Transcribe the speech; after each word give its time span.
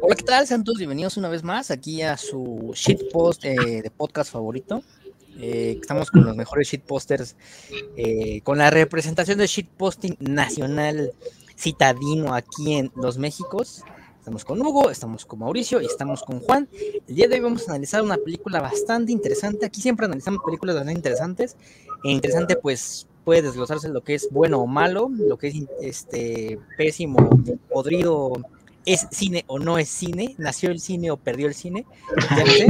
Hola, 0.00 0.14
¿qué 0.16 0.24
tal? 0.24 0.46
Sean 0.46 0.64
todos 0.64 0.78
bienvenidos 0.78 1.16
una 1.16 1.28
vez 1.28 1.42
más 1.42 1.70
aquí 1.70 2.02
a 2.02 2.16
su 2.16 2.72
shitpost 2.74 3.44
eh, 3.44 3.82
de 3.82 3.90
podcast 3.90 4.32
favorito. 4.32 4.82
Eh, 5.38 5.78
estamos 5.80 6.10
con 6.10 6.24
los 6.24 6.34
mejores 6.36 6.68
shitposters, 6.68 7.36
eh, 7.96 8.40
con 8.42 8.58
la 8.58 8.70
representación 8.70 9.38
de 9.38 9.46
shitposting 9.46 10.16
nacional 10.20 11.12
citadino 11.56 12.34
aquí 12.34 12.74
en 12.74 12.92
Los 12.96 13.18
Méxicos. 13.18 13.82
Estamos 14.18 14.44
con 14.44 14.60
Hugo, 14.60 14.90
estamos 14.90 15.24
con 15.24 15.38
Mauricio 15.38 15.80
y 15.80 15.86
estamos 15.86 16.22
con 16.22 16.40
Juan. 16.40 16.68
El 17.06 17.14
día 17.14 17.28
de 17.28 17.36
hoy 17.36 17.40
vamos 17.40 17.68
a 17.68 17.72
analizar 17.72 18.02
una 18.02 18.16
película 18.16 18.60
bastante 18.60 19.12
interesante. 19.12 19.66
Aquí 19.66 19.80
siempre 19.80 20.06
analizamos 20.06 20.42
películas 20.44 20.74
bastante 20.76 20.98
interesantes. 20.98 21.56
E 22.04 22.10
interesante, 22.10 22.56
pues 22.56 23.06
puede 23.24 23.42
desglosarse 23.42 23.88
lo 23.88 24.02
que 24.02 24.14
es 24.14 24.28
bueno 24.30 24.58
o 24.58 24.66
malo, 24.66 25.10
lo 25.10 25.36
que 25.36 25.48
es 25.48 25.54
este 25.80 26.58
pésimo, 26.76 27.28
podrido, 27.70 28.32
es 28.88 29.06
cine 29.10 29.44
o 29.48 29.58
no 29.58 29.76
es 29.76 29.90
cine, 29.90 30.34
nació 30.38 30.70
el 30.70 30.80
cine 30.80 31.10
o 31.10 31.18
perdió 31.18 31.46
el 31.46 31.54
cine. 31.54 31.84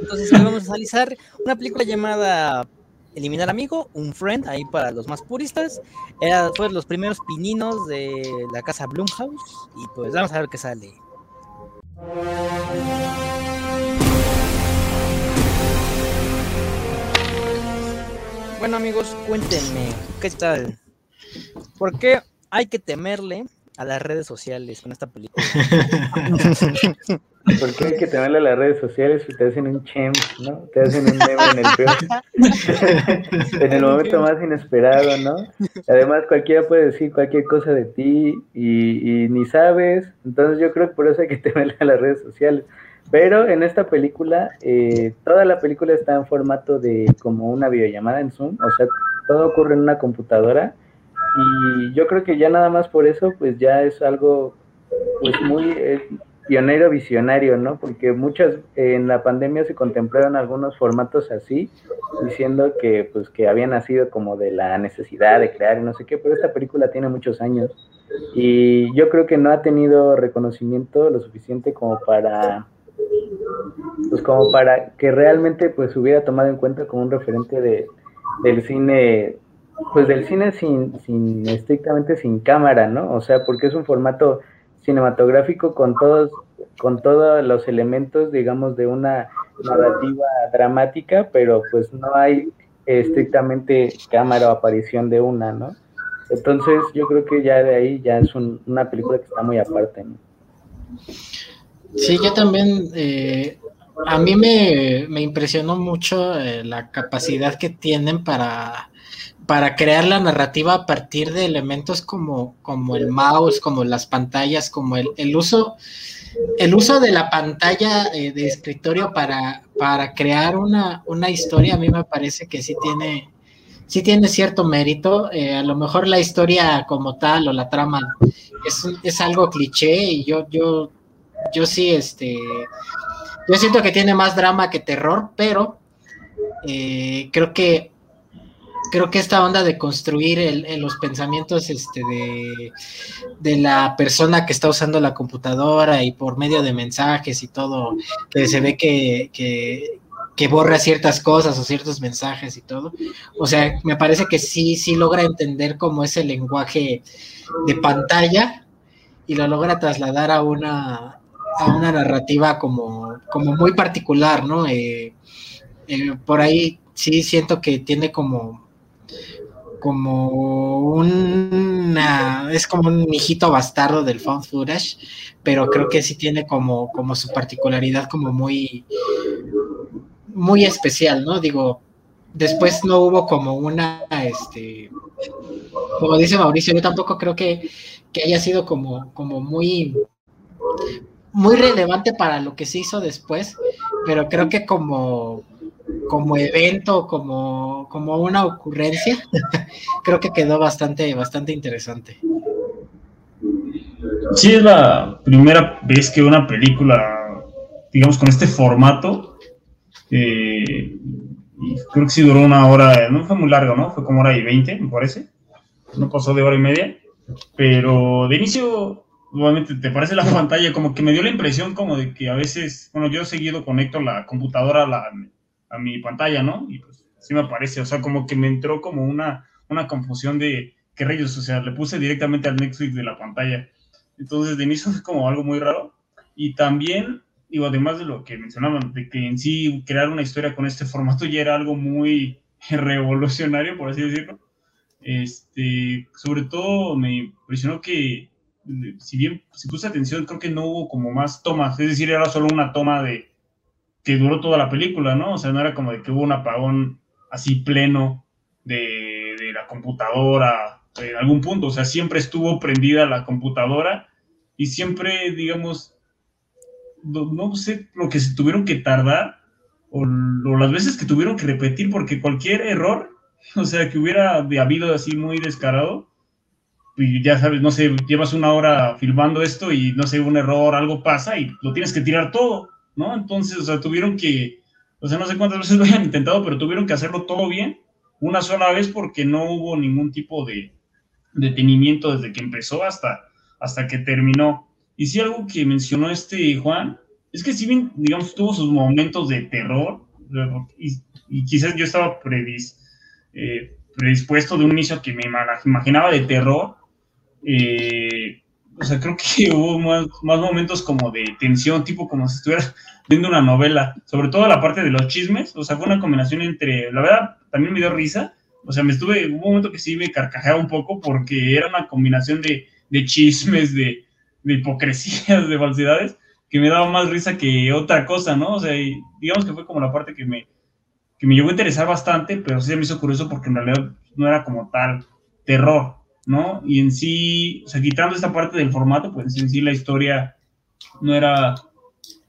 Entonces 0.00 0.32
hoy 0.32 0.40
vamos 0.40 0.62
a 0.62 0.66
analizar 0.68 1.16
una 1.44 1.56
película 1.56 1.82
llamada 1.82 2.68
Eliminar 3.16 3.50
Amigo, 3.50 3.90
un 3.92 4.14
friend, 4.14 4.46
ahí 4.46 4.64
para 4.66 4.92
los 4.92 5.08
más 5.08 5.20
puristas. 5.20 5.82
Era, 6.20 6.52
fue 6.56 6.70
los 6.70 6.86
primeros 6.86 7.18
pininos 7.26 7.88
de 7.88 8.22
la 8.52 8.62
casa 8.62 8.86
Blumhouse. 8.86 9.68
Y 9.76 9.86
pues 9.96 10.12
vamos 10.12 10.30
a 10.30 10.38
ver 10.38 10.48
qué 10.48 10.58
sale. 10.58 10.94
Bueno 18.60 18.76
amigos, 18.76 19.16
cuéntenme, 19.26 19.88
¿qué 20.20 20.30
tal? 20.30 20.78
¿Por 21.78 21.98
qué 21.98 22.20
hay 22.48 22.66
que 22.66 22.78
temerle 22.78 23.46
a 23.76 23.84
las 23.84 24.02
redes 24.02 24.26
sociales 24.26 24.80
con 24.82 24.92
esta 24.92 25.06
película? 25.06 25.44
Porque 27.44 27.84
hay 27.84 27.96
que 27.96 28.06
tenerle 28.06 28.38
a 28.38 28.42
las 28.42 28.58
redes 28.58 28.78
sociales 28.78 29.24
y 29.28 29.36
te 29.36 29.48
hacen 29.48 29.66
un 29.66 29.82
chem, 29.84 30.12
¿no? 30.44 30.58
Te 30.72 30.80
hacen 30.80 31.04
un 31.10 31.18
meme 31.18 31.42
en 31.52 31.58
el 31.58 31.66
peor. 31.76 31.96
en 33.62 33.72
el 33.72 33.82
momento 33.82 34.20
más 34.20 34.40
inesperado, 34.40 35.16
¿no? 35.18 35.34
Además, 35.88 36.24
cualquiera 36.28 36.62
puede 36.62 36.86
decir 36.86 37.12
cualquier 37.12 37.44
cosa 37.44 37.72
de 37.72 37.86
ti 37.86 38.34
y, 38.54 39.28
ni 39.28 39.44
sabes. 39.46 40.06
Entonces, 40.24 40.60
yo 40.60 40.72
creo 40.72 40.90
que 40.90 40.94
por 40.94 41.08
eso 41.08 41.22
hay 41.22 41.28
que 41.28 41.36
tenerle 41.38 41.74
a 41.80 41.84
las 41.84 42.00
redes 42.00 42.22
sociales. 42.22 42.64
Pero 43.10 43.48
en 43.48 43.64
esta 43.64 43.88
película, 43.88 44.50
eh, 44.62 45.12
toda 45.24 45.44
la 45.44 45.58
película 45.58 45.94
está 45.94 46.14
en 46.14 46.26
formato 46.26 46.78
de 46.78 47.06
como 47.20 47.50
una 47.50 47.68
videollamada 47.68 48.20
en 48.20 48.30
Zoom, 48.30 48.56
o 48.64 48.70
sea, 48.76 48.86
todo 49.26 49.48
ocurre 49.48 49.74
en 49.74 49.80
una 49.80 49.98
computadora. 49.98 50.74
Y 51.36 51.94
yo 51.94 52.06
creo 52.06 52.24
que 52.24 52.38
ya 52.38 52.48
nada 52.48 52.68
más 52.68 52.88
por 52.88 53.06
eso, 53.06 53.32
pues 53.38 53.58
ya 53.58 53.82
es 53.82 54.02
algo, 54.02 54.54
pues 55.22 55.40
muy, 55.42 55.70
eh, 55.70 56.08
pionero 56.46 56.90
visionario, 56.90 57.56
¿no? 57.56 57.78
Porque 57.78 58.12
muchas 58.12 58.56
en 58.74 59.06
la 59.06 59.22
pandemia 59.22 59.64
se 59.64 59.74
contemplaron 59.74 60.36
algunos 60.36 60.76
formatos 60.76 61.30
así, 61.30 61.70
diciendo 62.24 62.74
que 62.80 63.08
pues 63.12 63.30
que 63.30 63.48
había 63.48 63.66
nacido 63.66 64.10
como 64.10 64.36
de 64.36 64.50
la 64.50 64.76
necesidad 64.78 65.40
de 65.40 65.52
crear 65.52 65.78
y 65.78 65.82
no 65.82 65.94
sé 65.94 66.04
qué, 66.04 66.18
pero 66.18 66.34
esta 66.34 66.52
película 66.52 66.90
tiene 66.90 67.08
muchos 67.08 67.40
años 67.40 67.70
y 68.34 68.94
yo 68.94 69.08
creo 69.08 69.26
que 69.26 69.38
no 69.38 69.50
ha 69.50 69.62
tenido 69.62 70.16
reconocimiento 70.16 71.08
lo 71.10 71.20
suficiente 71.20 71.72
como 71.72 71.98
para 72.00 72.66
pues 74.10 74.20
como 74.22 74.50
para 74.50 74.90
que 74.96 75.10
realmente 75.10 75.70
pues 75.70 75.96
hubiera 75.96 76.24
tomado 76.24 76.48
en 76.48 76.56
cuenta 76.56 76.86
como 76.86 77.02
un 77.02 77.10
referente 77.10 77.60
de, 77.60 77.86
del 78.42 78.62
cine 78.62 79.36
pues 79.92 80.08
del 80.08 80.26
cine 80.26 80.52
sin, 80.52 80.98
sin 81.00 81.48
estrictamente 81.48 82.16
sin 82.16 82.40
cámara, 82.40 82.88
¿no? 82.88 83.12
O 83.12 83.20
sea, 83.20 83.44
porque 83.44 83.66
es 83.66 83.74
un 83.74 83.84
formato 83.84 84.40
cinematográfico 84.82 85.74
con 85.74 85.94
todos, 85.94 86.30
con 86.78 87.00
todos 87.02 87.44
los 87.44 87.68
elementos, 87.68 88.32
digamos, 88.32 88.76
de 88.76 88.86
una 88.86 89.28
narrativa 89.64 90.26
dramática, 90.52 91.28
pero 91.32 91.62
pues 91.70 91.92
no 91.92 92.14
hay 92.14 92.48
estrictamente 92.86 93.92
cámara 94.10 94.48
o 94.48 94.52
aparición 94.52 95.08
de 95.08 95.20
una, 95.20 95.52
¿no? 95.52 95.76
Entonces 96.30 96.80
yo 96.94 97.06
creo 97.06 97.24
que 97.24 97.42
ya 97.42 97.62
de 97.62 97.74
ahí 97.74 98.00
ya 98.00 98.18
es 98.18 98.34
una 98.34 98.90
película 98.90 99.18
que 99.18 99.24
está 99.24 99.42
muy 99.42 99.58
aparte, 99.58 100.04
¿no? 100.04 100.16
Sí, 101.94 102.18
yo 102.22 102.32
también, 102.32 102.88
eh, 102.94 103.58
a 104.06 104.18
mí 104.18 104.34
me, 104.34 105.06
me 105.08 105.20
impresionó 105.20 105.76
mucho 105.76 106.38
eh, 106.38 106.64
la 106.64 106.90
capacidad 106.90 107.58
que 107.58 107.68
tienen 107.68 108.24
para 108.24 108.88
para 109.46 109.74
crear 109.76 110.04
la 110.04 110.20
narrativa 110.20 110.74
a 110.74 110.86
partir 110.86 111.32
de 111.32 111.44
elementos 111.44 112.02
como, 112.02 112.54
como 112.62 112.96
el 112.96 113.08
mouse, 113.08 113.60
como 113.60 113.84
las 113.84 114.06
pantallas, 114.06 114.70
como 114.70 114.96
el, 114.96 115.08
el 115.16 115.34
uso, 115.34 115.76
el 116.58 116.74
uso 116.74 117.00
de 117.00 117.10
la 117.10 117.28
pantalla 117.28 118.06
eh, 118.14 118.32
de 118.32 118.46
escritorio 118.46 119.12
para, 119.12 119.62
para 119.78 120.14
crear 120.14 120.56
una, 120.56 121.02
una, 121.06 121.28
historia, 121.28 121.74
a 121.74 121.78
mí 121.78 121.88
me 121.88 122.04
parece 122.04 122.46
que 122.46 122.62
sí 122.62 122.76
tiene, 122.82 123.30
sí 123.86 124.02
tiene 124.02 124.28
cierto 124.28 124.64
mérito. 124.64 125.30
Eh, 125.32 125.54
a 125.56 125.62
lo 125.62 125.74
mejor 125.76 126.06
la 126.06 126.20
historia 126.20 126.86
como 126.88 127.16
tal 127.16 127.48
o 127.48 127.52
la 127.52 127.68
trama 127.68 128.00
es, 128.66 128.86
es 129.02 129.20
algo 129.20 129.50
cliché 129.50 129.94
y 129.94 130.24
yo, 130.24 130.46
yo, 130.48 130.90
yo 131.52 131.66
sí, 131.66 131.90
este, 131.90 132.38
yo 133.48 133.54
siento 133.56 133.82
que 133.82 133.90
tiene 133.90 134.14
más 134.14 134.36
drama 134.36 134.70
que 134.70 134.80
terror, 134.80 135.30
pero 135.36 135.78
eh, 136.66 137.28
creo 137.32 137.52
que 137.52 137.90
creo 138.92 139.10
que 139.10 139.18
esta 139.18 139.42
onda 139.42 139.64
de 139.64 139.78
construir 139.78 140.66
los 140.78 140.98
pensamientos 140.98 141.70
este, 141.70 142.02
de, 143.40 143.56
la 143.56 143.96
persona 143.96 144.44
que 144.44 144.52
está 144.52 144.68
usando 144.68 145.00
la 145.00 145.14
computadora 145.14 146.04
y 146.04 146.12
por 146.12 146.36
medio 146.36 146.62
de 146.62 146.74
mensajes 146.74 147.42
y 147.42 147.48
todo, 147.48 147.96
que 148.30 148.46
se 148.46 148.60
ve 148.60 148.76
que, 148.76 149.30
que, 149.32 150.48
borra 150.48 150.78
ciertas 150.78 151.20
cosas 151.20 151.58
o 151.58 151.64
ciertos 151.64 152.02
mensajes 152.02 152.58
y 152.58 152.60
todo. 152.60 152.92
O 153.38 153.46
sea, 153.46 153.80
me 153.82 153.96
parece 153.96 154.26
que 154.26 154.38
sí, 154.38 154.76
sí 154.76 154.94
logra 154.94 155.22
entender 155.22 155.78
cómo 155.78 156.04
es 156.04 156.16
el 156.18 156.28
lenguaje 156.28 157.02
de 157.66 157.74
pantalla 157.76 158.66
y 159.26 159.36
lo 159.36 159.46
logra 159.46 159.78
trasladar 159.78 160.30
a 160.30 160.42
una, 160.42 161.18
a 161.58 161.66
una 161.74 161.92
narrativa 161.92 162.58
como, 162.58 163.20
como 163.32 163.56
muy 163.56 163.72
particular, 163.72 164.44
¿no? 164.44 164.66
Eh, 164.66 165.14
eh, 165.88 166.16
por 166.26 166.42
ahí 166.42 166.78
sí 166.92 167.22
siento 167.22 167.60
que 167.62 167.78
tiene 167.78 168.12
como 168.12 168.61
como 169.82 170.78
una, 170.94 172.48
es 172.52 172.68
como 172.68 172.88
un 172.88 173.12
hijito 173.12 173.50
bastardo 173.50 174.04
del 174.04 174.20
found 174.20 174.44
footage, 174.44 174.96
pero 175.42 175.68
creo 175.68 175.88
que 175.88 176.02
sí 176.02 176.14
tiene 176.14 176.46
como, 176.46 176.92
como 176.92 177.16
su 177.16 177.28
particularidad 177.30 178.08
como 178.08 178.32
muy, 178.32 178.84
muy 180.28 180.64
especial, 180.64 181.24
¿no? 181.24 181.40
Digo, 181.40 181.80
después 182.32 182.84
no 182.84 183.00
hubo 183.00 183.26
como 183.26 183.54
una, 183.54 184.04
este, 184.08 184.88
como 185.98 186.16
dice 186.16 186.38
Mauricio, 186.38 186.72
yo 186.74 186.80
tampoco 186.80 187.18
creo 187.18 187.34
que, 187.34 187.68
que 188.12 188.22
haya 188.22 188.38
sido 188.38 188.64
como, 188.64 189.12
como 189.14 189.40
muy, 189.40 189.96
muy 191.32 191.56
relevante 191.56 192.12
para 192.14 192.38
lo 192.38 192.54
que 192.54 192.66
se 192.66 192.78
hizo 192.78 193.00
después, 193.00 193.56
pero 194.06 194.28
creo 194.28 194.48
que 194.48 194.64
como 194.64 195.42
como 196.08 196.36
evento, 196.36 197.06
como, 197.06 197.88
como 197.88 198.16
una 198.16 198.44
ocurrencia, 198.44 199.18
creo 200.04 200.20
que 200.20 200.30
quedó 200.30 200.58
bastante, 200.58 201.14
bastante 201.14 201.52
interesante. 201.52 202.18
Sí, 204.34 204.54
es 204.54 204.62
la 204.62 205.20
primera 205.24 205.80
vez 205.82 206.10
que 206.10 206.22
una 206.22 206.46
película, 206.46 207.44
digamos, 207.92 208.18
con 208.18 208.28
este 208.28 208.46
formato, 208.46 209.38
eh, 210.10 210.98
creo 211.92 212.04
que 212.04 212.10
sí 212.10 212.22
duró 212.22 212.40
una 212.40 212.66
hora, 212.66 213.08
no 213.10 213.24
fue 213.24 213.36
muy 213.36 213.48
largo, 213.48 213.76
¿no? 213.76 213.90
Fue 213.90 214.04
como 214.04 214.20
hora 214.20 214.36
y 214.36 214.42
veinte, 214.42 214.78
me 214.78 214.90
parece. 214.90 215.28
No 215.96 216.08
pasó 216.08 216.34
de 216.34 216.42
hora 216.42 216.56
y 216.56 216.60
media. 216.60 216.96
Pero 217.56 218.26
de 218.28 218.36
inicio, 218.36 219.04
nuevamente, 219.32 219.74
te 219.74 219.90
parece 219.90 220.14
la 220.14 220.24
pantalla, 220.24 220.72
como 220.72 220.94
que 220.94 221.02
me 221.02 221.12
dio 221.12 221.22
la 221.22 221.30
impresión 221.30 221.74
como 221.74 221.96
de 221.96 222.14
que 222.14 222.28
a 222.28 222.34
veces, 222.34 222.90
bueno, 222.92 223.08
yo 223.08 223.24
seguido 223.24 223.64
conecto 223.64 224.00
la 224.00 224.26
computadora 224.26 224.86
la, 224.86 225.04
a 225.72 225.78
mi 225.78 225.98
pantalla, 225.98 226.42
¿no? 226.42 226.66
Y 226.68 226.78
pues 226.78 227.04
sí 227.18 227.34
me 227.34 227.40
aparece, 227.40 227.80
o 227.80 227.86
sea, 227.86 228.00
como 228.00 228.26
que 228.26 228.36
me 228.36 228.46
entró 228.46 228.80
como 228.80 229.04
una, 229.04 229.48
una 229.68 229.88
confusión 229.88 230.38
de 230.38 230.76
qué 230.94 231.04
rayos, 231.04 231.36
o 231.38 231.42
sea, 231.42 231.60
le 231.60 231.72
puse 231.72 231.98
directamente 231.98 232.48
al 232.48 232.56
Netflix 232.56 232.94
de 232.94 233.02
la 233.02 233.18
pantalla. 233.18 233.68
Entonces, 234.18 234.56
de 234.56 234.64
inicio 234.64 234.92
fue 234.92 235.02
como 235.02 235.28
algo 235.28 235.42
muy 235.42 235.58
raro. 235.58 235.94
Y 236.36 236.54
también, 236.54 237.22
digo, 237.48 237.66
además 237.66 237.98
de 237.98 238.04
lo 238.04 238.22
que 238.22 238.38
mencionaban, 238.38 238.92
de 238.92 239.08
que 239.08 239.26
en 239.26 239.38
sí 239.38 239.82
crear 239.86 240.08
una 240.08 240.22
historia 240.22 240.54
con 240.54 240.66
este 240.66 240.84
formato 240.86 241.24
ya 241.24 241.40
era 241.40 241.54
algo 241.54 241.74
muy 241.74 242.40
revolucionario, 242.70 243.76
por 243.76 243.90
así 243.90 244.02
decirlo. 244.02 244.38
Este, 245.00 246.06
sobre 246.14 246.44
todo 246.44 246.96
me 246.96 247.16
impresionó 247.16 247.80
que, 247.80 248.30
si 248.98 249.16
bien 249.16 249.42
si 249.52 249.66
puse 249.66 249.88
atención, 249.88 250.26
creo 250.26 250.38
que 250.38 250.50
no 250.50 250.66
hubo 250.66 250.88
como 250.88 251.10
más 251.10 251.42
tomas, 251.42 251.80
es 251.80 251.88
decir, 251.88 252.08
era 252.08 252.26
solo 252.26 252.46
una 252.52 252.72
toma 252.72 253.02
de, 253.02 253.31
que 254.04 254.16
duró 254.16 254.40
toda 254.40 254.58
la 254.58 254.68
película, 254.68 255.14
¿no? 255.14 255.34
O 255.34 255.38
sea, 255.38 255.52
no 255.52 255.60
era 255.60 255.74
como 255.74 255.92
de 255.92 256.02
que 256.02 256.10
hubo 256.10 256.22
un 256.22 256.32
apagón 256.32 257.00
así 257.30 257.56
pleno 257.56 258.26
de, 258.64 259.08
la 259.54 259.66
computadora 259.66 260.80
en 260.96 261.16
algún 261.16 261.40
punto, 261.40 261.66
o 261.66 261.70
sea, 261.70 261.84
siempre 261.84 262.18
estuvo 262.18 262.58
prendida 262.58 263.06
la 263.06 263.24
computadora 263.24 264.08
y 264.56 264.66
siempre, 264.66 265.30
digamos, 265.32 265.94
no, 267.02 267.54
sé 267.54 267.88
lo 267.94 268.08
que 268.08 268.20
se 268.20 268.34
tuvieron 268.34 268.64
que 268.64 268.76
tardar 268.76 269.40
o, 269.90 270.06
las 270.06 270.70
veces 270.70 270.96
que 270.96 271.04
tuvieron 271.04 271.36
que 271.36 271.46
repetir, 271.46 271.90
porque 271.90 272.20
cualquier 272.20 272.62
error, 272.62 273.10
o 273.56 273.64
sea, 273.64 273.90
que 273.90 273.98
hubiera 273.98 274.36
habido 274.36 274.94
así 274.94 275.16
muy 275.16 275.38
descarado, 275.38 276.08
y 276.96 277.22
ya 277.22 277.38
sabes, 277.38 277.60
no 277.62 277.70
sé, 277.70 277.94
llevas 278.06 278.32
una 278.32 278.52
hora 278.52 278.96
filmando 278.96 279.42
esto 279.42 279.72
y 279.72 279.92
no 279.92 280.06
sé, 280.06 280.20
un 280.20 280.36
error, 280.36 280.74
algo 280.74 281.02
pasa 281.02 281.38
y 281.38 281.50
lo 281.62 281.72
tienes 281.72 281.92
que 281.92 282.02
tirar 282.02 282.30
todo, 282.30 282.68
¿no? 282.96 283.14
Entonces, 283.14 283.58
o 283.58 283.64
sea, 283.64 283.80
tuvieron 283.80 284.16
que, 284.16 284.60
o 285.00 285.08
sea, 285.08 285.18
no 285.18 285.26
sé 285.26 285.36
cuántas 285.36 285.60
veces 285.60 285.78
lo 285.78 285.84
hayan 285.84 286.04
intentado, 286.04 286.44
pero 286.44 286.58
tuvieron 286.58 286.86
que 286.86 286.92
hacerlo 286.92 287.22
todo 287.22 287.48
bien 287.48 287.80
una 288.20 288.40
sola 288.40 288.70
vez 288.72 288.88
porque 288.88 289.24
no 289.24 289.50
hubo 289.50 289.76
ningún 289.76 290.12
tipo 290.12 290.44
de 290.44 290.72
detenimiento 291.34 292.16
desde 292.16 292.32
que 292.32 292.40
empezó 292.40 292.84
hasta, 292.84 293.24
hasta 293.58 293.86
que 293.86 293.98
terminó. 293.98 294.68
Y 294.96 295.06
sí, 295.06 295.18
algo 295.18 295.46
que 295.46 295.66
mencionó 295.66 296.08
este 296.10 296.56
Juan, 296.56 296.98
es 297.32 297.42
que 297.42 297.52
si 297.52 297.66
bien, 297.66 297.90
digamos, 297.96 298.34
tuvo 298.34 298.54
sus 298.54 298.70
momentos 298.70 299.28
de 299.28 299.42
terror, 299.42 300.02
y, 300.78 301.44
quizás 301.44 301.74
yo 301.76 301.84
estaba 301.84 302.20
predis, 302.20 302.78
eh, 303.32 303.76
predispuesto 303.96 304.56
de 304.56 304.64
un 304.64 304.72
inicio 304.72 305.02
que 305.02 305.12
me 305.12 305.24
imaginaba 305.64 306.10
de 306.10 306.20
terror, 306.20 306.76
eh, 307.44 308.41
o 308.78 308.84
sea, 308.84 309.00
creo 309.00 309.16
que 309.16 309.50
hubo 309.54 309.78
más, 309.78 310.06
momentos 310.22 310.82
como 310.82 311.10
de 311.10 311.36
tensión, 311.38 311.84
tipo 311.84 312.08
como 312.08 312.28
si 312.28 312.36
estuviera 312.36 312.74
viendo 313.08 313.28
una 313.28 313.42
novela, 313.42 313.94
sobre 314.04 314.28
todo 314.28 314.46
la 314.46 314.60
parte 314.60 314.82
de 314.82 314.90
los 314.90 315.08
chismes, 315.08 315.54
o 315.56 315.64
sea, 315.64 315.76
fue 315.76 315.86
una 315.86 316.00
combinación 316.00 316.42
entre, 316.42 316.92
la 316.92 317.00
verdad, 317.00 317.36
también 317.50 317.72
me 317.72 317.80
dio 317.80 317.90
risa, 317.90 318.34
o 318.64 318.72
sea, 318.72 318.84
me 318.84 318.92
estuve, 318.92 319.26
hubo 319.26 319.36
un 319.36 319.40
momento 319.40 319.72
que 319.72 319.78
sí 319.78 319.96
me 319.96 320.10
carcajeaba 320.10 320.60
un 320.60 320.68
poco 320.68 321.00
porque 321.00 321.56
era 321.56 321.68
una 321.68 321.88
combinación 321.88 322.40
de, 322.40 322.68
de 322.90 323.04
chismes, 323.04 323.74
de, 323.74 324.04
de 324.42 324.54
hipocresías, 324.54 325.48
de 325.48 325.58
falsedades, 325.58 326.16
que 326.48 326.60
me 326.60 326.68
daba 326.68 326.90
más 326.90 327.08
risa 327.08 327.36
que 327.36 327.72
otra 327.72 328.04
cosa, 328.04 328.36
¿no? 328.36 328.54
O 328.54 328.60
sea, 328.60 328.72
digamos 329.20 329.44
que 329.44 329.52
fue 329.52 329.66
como 329.66 329.80
la 329.80 329.92
parte 329.92 330.14
que 330.14 330.24
me, 330.24 330.46
que 331.18 331.26
me 331.26 331.34
llegó 331.34 331.48
a 331.48 331.52
interesar 331.52 331.86
bastante, 331.86 332.36
pero 332.36 332.60
sí 332.60 332.74
me 332.76 332.82
hizo 332.82 333.00
curioso 333.00 333.28
porque 333.28 333.48
en 333.48 333.56
realidad 333.56 333.92
no 334.16 334.28
era 334.28 334.44
como 334.44 334.68
tal 334.70 335.06
terror, 335.44 335.96
¿no? 336.26 336.62
Y 336.64 336.80
en 336.80 336.92
sí, 336.92 337.62
o 337.64 337.68
sea, 337.68 337.80
quitando 337.80 338.14
esta 338.14 338.32
parte 338.32 338.58
del 338.58 338.72
formato, 338.72 339.12
pues 339.12 339.36
en 339.38 339.48
sí 339.48 339.60
la 339.60 339.72
historia 339.72 340.36
no 341.00 341.14
era, 341.14 341.54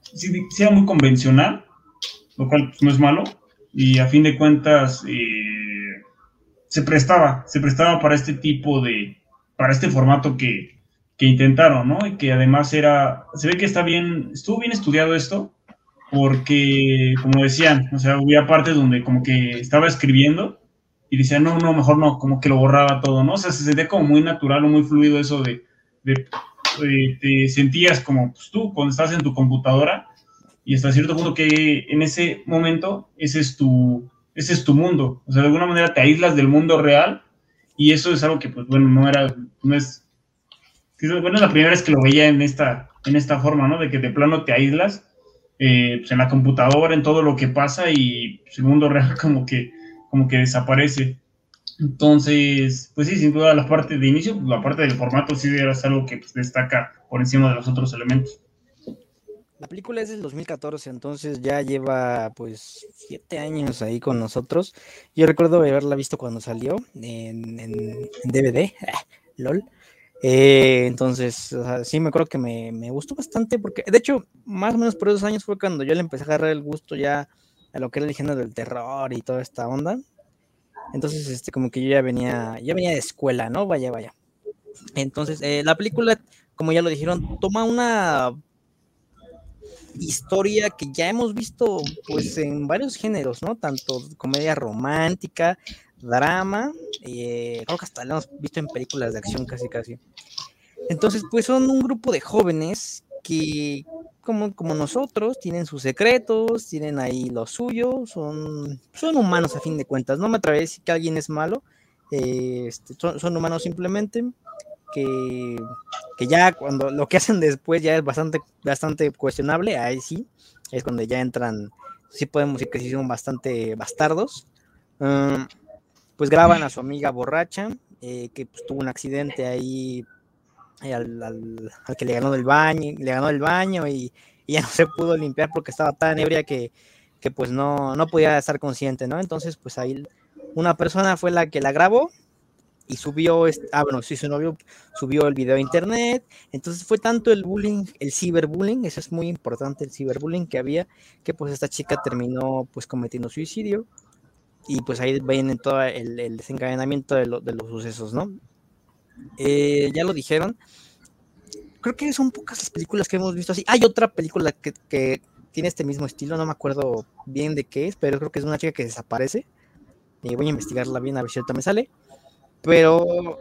sí, 0.02 0.32
era 0.58 0.70
muy 0.70 0.84
convencional, 0.84 1.64
lo 2.36 2.48
cual 2.48 2.68
pues, 2.68 2.82
no 2.82 2.90
es 2.90 2.98
malo, 2.98 3.24
y 3.72 3.98
a 3.98 4.06
fin 4.06 4.22
de 4.22 4.36
cuentas 4.36 5.04
eh, 5.08 6.02
se 6.68 6.82
prestaba, 6.82 7.44
se 7.46 7.60
prestaba 7.60 8.00
para 8.00 8.14
este 8.14 8.34
tipo 8.34 8.80
de, 8.80 9.18
para 9.56 9.72
este 9.72 9.88
formato 9.88 10.36
que, 10.36 10.78
que 11.16 11.26
intentaron, 11.26 11.88
¿no? 11.88 12.06
Y 12.06 12.16
que 12.16 12.32
además 12.32 12.72
era, 12.72 13.26
se 13.34 13.48
ve 13.48 13.56
que 13.56 13.64
está 13.64 13.82
bien, 13.82 14.30
estuvo 14.32 14.60
bien 14.60 14.72
estudiado 14.72 15.14
esto, 15.14 15.52
porque, 16.10 17.14
como 17.20 17.42
decían, 17.42 17.90
o 17.92 17.98
sea, 17.98 18.14
había 18.14 18.46
partes 18.46 18.76
donde 18.76 19.02
como 19.02 19.22
que 19.22 19.50
estaba 19.58 19.86
escribiendo 19.86 20.60
y 21.14 21.16
decía, 21.16 21.38
no, 21.38 21.58
no, 21.58 21.72
mejor 21.72 21.96
no, 21.96 22.18
como 22.18 22.40
que 22.40 22.48
lo 22.48 22.56
borraba 22.56 23.00
todo, 23.00 23.22
¿no? 23.22 23.34
O 23.34 23.36
sea, 23.36 23.52
se 23.52 23.62
sentía 23.62 23.86
como 23.86 24.04
muy 24.04 24.20
natural 24.20 24.64
o 24.64 24.68
muy 24.68 24.82
fluido 24.82 25.20
eso 25.20 25.42
de, 25.42 25.64
de, 26.02 26.26
te 27.20 27.48
sentías 27.48 28.00
como 28.00 28.32
pues, 28.32 28.50
tú 28.50 28.74
cuando 28.74 28.90
estás 28.90 29.12
en 29.12 29.20
tu 29.20 29.32
computadora 29.32 30.08
y 30.64 30.74
hasta 30.74 30.90
cierto 30.90 31.14
punto 31.14 31.32
que 31.32 31.86
en 31.88 32.02
ese 32.02 32.42
momento 32.46 33.10
ese 33.16 33.38
es 33.38 33.56
tu, 33.56 34.10
ese 34.34 34.54
es 34.54 34.64
tu 34.64 34.74
mundo, 34.74 35.22
o 35.24 35.32
sea, 35.32 35.42
de 35.42 35.48
alguna 35.48 35.66
manera 35.66 35.94
te 35.94 36.00
aíslas 36.00 36.34
del 36.34 36.48
mundo 36.48 36.82
real 36.82 37.22
y 37.76 37.92
eso 37.92 38.12
es 38.12 38.24
algo 38.24 38.40
que, 38.40 38.48
pues 38.48 38.66
bueno, 38.66 38.88
no 38.88 39.08
era, 39.08 39.36
no 39.62 39.74
es 39.76 40.04
bueno, 41.20 41.36
es 41.36 41.42
la 41.42 41.50
primera 41.50 41.70
vez 41.70 41.82
que 41.82 41.92
lo 41.92 42.02
veía 42.02 42.26
en 42.26 42.42
esta, 42.42 42.90
en 43.04 43.14
esta 43.14 43.38
forma, 43.38 43.68
¿no? 43.68 43.78
De 43.78 43.88
que 43.88 43.98
de 43.98 44.10
plano 44.10 44.44
te 44.44 44.52
aíslas 44.52 45.04
eh, 45.58 45.98
pues 46.00 46.10
en 46.10 46.18
la 46.18 46.28
computadora, 46.28 46.94
en 46.94 47.02
todo 47.02 47.22
lo 47.22 47.36
que 47.36 47.48
pasa 47.48 47.90
y 47.90 48.38
pues, 48.44 48.58
el 48.58 48.64
mundo 48.64 48.88
real 48.88 49.14
como 49.20 49.46
que, 49.46 49.70
como 50.14 50.28
que 50.28 50.36
desaparece. 50.36 51.18
Entonces, 51.80 52.92
pues 52.94 53.08
sí, 53.08 53.16
sin 53.16 53.32
duda 53.32 53.52
la 53.52 53.66
parte 53.66 53.98
de 53.98 54.06
inicio, 54.06 54.40
la 54.44 54.62
parte 54.62 54.82
del 54.82 54.92
formato 54.92 55.34
sí 55.34 55.48
es 55.52 55.84
algo 55.84 56.06
que 56.06 56.18
pues, 56.18 56.32
destaca 56.34 56.92
por 57.10 57.20
encima 57.20 57.48
de 57.48 57.56
los 57.56 57.66
otros 57.66 57.92
elementos. 57.94 58.40
La 59.58 59.66
película 59.66 60.02
es 60.02 60.10
del 60.10 60.22
2014, 60.22 60.88
entonces 60.90 61.42
ya 61.42 61.62
lleva 61.62 62.32
pues 62.36 62.86
siete 62.94 63.40
años 63.40 63.82
ahí 63.82 63.98
con 63.98 64.20
nosotros. 64.20 64.72
Yo 65.16 65.26
recuerdo 65.26 65.58
haberla 65.58 65.96
visto 65.96 66.16
cuando 66.16 66.40
salió 66.40 66.76
en, 66.94 67.58
en 67.58 68.08
DVD, 68.22 68.72
LOL. 69.38 69.64
Eh, 70.22 70.86
entonces, 70.86 71.56
sí, 71.82 71.98
me 71.98 72.10
acuerdo 72.10 72.28
que 72.28 72.38
me, 72.38 72.90
gustó 72.90 73.16
bastante 73.16 73.58
porque, 73.58 73.82
de 73.84 73.98
hecho, 73.98 74.26
más 74.44 74.76
o 74.76 74.78
menos 74.78 74.94
por 74.94 75.08
esos 75.08 75.24
años 75.24 75.44
fue 75.44 75.58
cuando 75.58 75.82
yo 75.82 75.92
le 75.92 76.00
empecé 76.00 76.22
a 76.22 76.26
agarrar 76.26 76.50
el 76.50 76.62
gusto 76.62 76.94
ya 76.94 77.28
a 77.74 77.78
lo 77.80 77.90
que 77.90 77.98
era 77.98 78.08
el 78.08 78.14
género 78.14 78.36
del 78.36 78.54
terror 78.54 79.12
y 79.12 79.20
toda 79.20 79.42
esta 79.42 79.68
onda. 79.68 79.98
Entonces, 80.92 81.28
este, 81.28 81.50
como 81.50 81.70
que 81.70 81.82
yo 81.82 81.90
ya 81.90 82.02
venía, 82.02 82.58
ya 82.62 82.74
venía 82.74 82.90
de 82.90 82.98
escuela, 82.98 83.50
¿no? 83.50 83.66
Vaya, 83.66 83.90
vaya. 83.90 84.14
Entonces, 84.94 85.40
eh, 85.42 85.62
la 85.64 85.76
película, 85.76 86.20
como 86.54 86.72
ya 86.72 86.82
lo 86.82 86.88
dijeron, 86.88 87.38
toma 87.40 87.64
una 87.64 88.32
historia 89.98 90.70
que 90.70 90.86
ya 90.92 91.08
hemos 91.08 91.34
visto 91.34 91.80
pues 92.08 92.36
en 92.38 92.66
varios 92.66 92.96
géneros, 92.96 93.42
¿no? 93.42 93.56
Tanto 93.56 94.02
comedia 94.16 94.54
romántica, 94.54 95.58
drama, 96.00 96.72
eh, 97.02 97.62
creo 97.66 97.78
que 97.78 97.84
hasta 97.84 98.04
lo 98.04 98.14
hemos 98.14 98.28
visto 98.40 98.60
en 98.60 98.66
películas 98.66 99.12
de 99.12 99.18
acción 99.18 99.46
casi 99.46 99.68
casi. 99.68 99.98
Entonces, 100.88 101.22
pues 101.30 101.46
son 101.46 101.70
un 101.70 101.80
grupo 101.80 102.12
de 102.12 102.20
jóvenes 102.20 103.03
que, 103.24 103.84
como, 104.20 104.54
como 104.54 104.74
nosotros, 104.74 105.40
tienen 105.40 105.66
sus 105.66 105.82
secretos, 105.82 106.68
tienen 106.68 107.00
ahí 107.00 107.30
lo 107.30 107.46
suyo, 107.46 108.04
son, 108.06 108.80
son 108.92 109.16
humanos 109.16 109.56
a 109.56 109.60
fin 109.60 109.76
de 109.76 109.86
cuentas. 109.86 110.20
No 110.20 110.28
me 110.28 110.36
atrevo 110.36 110.58
a 110.58 110.60
decir 110.60 110.84
que 110.84 110.92
alguien 110.92 111.16
es 111.16 111.28
malo, 111.28 111.64
eh, 112.12 112.66
este, 112.68 112.94
son, 112.94 113.36
humanos 113.36 113.64
simplemente, 113.64 114.22
que, 114.92 115.56
que, 116.16 116.26
ya 116.28 116.52
cuando 116.52 116.90
lo 116.90 117.08
que 117.08 117.16
hacen 117.16 117.40
después 117.40 117.82
ya 117.82 117.96
es 117.96 118.04
bastante, 118.04 118.38
bastante 118.62 119.10
cuestionable, 119.10 119.76
ahí 119.76 120.00
sí, 120.00 120.28
es 120.70 120.84
cuando 120.84 121.02
ya 121.02 121.20
entran, 121.20 121.70
sí 122.10 122.26
podemos 122.26 122.58
decir 122.58 122.70
que 122.70 122.78
sí 122.78 122.90
son 122.90 123.08
bastante 123.08 123.74
bastardos. 123.74 124.46
Um, 125.00 125.48
pues 126.16 126.30
graban 126.30 126.62
a 126.62 126.70
su 126.70 126.78
amiga 126.78 127.10
borracha, 127.10 127.70
eh, 128.00 128.28
que 128.28 128.46
pues, 128.46 128.64
tuvo 128.66 128.80
un 128.80 128.88
accidente 128.88 129.46
ahí 129.46 130.04
eh, 130.84 130.94
al, 130.94 131.72
que 131.98 132.04
le 132.04 132.14
ganó 132.14 132.34
el 132.34 132.44
baño, 132.44 132.94
le 132.98 133.10
ganó 133.10 133.28
el 133.28 133.40
baño 133.40 133.86
y, 133.86 134.12
ya 134.46 134.60
no 134.62 134.68
se 134.68 134.86
pudo 134.86 135.16
limpiar 135.16 135.48
porque 135.52 135.70
estaba 135.70 135.92
tan 135.92 136.18
ebria 136.18 136.42
que, 136.42 136.70
que 137.20 137.30
pues 137.30 137.50
no, 137.50 137.96
no 137.96 138.06
podía 138.06 138.38
estar 138.38 138.58
consciente, 138.58 139.08
¿no? 139.08 139.18
Entonces, 139.18 139.56
pues 139.56 139.78
ahí 139.78 140.06
una 140.54 140.76
persona 140.76 141.16
fue 141.16 141.30
la 141.30 141.48
que 141.48 141.60
la 141.60 141.72
grabó 141.72 142.10
y 142.86 142.96
subió, 142.96 143.46
ah, 143.72 143.82
bueno, 143.82 144.02
sí, 144.02 144.16
su 144.16 144.28
novio 144.28 144.58
subió 144.94 145.26
el 145.26 145.32
video 145.32 145.56
a 145.56 145.60
internet, 145.60 146.22
entonces 146.52 146.84
fue 146.84 146.98
tanto 146.98 147.32
el 147.32 147.42
bullying, 147.42 147.86
el 147.98 148.12
ciberbullying, 148.12 148.84
eso 148.84 149.00
es 149.00 149.10
muy 149.10 149.28
importante, 149.28 149.84
el 149.84 149.90
ciberbullying 149.90 150.46
que 150.46 150.58
había, 150.58 150.86
que 151.22 151.32
pues 151.32 151.52
esta 151.52 151.68
chica 151.68 152.02
terminó 152.04 152.68
pues 152.70 152.86
cometiendo 152.86 153.30
suicidio, 153.30 153.86
y 154.68 154.82
pues 154.82 155.00
ahí 155.00 155.18
viene 155.20 155.56
todo 155.56 155.82
el, 155.82 156.36
desencadenamiento 156.36 157.14
de, 157.14 157.22
de, 157.42 157.52
los 157.54 157.68
sucesos, 157.68 158.12
¿no? 158.12 158.30
Eh, 159.38 159.90
ya 159.94 160.04
lo 160.04 160.12
dijeron. 160.12 160.56
Creo 161.84 161.96
que 161.96 162.14
son 162.14 162.30
pocas 162.30 162.56
las 162.60 162.70
películas 162.70 163.08
que 163.08 163.16
hemos 163.16 163.34
visto 163.34 163.52
así. 163.52 163.62
Hay 163.66 163.84
otra 163.84 164.08
película 164.08 164.52
que, 164.52 165.20
tiene 165.52 165.68
este 165.68 165.84
mismo 165.84 166.06
estilo, 166.06 166.38
no 166.38 166.46
me 166.46 166.52
acuerdo 166.52 167.04
bien 167.26 167.54
de 167.54 167.64
qué 167.64 167.86
es, 167.86 167.94
pero 167.94 168.18
creo 168.18 168.32
que 168.32 168.38
es 168.38 168.44
una 168.46 168.56
chica 168.56 168.72
que 168.72 168.84
desaparece. 168.84 169.46
Y 170.22 170.34
voy 170.34 170.46
a 170.46 170.48
investigarla 170.48 170.98
bien 170.98 171.18
a 171.18 171.20
ver 171.20 171.30
si 171.30 171.40
ahorita 171.40 171.52
me 171.52 171.60
sale. 171.60 171.90
Pero 172.62 173.38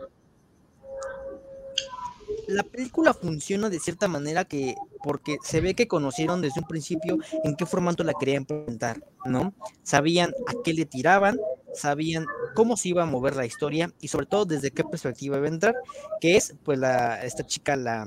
la 2.48 2.64
película 2.64 3.14
funciona 3.14 3.70
de 3.70 3.80
cierta 3.80 4.10
manera 4.10 4.44
que 4.44 4.76
porque 5.02 5.38
se 5.42 5.62
ve 5.62 5.74
que 5.74 5.88
conocieron 5.88 6.42
desde 6.42 6.60
un 6.60 6.68
principio 6.68 7.20
en 7.46 7.56
qué 7.56 7.66
formato 7.66 8.04
la 8.04 8.14
querían 8.14 8.44
presentar, 8.44 9.02
¿no? 9.24 9.54
Sabían 9.84 10.34
a 10.48 10.54
qué 10.66 10.74
le 10.74 10.84
tiraban, 10.84 11.40
sabían 11.74 12.26
cómo 12.56 12.78
se 12.78 12.90
iba 12.90 13.04
a 13.04 13.08
mover 13.08 13.36
la 13.36 13.46
historia 13.46 13.92
y 14.00 14.08
sobre 14.08 14.26
todo 14.26 14.46
desde 14.46 14.72
qué 14.72 14.84
perspectiva 14.84 15.38
iba 15.38 15.48
a 15.48 15.50
entrar, 15.50 15.76
que 16.20 16.38
es 16.38 16.56
pues 16.64 16.80
la 16.80 17.24
esta 17.24 17.46
chica 17.46 17.76
la 17.76 18.06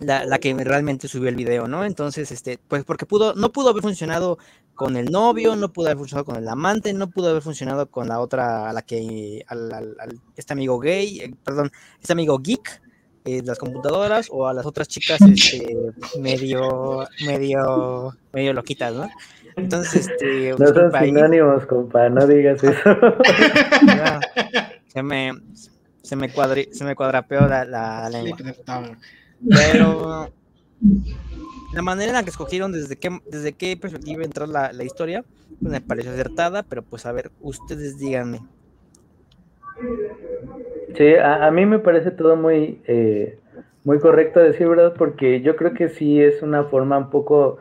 la, 0.00 0.38
que 0.38 0.54
realmente 0.54 1.08
subió 1.08 1.28
el 1.28 1.36
video, 1.36 1.68
¿no? 1.68 1.84
Entonces, 1.84 2.32
este, 2.32 2.58
pues 2.68 2.84
porque 2.84 3.06
pudo, 3.06 3.34
no 3.34 3.52
pudo 3.52 3.70
haber 3.70 3.82
funcionado 3.82 4.38
con 4.74 4.96
el 4.96 5.10
novio, 5.10 5.56
no 5.56 5.72
pudo 5.72 5.86
haber 5.86 5.98
funcionado 5.98 6.24
con 6.24 6.36
el 6.36 6.48
amante, 6.48 6.92
no 6.92 7.10
pudo 7.10 7.30
haber 7.30 7.42
funcionado 7.42 7.90
con 7.90 8.08
la 8.08 8.20
otra, 8.20 8.68
a 8.68 8.72
la 8.72 8.82
que, 8.82 9.44
al, 9.46 10.20
este 10.36 10.52
amigo 10.52 10.78
gay, 10.78 11.20
eh, 11.20 11.34
perdón, 11.44 11.70
este 12.00 12.12
amigo 12.12 12.38
geek, 12.38 12.82
eh, 13.24 13.42
las 13.44 13.58
computadoras 13.58 14.28
o 14.30 14.46
a 14.46 14.52
las 14.52 14.66
otras 14.66 14.86
chicas 14.88 15.20
este, 15.22 15.92
medio, 16.20 17.06
medio, 17.24 18.16
medio 18.32 18.52
loquitas, 18.52 18.92
¿no? 18.92 19.08
Entonces, 19.56 20.08
este. 20.08 20.54
No 20.58 20.66
son 20.66 20.92
sinónimos, 20.92 21.66
compa, 21.66 22.08
no 22.08 22.26
digas 22.26 22.62
eso. 22.62 22.90
se 24.88 25.02
me, 25.02 25.32
se 26.02 26.16
me, 26.16 26.32
cuadri, 26.32 26.68
se 26.72 26.84
me 26.84 26.94
cuadrapeó 26.94 27.46
la, 27.46 27.64
la, 27.64 28.08
lengua. 28.10 28.36
Pero 29.48 30.28
la 31.72 31.82
manera 31.82 32.08
en 32.08 32.14
la 32.14 32.22
que 32.24 32.30
escogieron 32.30 32.72
desde 32.72 32.96
qué, 32.96 33.10
desde 33.30 33.52
qué 33.52 33.76
perspectiva 33.76 34.24
entrar 34.24 34.48
la, 34.48 34.72
la 34.72 34.84
historia, 34.84 35.24
pues 35.60 35.72
me 35.72 35.80
pareció 35.80 36.12
acertada, 36.12 36.62
pero 36.62 36.82
pues 36.82 37.06
a 37.06 37.12
ver, 37.12 37.30
ustedes 37.40 37.98
díganme. 37.98 38.40
Sí, 40.96 41.14
a, 41.14 41.46
a 41.46 41.50
mí 41.50 41.66
me 41.66 41.78
parece 41.78 42.10
todo 42.10 42.36
muy, 42.36 42.80
eh, 42.86 43.38
muy 43.84 43.98
correcto 43.98 44.40
decir 44.40 44.68
verdad, 44.68 44.94
porque 44.96 45.42
yo 45.42 45.56
creo 45.56 45.74
que 45.74 45.88
sí 45.88 46.20
es 46.20 46.42
una 46.42 46.64
forma 46.64 46.98
un 46.98 47.10
poco 47.10 47.58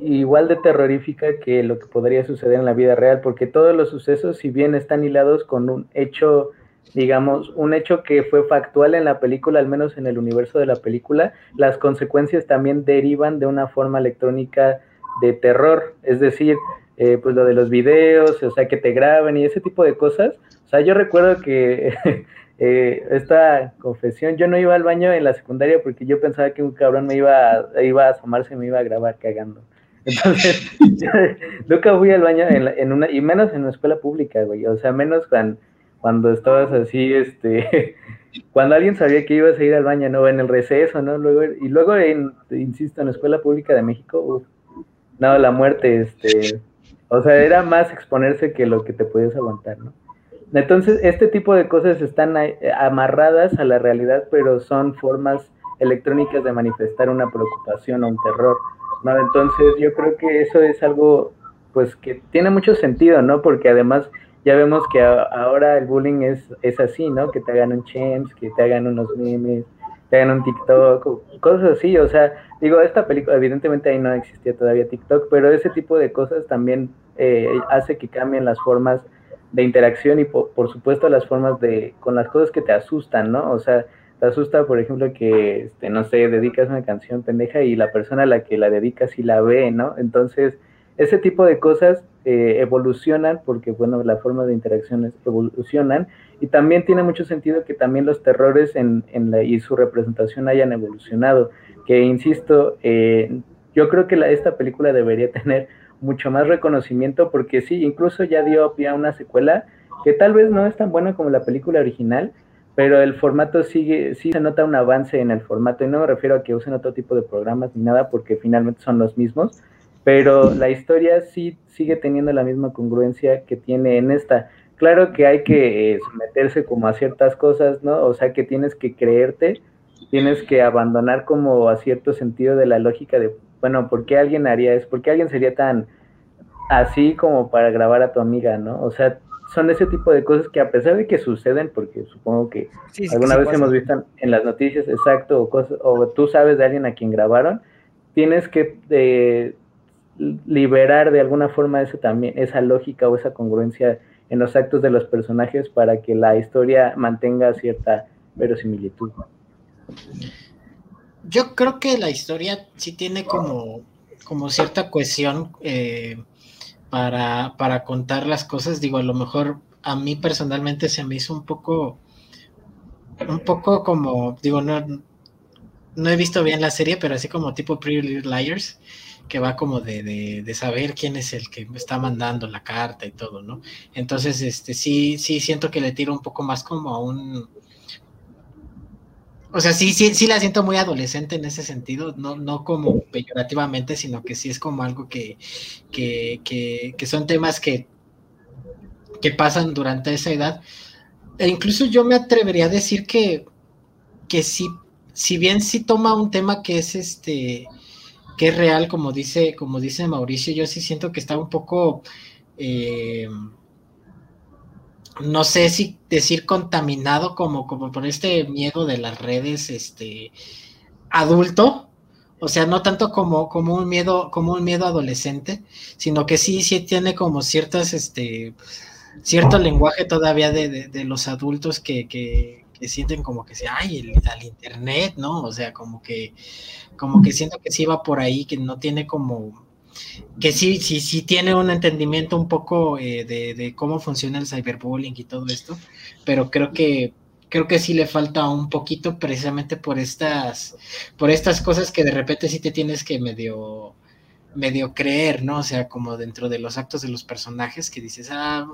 igual 0.00 0.48
de 0.48 0.56
terrorífica 0.56 1.38
que 1.38 1.62
lo 1.62 1.78
que 1.78 1.86
podría 1.86 2.24
suceder 2.24 2.58
en 2.58 2.64
la 2.64 2.74
vida 2.74 2.94
real, 2.94 3.20
porque 3.20 3.46
todos 3.46 3.74
los 3.74 3.90
sucesos, 3.90 4.38
si 4.38 4.50
bien 4.50 4.74
están 4.74 5.04
hilados 5.04 5.44
con 5.44 5.68
un 5.70 5.86
hecho, 5.94 6.50
digamos, 6.94 7.50
un 7.56 7.74
hecho 7.74 8.02
que 8.02 8.22
fue 8.24 8.44
factual 8.44 8.94
en 8.94 9.04
la 9.04 9.20
película, 9.20 9.60
al 9.60 9.68
menos 9.68 9.96
en 9.98 10.06
el 10.06 10.18
universo 10.18 10.58
de 10.58 10.66
la 10.66 10.76
película, 10.76 11.34
las 11.56 11.78
consecuencias 11.78 12.46
también 12.46 12.84
derivan 12.84 13.38
de 13.38 13.46
una 13.46 13.68
forma 13.68 13.98
electrónica 13.98 14.80
de 15.20 15.32
terror, 15.32 15.94
es 16.02 16.20
decir, 16.20 16.56
eh, 16.96 17.16
pues 17.16 17.34
lo 17.34 17.44
de 17.44 17.54
los 17.54 17.70
videos, 17.70 18.42
o 18.42 18.50
sea, 18.50 18.68
que 18.68 18.76
te 18.76 18.92
graben 18.92 19.36
y 19.36 19.44
ese 19.44 19.60
tipo 19.60 19.84
de 19.84 19.94
cosas. 19.94 20.34
O 20.66 20.68
sea, 20.68 20.82
yo 20.82 20.92
recuerdo 20.92 21.40
que 21.40 21.94
eh, 22.58 23.06
esta 23.10 23.72
confesión, 23.80 24.36
yo 24.36 24.46
no 24.46 24.58
iba 24.58 24.74
al 24.74 24.82
baño 24.82 25.12
en 25.12 25.24
la 25.24 25.32
secundaria 25.32 25.82
porque 25.82 26.04
yo 26.04 26.20
pensaba 26.20 26.50
que 26.50 26.62
un 26.62 26.72
cabrón 26.72 27.06
me 27.06 27.16
iba 27.16 27.52
a, 27.52 27.82
iba 27.82 28.06
a 28.06 28.10
asomarse 28.10 28.52
y 28.52 28.58
me 28.58 28.66
iba 28.66 28.78
a 28.78 28.82
grabar 28.82 29.16
cagando. 29.18 29.62
Entonces, 30.04 30.70
nunca 31.68 31.96
fui 31.98 32.10
al 32.10 32.22
baño 32.22 32.44
en, 32.48 32.92
una, 32.92 33.10
y 33.10 33.20
menos 33.20 33.52
en 33.52 33.62
una 33.62 33.70
escuela 33.70 33.96
pública, 33.96 34.42
güey. 34.44 34.66
O 34.66 34.76
sea, 34.78 34.92
menos 34.92 35.26
cuando, 36.00 36.32
estabas 36.32 36.72
así, 36.72 37.12
este, 37.12 37.96
cuando 38.52 38.74
alguien 38.74 38.96
sabía 38.96 39.24
que 39.26 39.34
ibas 39.34 39.58
a 39.58 39.64
ir 39.64 39.74
al 39.74 39.84
baño, 39.84 40.08
¿no? 40.08 40.26
En 40.28 40.40
el 40.40 40.48
receso, 40.48 41.02
¿no? 41.02 41.18
Luego, 41.18 41.44
y 41.44 41.68
luego, 41.68 41.94
insisto, 42.50 43.00
en 43.00 43.06
la 43.06 43.12
escuela 43.12 43.40
pública 43.40 43.74
de 43.74 43.82
México, 43.82 44.20
uf, 44.20 44.44
no, 45.18 45.36
la 45.38 45.50
muerte, 45.50 46.00
este, 46.00 46.60
o 47.08 47.22
sea, 47.22 47.36
era 47.36 47.62
más 47.62 47.92
exponerse 47.92 48.52
que 48.52 48.66
lo 48.66 48.84
que 48.84 48.92
te 48.92 49.04
podías 49.04 49.36
aguantar, 49.36 49.78
¿no? 49.78 49.92
Entonces, 50.52 50.98
este 51.02 51.28
tipo 51.28 51.54
de 51.54 51.68
cosas 51.68 52.00
están 52.02 52.36
eh, 52.36 52.58
amarradas 52.76 53.56
a 53.58 53.64
la 53.64 53.78
realidad, 53.78 54.24
pero 54.30 54.58
son 54.58 54.94
formas 54.94 55.48
electrónicas 55.78 56.42
de 56.42 56.52
manifestar 56.52 57.08
una 57.08 57.30
preocupación 57.30 58.02
o 58.02 58.08
un 58.08 58.16
terror, 58.24 58.56
¿no? 59.02 59.18
Entonces, 59.18 59.74
yo 59.78 59.92
creo 59.94 60.16
que 60.16 60.42
eso 60.42 60.60
es 60.60 60.82
algo, 60.82 61.32
pues, 61.72 61.96
que 61.96 62.20
tiene 62.30 62.50
mucho 62.50 62.74
sentido, 62.74 63.22
¿no? 63.22 63.42
Porque 63.42 63.68
además 63.68 64.10
ya 64.44 64.56
vemos 64.56 64.82
que 64.92 65.02
ahora 65.02 65.76
el 65.76 65.86
bullying 65.86 66.22
es, 66.22 66.48
es 66.62 66.80
así, 66.80 67.10
¿no? 67.10 67.30
Que 67.30 67.40
te 67.40 67.52
hagan 67.52 67.72
un 67.72 67.84
chems, 67.84 68.34
que 68.34 68.50
te 68.50 68.62
hagan 68.62 68.86
unos 68.86 69.14
memes, 69.16 69.64
te 70.08 70.16
hagan 70.16 70.38
un 70.38 70.44
TikTok, 70.44 71.40
cosas 71.40 71.78
así, 71.78 71.96
o 71.96 72.08
sea, 72.08 72.32
digo, 72.60 72.80
esta 72.80 73.06
película, 73.06 73.36
evidentemente 73.36 73.90
ahí 73.90 73.98
no 73.98 74.12
existía 74.12 74.56
todavía 74.56 74.88
TikTok, 74.88 75.28
pero 75.30 75.50
ese 75.52 75.70
tipo 75.70 75.98
de 75.98 76.12
cosas 76.12 76.46
también 76.46 76.90
eh, 77.16 77.48
hace 77.68 77.96
que 77.96 78.08
cambien 78.08 78.44
las 78.44 78.58
formas 78.60 79.02
de 79.52 79.62
interacción 79.62 80.18
y 80.18 80.24
por, 80.24 80.50
por, 80.50 80.70
supuesto 80.70 81.08
las 81.08 81.26
formas 81.26 81.60
de, 81.60 81.94
con 82.00 82.14
las 82.14 82.28
cosas 82.28 82.50
que 82.50 82.62
te 82.62 82.72
asustan, 82.72 83.30
¿no? 83.30 83.52
O 83.52 83.58
sea, 83.58 83.86
te 84.20 84.26
asusta, 84.26 84.66
por 84.66 84.78
ejemplo, 84.78 85.12
que, 85.14 85.62
este, 85.62 85.88
no 85.88 86.04
sé, 86.04 86.28
dedicas 86.28 86.68
una 86.68 86.84
canción 86.84 87.22
pendeja 87.22 87.62
y 87.62 87.74
la 87.74 87.90
persona 87.90 88.24
a 88.24 88.26
la 88.26 88.44
que 88.44 88.58
la 88.58 88.68
dedicas 88.68 89.12
sí 89.12 89.22
la 89.22 89.40
ve, 89.40 89.70
¿no? 89.70 89.94
Entonces, 89.96 90.58
ese 90.98 91.16
tipo 91.16 91.46
de 91.46 91.58
cosas 91.58 92.04
eh, 92.26 92.58
evolucionan 92.60 93.40
porque, 93.46 93.70
bueno, 93.70 94.04
las 94.04 94.20
formas 94.20 94.46
de 94.46 94.52
interacciones 94.52 95.14
evolucionan 95.24 96.08
y 96.38 96.48
también 96.48 96.84
tiene 96.84 97.02
mucho 97.02 97.24
sentido 97.24 97.64
que 97.64 97.72
también 97.72 98.04
los 98.04 98.22
terrores 98.22 98.74
la, 98.74 99.42
y 99.42 99.58
su 99.60 99.74
representación 99.74 100.48
hayan 100.48 100.72
evolucionado, 100.74 101.50
que, 101.86 102.02
insisto, 102.02 102.76
eh, 102.82 103.40
yo 103.74 103.88
creo 103.88 104.06
que 104.06 104.16
la, 104.16 104.28
esta 104.28 104.58
película 104.58 104.92
debería 104.92 105.30
tener 105.32 105.68
mucho 106.02 106.30
más 106.30 106.46
reconocimiento 106.46 107.30
porque 107.30 107.62
sí, 107.62 107.82
incluso 107.82 108.24
ya 108.24 108.42
dio 108.42 108.74
pie 108.74 108.88
a 108.88 108.94
una 108.94 109.14
secuela 109.14 109.64
que 110.04 110.12
tal 110.12 110.34
vez 110.34 110.50
no 110.50 110.66
es 110.66 110.76
tan 110.76 110.92
buena 110.92 111.14
como 111.14 111.30
la 111.30 111.44
película 111.44 111.80
original, 111.80 112.32
pero 112.80 113.02
el 113.02 113.12
formato 113.12 113.62
sigue, 113.62 114.14
sí 114.14 114.32
se 114.32 114.40
nota 114.40 114.64
un 114.64 114.74
avance 114.74 115.20
en 115.20 115.30
el 115.30 115.42
formato, 115.42 115.84
y 115.84 115.86
no 115.86 116.00
me 116.00 116.06
refiero 116.06 116.36
a 116.36 116.42
que 116.42 116.54
usen 116.54 116.72
otro 116.72 116.94
tipo 116.94 117.14
de 117.14 117.20
programas 117.20 117.76
ni 117.76 117.84
nada, 117.84 118.08
porque 118.08 118.36
finalmente 118.36 118.80
son 118.80 118.98
los 118.98 119.18
mismos, 119.18 119.62
pero 120.02 120.54
la 120.54 120.70
historia 120.70 121.20
sí 121.20 121.58
sigue 121.66 121.96
teniendo 121.96 122.32
la 122.32 122.42
misma 122.42 122.72
congruencia 122.72 123.44
que 123.44 123.56
tiene 123.56 123.98
en 123.98 124.10
esta. 124.10 124.48
Claro 124.76 125.12
que 125.12 125.26
hay 125.26 125.44
que 125.44 125.92
eh, 125.92 125.98
someterse 126.10 126.64
como 126.64 126.86
a 126.86 126.94
ciertas 126.94 127.36
cosas, 127.36 127.82
¿no? 127.82 128.02
O 128.02 128.14
sea 128.14 128.32
que 128.32 128.44
tienes 128.44 128.74
que 128.74 128.94
creerte, 128.94 129.60
tienes 130.10 130.42
que 130.44 130.62
abandonar 130.62 131.26
como 131.26 131.68
a 131.68 131.76
cierto 131.76 132.14
sentido 132.14 132.56
de 132.56 132.64
la 132.64 132.78
lógica 132.78 133.18
de, 133.18 133.36
bueno, 133.60 133.90
¿por 133.90 134.06
qué 134.06 134.16
alguien 134.16 134.46
haría 134.46 134.72
eso? 134.72 134.88
¿Por 134.88 135.02
qué 135.02 135.10
alguien 135.10 135.28
sería 135.28 135.54
tan 135.54 135.86
así 136.70 137.14
como 137.14 137.50
para 137.50 137.70
grabar 137.72 138.00
a 138.00 138.14
tu 138.14 138.20
amiga, 138.20 138.56
¿no? 138.56 138.82
O 138.82 138.90
sea, 138.90 139.18
son 139.54 139.70
ese 139.70 139.86
tipo 139.86 140.12
de 140.12 140.22
cosas 140.24 140.48
que 140.48 140.60
a 140.60 140.70
pesar 140.70 140.96
de 140.96 141.06
que 141.06 141.18
suceden, 141.18 141.70
porque 141.74 142.04
supongo 142.04 142.50
que 142.50 142.70
sí, 142.92 143.08
sí, 143.08 143.14
alguna 143.14 143.34
que 143.34 143.40
vez 143.40 143.46
pasa. 143.46 143.56
hemos 143.56 143.72
visto 143.72 144.04
en 144.18 144.30
las 144.30 144.44
noticias, 144.44 144.86
exacto, 144.88 145.42
o, 145.42 145.50
cosas, 145.50 145.78
o 145.82 146.08
tú 146.08 146.28
sabes 146.28 146.58
de 146.58 146.64
alguien 146.64 146.86
a 146.86 146.94
quien 146.94 147.10
grabaron, 147.10 147.60
tienes 148.14 148.48
que 148.48 148.78
eh, 148.90 149.54
liberar 150.46 151.10
de 151.10 151.20
alguna 151.20 151.48
forma 151.48 151.82
eso 151.82 151.98
también, 151.98 152.34
esa 152.36 152.60
lógica 152.60 153.08
o 153.08 153.16
esa 153.16 153.34
congruencia 153.34 153.98
en 154.28 154.38
los 154.38 154.54
actos 154.54 154.82
de 154.82 154.90
los 154.90 155.04
personajes 155.04 155.68
para 155.68 156.00
que 156.00 156.14
la 156.14 156.36
historia 156.36 156.94
mantenga 156.96 157.52
cierta 157.54 158.06
verosimilitud. 158.36 159.10
Yo 161.28 161.54
creo 161.56 161.80
que 161.80 161.98
la 161.98 162.10
historia 162.10 162.66
sí 162.76 162.92
tiene 162.92 163.24
como, 163.24 163.80
como 164.24 164.48
cierta 164.48 164.90
cohesión 164.90 165.50
eh, 165.60 166.22
para, 166.90 167.54
para 167.56 167.84
contar 167.84 168.26
las 168.26 168.44
cosas. 168.44 168.80
Digo, 168.80 168.98
a 168.98 169.02
lo 169.02 169.14
mejor 169.14 169.60
a 169.82 169.96
mí 169.96 170.16
personalmente 170.16 170.88
se 170.88 171.04
me 171.04 171.16
hizo 171.16 171.32
un 171.32 171.44
poco, 171.44 171.98
un 173.26 173.40
poco 173.40 173.82
como, 173.82 174.36
digo, 174.42 174.60
no, 174.60 174.84
no 175.96 176.10
he 176.10 176.16
visto 176.16 176.42
bien 176.42 176.60
la 176.60 176.70
serie, 176.70 176.96
pero 176.96 177.14
así 177.14 177.28
como 177.28 177.54
tipo 177.54 177.80
Pretty 177.80 178.06
Little 178.06 178.42
Liars, 178.42 178.78
que 179.28 179.38
va 179.38 179.56
como 179.56 179.80
de, 179.80 180.02
de, 180.02 180.42
de, 180.42 180.54
saber 180.54 180.94
quién 180.94 181.16
es 181.16 181.32
el 181.32 181.48
que 181.50 181.66
está 181.74 181.98
mandando 181.98 182.48
la 182.48 182.64
carta 182.64 183.06
y 183.06 183.12
todo, 183.12 183.42
¿no? 183.42 183.62
Entonces, 183.94 184.42
este, 184.42 184.74
sí, 184.74 185.18
sí 185.18 185.40
siento 185.40 185.70
que 185.70 185.80
le 185.80 185.92
tiro 185.92 186.12
un 186.12 186.20
poco 186.20 186.42
más 186.42 186.64
como 186.64 186.94
a 186.94 186.98
un... 186.98 187.48
O 189.52 189.60
sea, 189.60 189.72
sí, 189.72 189.92
sí, 189.92 190.14
sí 190.14 190.26
la 190.26 190.38
siento 190.38 190.62
muy 190.62 190.76
adolescente 190.76 191.36
en 191.36 191.44
ese 191.44 191.62
sentido, 191.62 192.14
no, 192.16 192.36
no 192.36 192.64
como 192.64 193.00
peyorativamente, 193.02 193.96
sino 193.96 194.22
que 194.22 194.36
sí 194.36 194.48
es 194.48 194.60
como 194.60 194.82
algo 194.84 195.08
que, 195.08 195.38
que, 195.90 196.40
que, 196.96 197.06
son 197.06 197.26
temas 197.26 197.58
que, 197.58 197.88
que 199.20 199.32
pasan 199.32 199.74
durante 199.74 200.14
esa 200.14 200.30
edad. 200.30 200.60
E 201.38 201.48
incluso 201.48 201.86
yo 201.86 202.04
me 202.04 202.14
atrevería 202.14 202.66
a 202.66 202.68
decir 202.68 203.06
que, 203.06 203.44
que 204.28 204.42
sí, 204.44 204.68
si 205.12 205.36
bien 205.36 205.60
sí 205.60 205.80
toma 205.80 206.14
un 206.14 206.30
tema 206.30 206.62
que 206.62 206.78
es 206.78 206.94
este 206.94 207.66
que 208.40 208.48
es 208.48 208.56
real, 208.56 208.88
como 208.88 209.12
dice, 209.12 209.54
como 209.54 209.80
dice 209.80 210.08
Mauricio, 210.08 210.54
yo 210.54 210.66
sí 210.66 210.80
siento 210.80 211.12
que 211.12 211.20
está 211.20 211.36
un 211.36 211.50
poco, 211.50 212.02
eh, 212.56 213.28
no 215.18 215.44
sé 215.44 215.68
si 215.70 215.98
decir 216.08 216.46
contaminado, 216.46 217.34
como, 217.34 217.66
como 217.66 217.92
por 217.92 218.06
este 218.06 218.44
miedo 218.44 218.86
de 218.86 218.98
las 218.98 219.20
redes, 219.20 219.70
este, 219.70 220.32
adulto, 221.10 221.88
o 222.40 222.48
sea, 222.48 222.66
no 222.66 222.82
tanto 222.82 223.10
como, 223.10 223.48
como 223.48 223.74
un 223.74 223.88
miedo, 223.88 224.30
como 224.30 224.54
un 224.54 224.64
miedo 224.64 224.86
adolescente, 224.86 225.62
sino 225.96 226.24
que 226.26 226.38
sí, 226.38 226.62
sí 226.62 226.80
tiene 226.80 227.14
como 227.14 227.42
ciertas, 227.42 227.92
este, 227.92 228.54
cierto 229.22 229.58
lenguaje 229.58 230.04
todavía 230.06 230.50
de, 230.50 230.88
de, 230.88 231.04
los 231.04 231.28
adultos 231.28 231.80
que, 231.80 232.08
que, 232.08 232.64
que, 232.78 232.88
sienten 232.88 233.22
como 233.22 233.44
que 233.44 233.54
se, 233.54 233.68
ay, 233.68 233.98
el, 233.98 234.22
al 234.28 234.42
internet, 234.42 235.14
¿no? 235.18 235.42
O 235.42 235.52
sea, 235.52 235.72
como 235.74 236.02
que, 236.02 236.32
como 236.96 237.20
que 237.22 237.32
siento 237.32 237.58
que 237.58 237.70
sí 237.70 237.84
va 237.84 238.02
por 238.02 238.20
ahí, 238.20 238.46
que 238.46 238.56
no 238.56 238.78
tiene 238.78 239.06
como, 239.06 239.66
que 240.40 240.52
sí, 240.52 240.78
sí, 240.80 241.00
sí 241.00 241.22
tiene 241.22 241.54
un 241.54 241.70
entendimiento 241.70 242.36
un 242.36 242.48
poco 242.48 242.98
eh, 242.98 243.24
de, 243.24 243.54
de, 243.54 243.74
cómo 243.74 244.00
funciona 244.00 244.38
el 244.38 244.46
cyberbullying 244.46 245.14
y 245.16 245.24
todo 245.24 245.46
esto, 245.46 245.78
pero 246.24 246.50
creo 246.50 246.72
que 246.72 247.12
creo 247.50 247.66
que 247.66 247.78
sí 247.78 247.92
le 247.92 248.06
falta 248.06 248.48
un 248.48 248.70
poquito 248.70 249.18
precisamente 249.18 249.76
por 249.76 249.98
estas, 249.98 250.76
por 251.18 251.30
estas 251.30 251.60
cosas 251.60 251.92
que 251.92 252.04
de 252.04 252.12
repente 252.12 252.48
sí 252.48 252.60
te 252.60 252.70
tienes 252.70 253.04
que 253.04 253.18
medio, 253.20 253.94
medio 254.54 254.94
creer, 254.94 255.44
¿no? 255.44 255.58
O 255.58 255.62
sea, 255.62 255.88
como 255.88 256.16
dentro 256.16 256.48
de 256.48 256.58
los 256.58 256.78
actos 256.78 257.02
de 257.02 257.08
los 257.08 257.24
personajes 257.24 257.90
que 257.90 258.00
dices, 258.00 258.28
ah, 258.32 258.66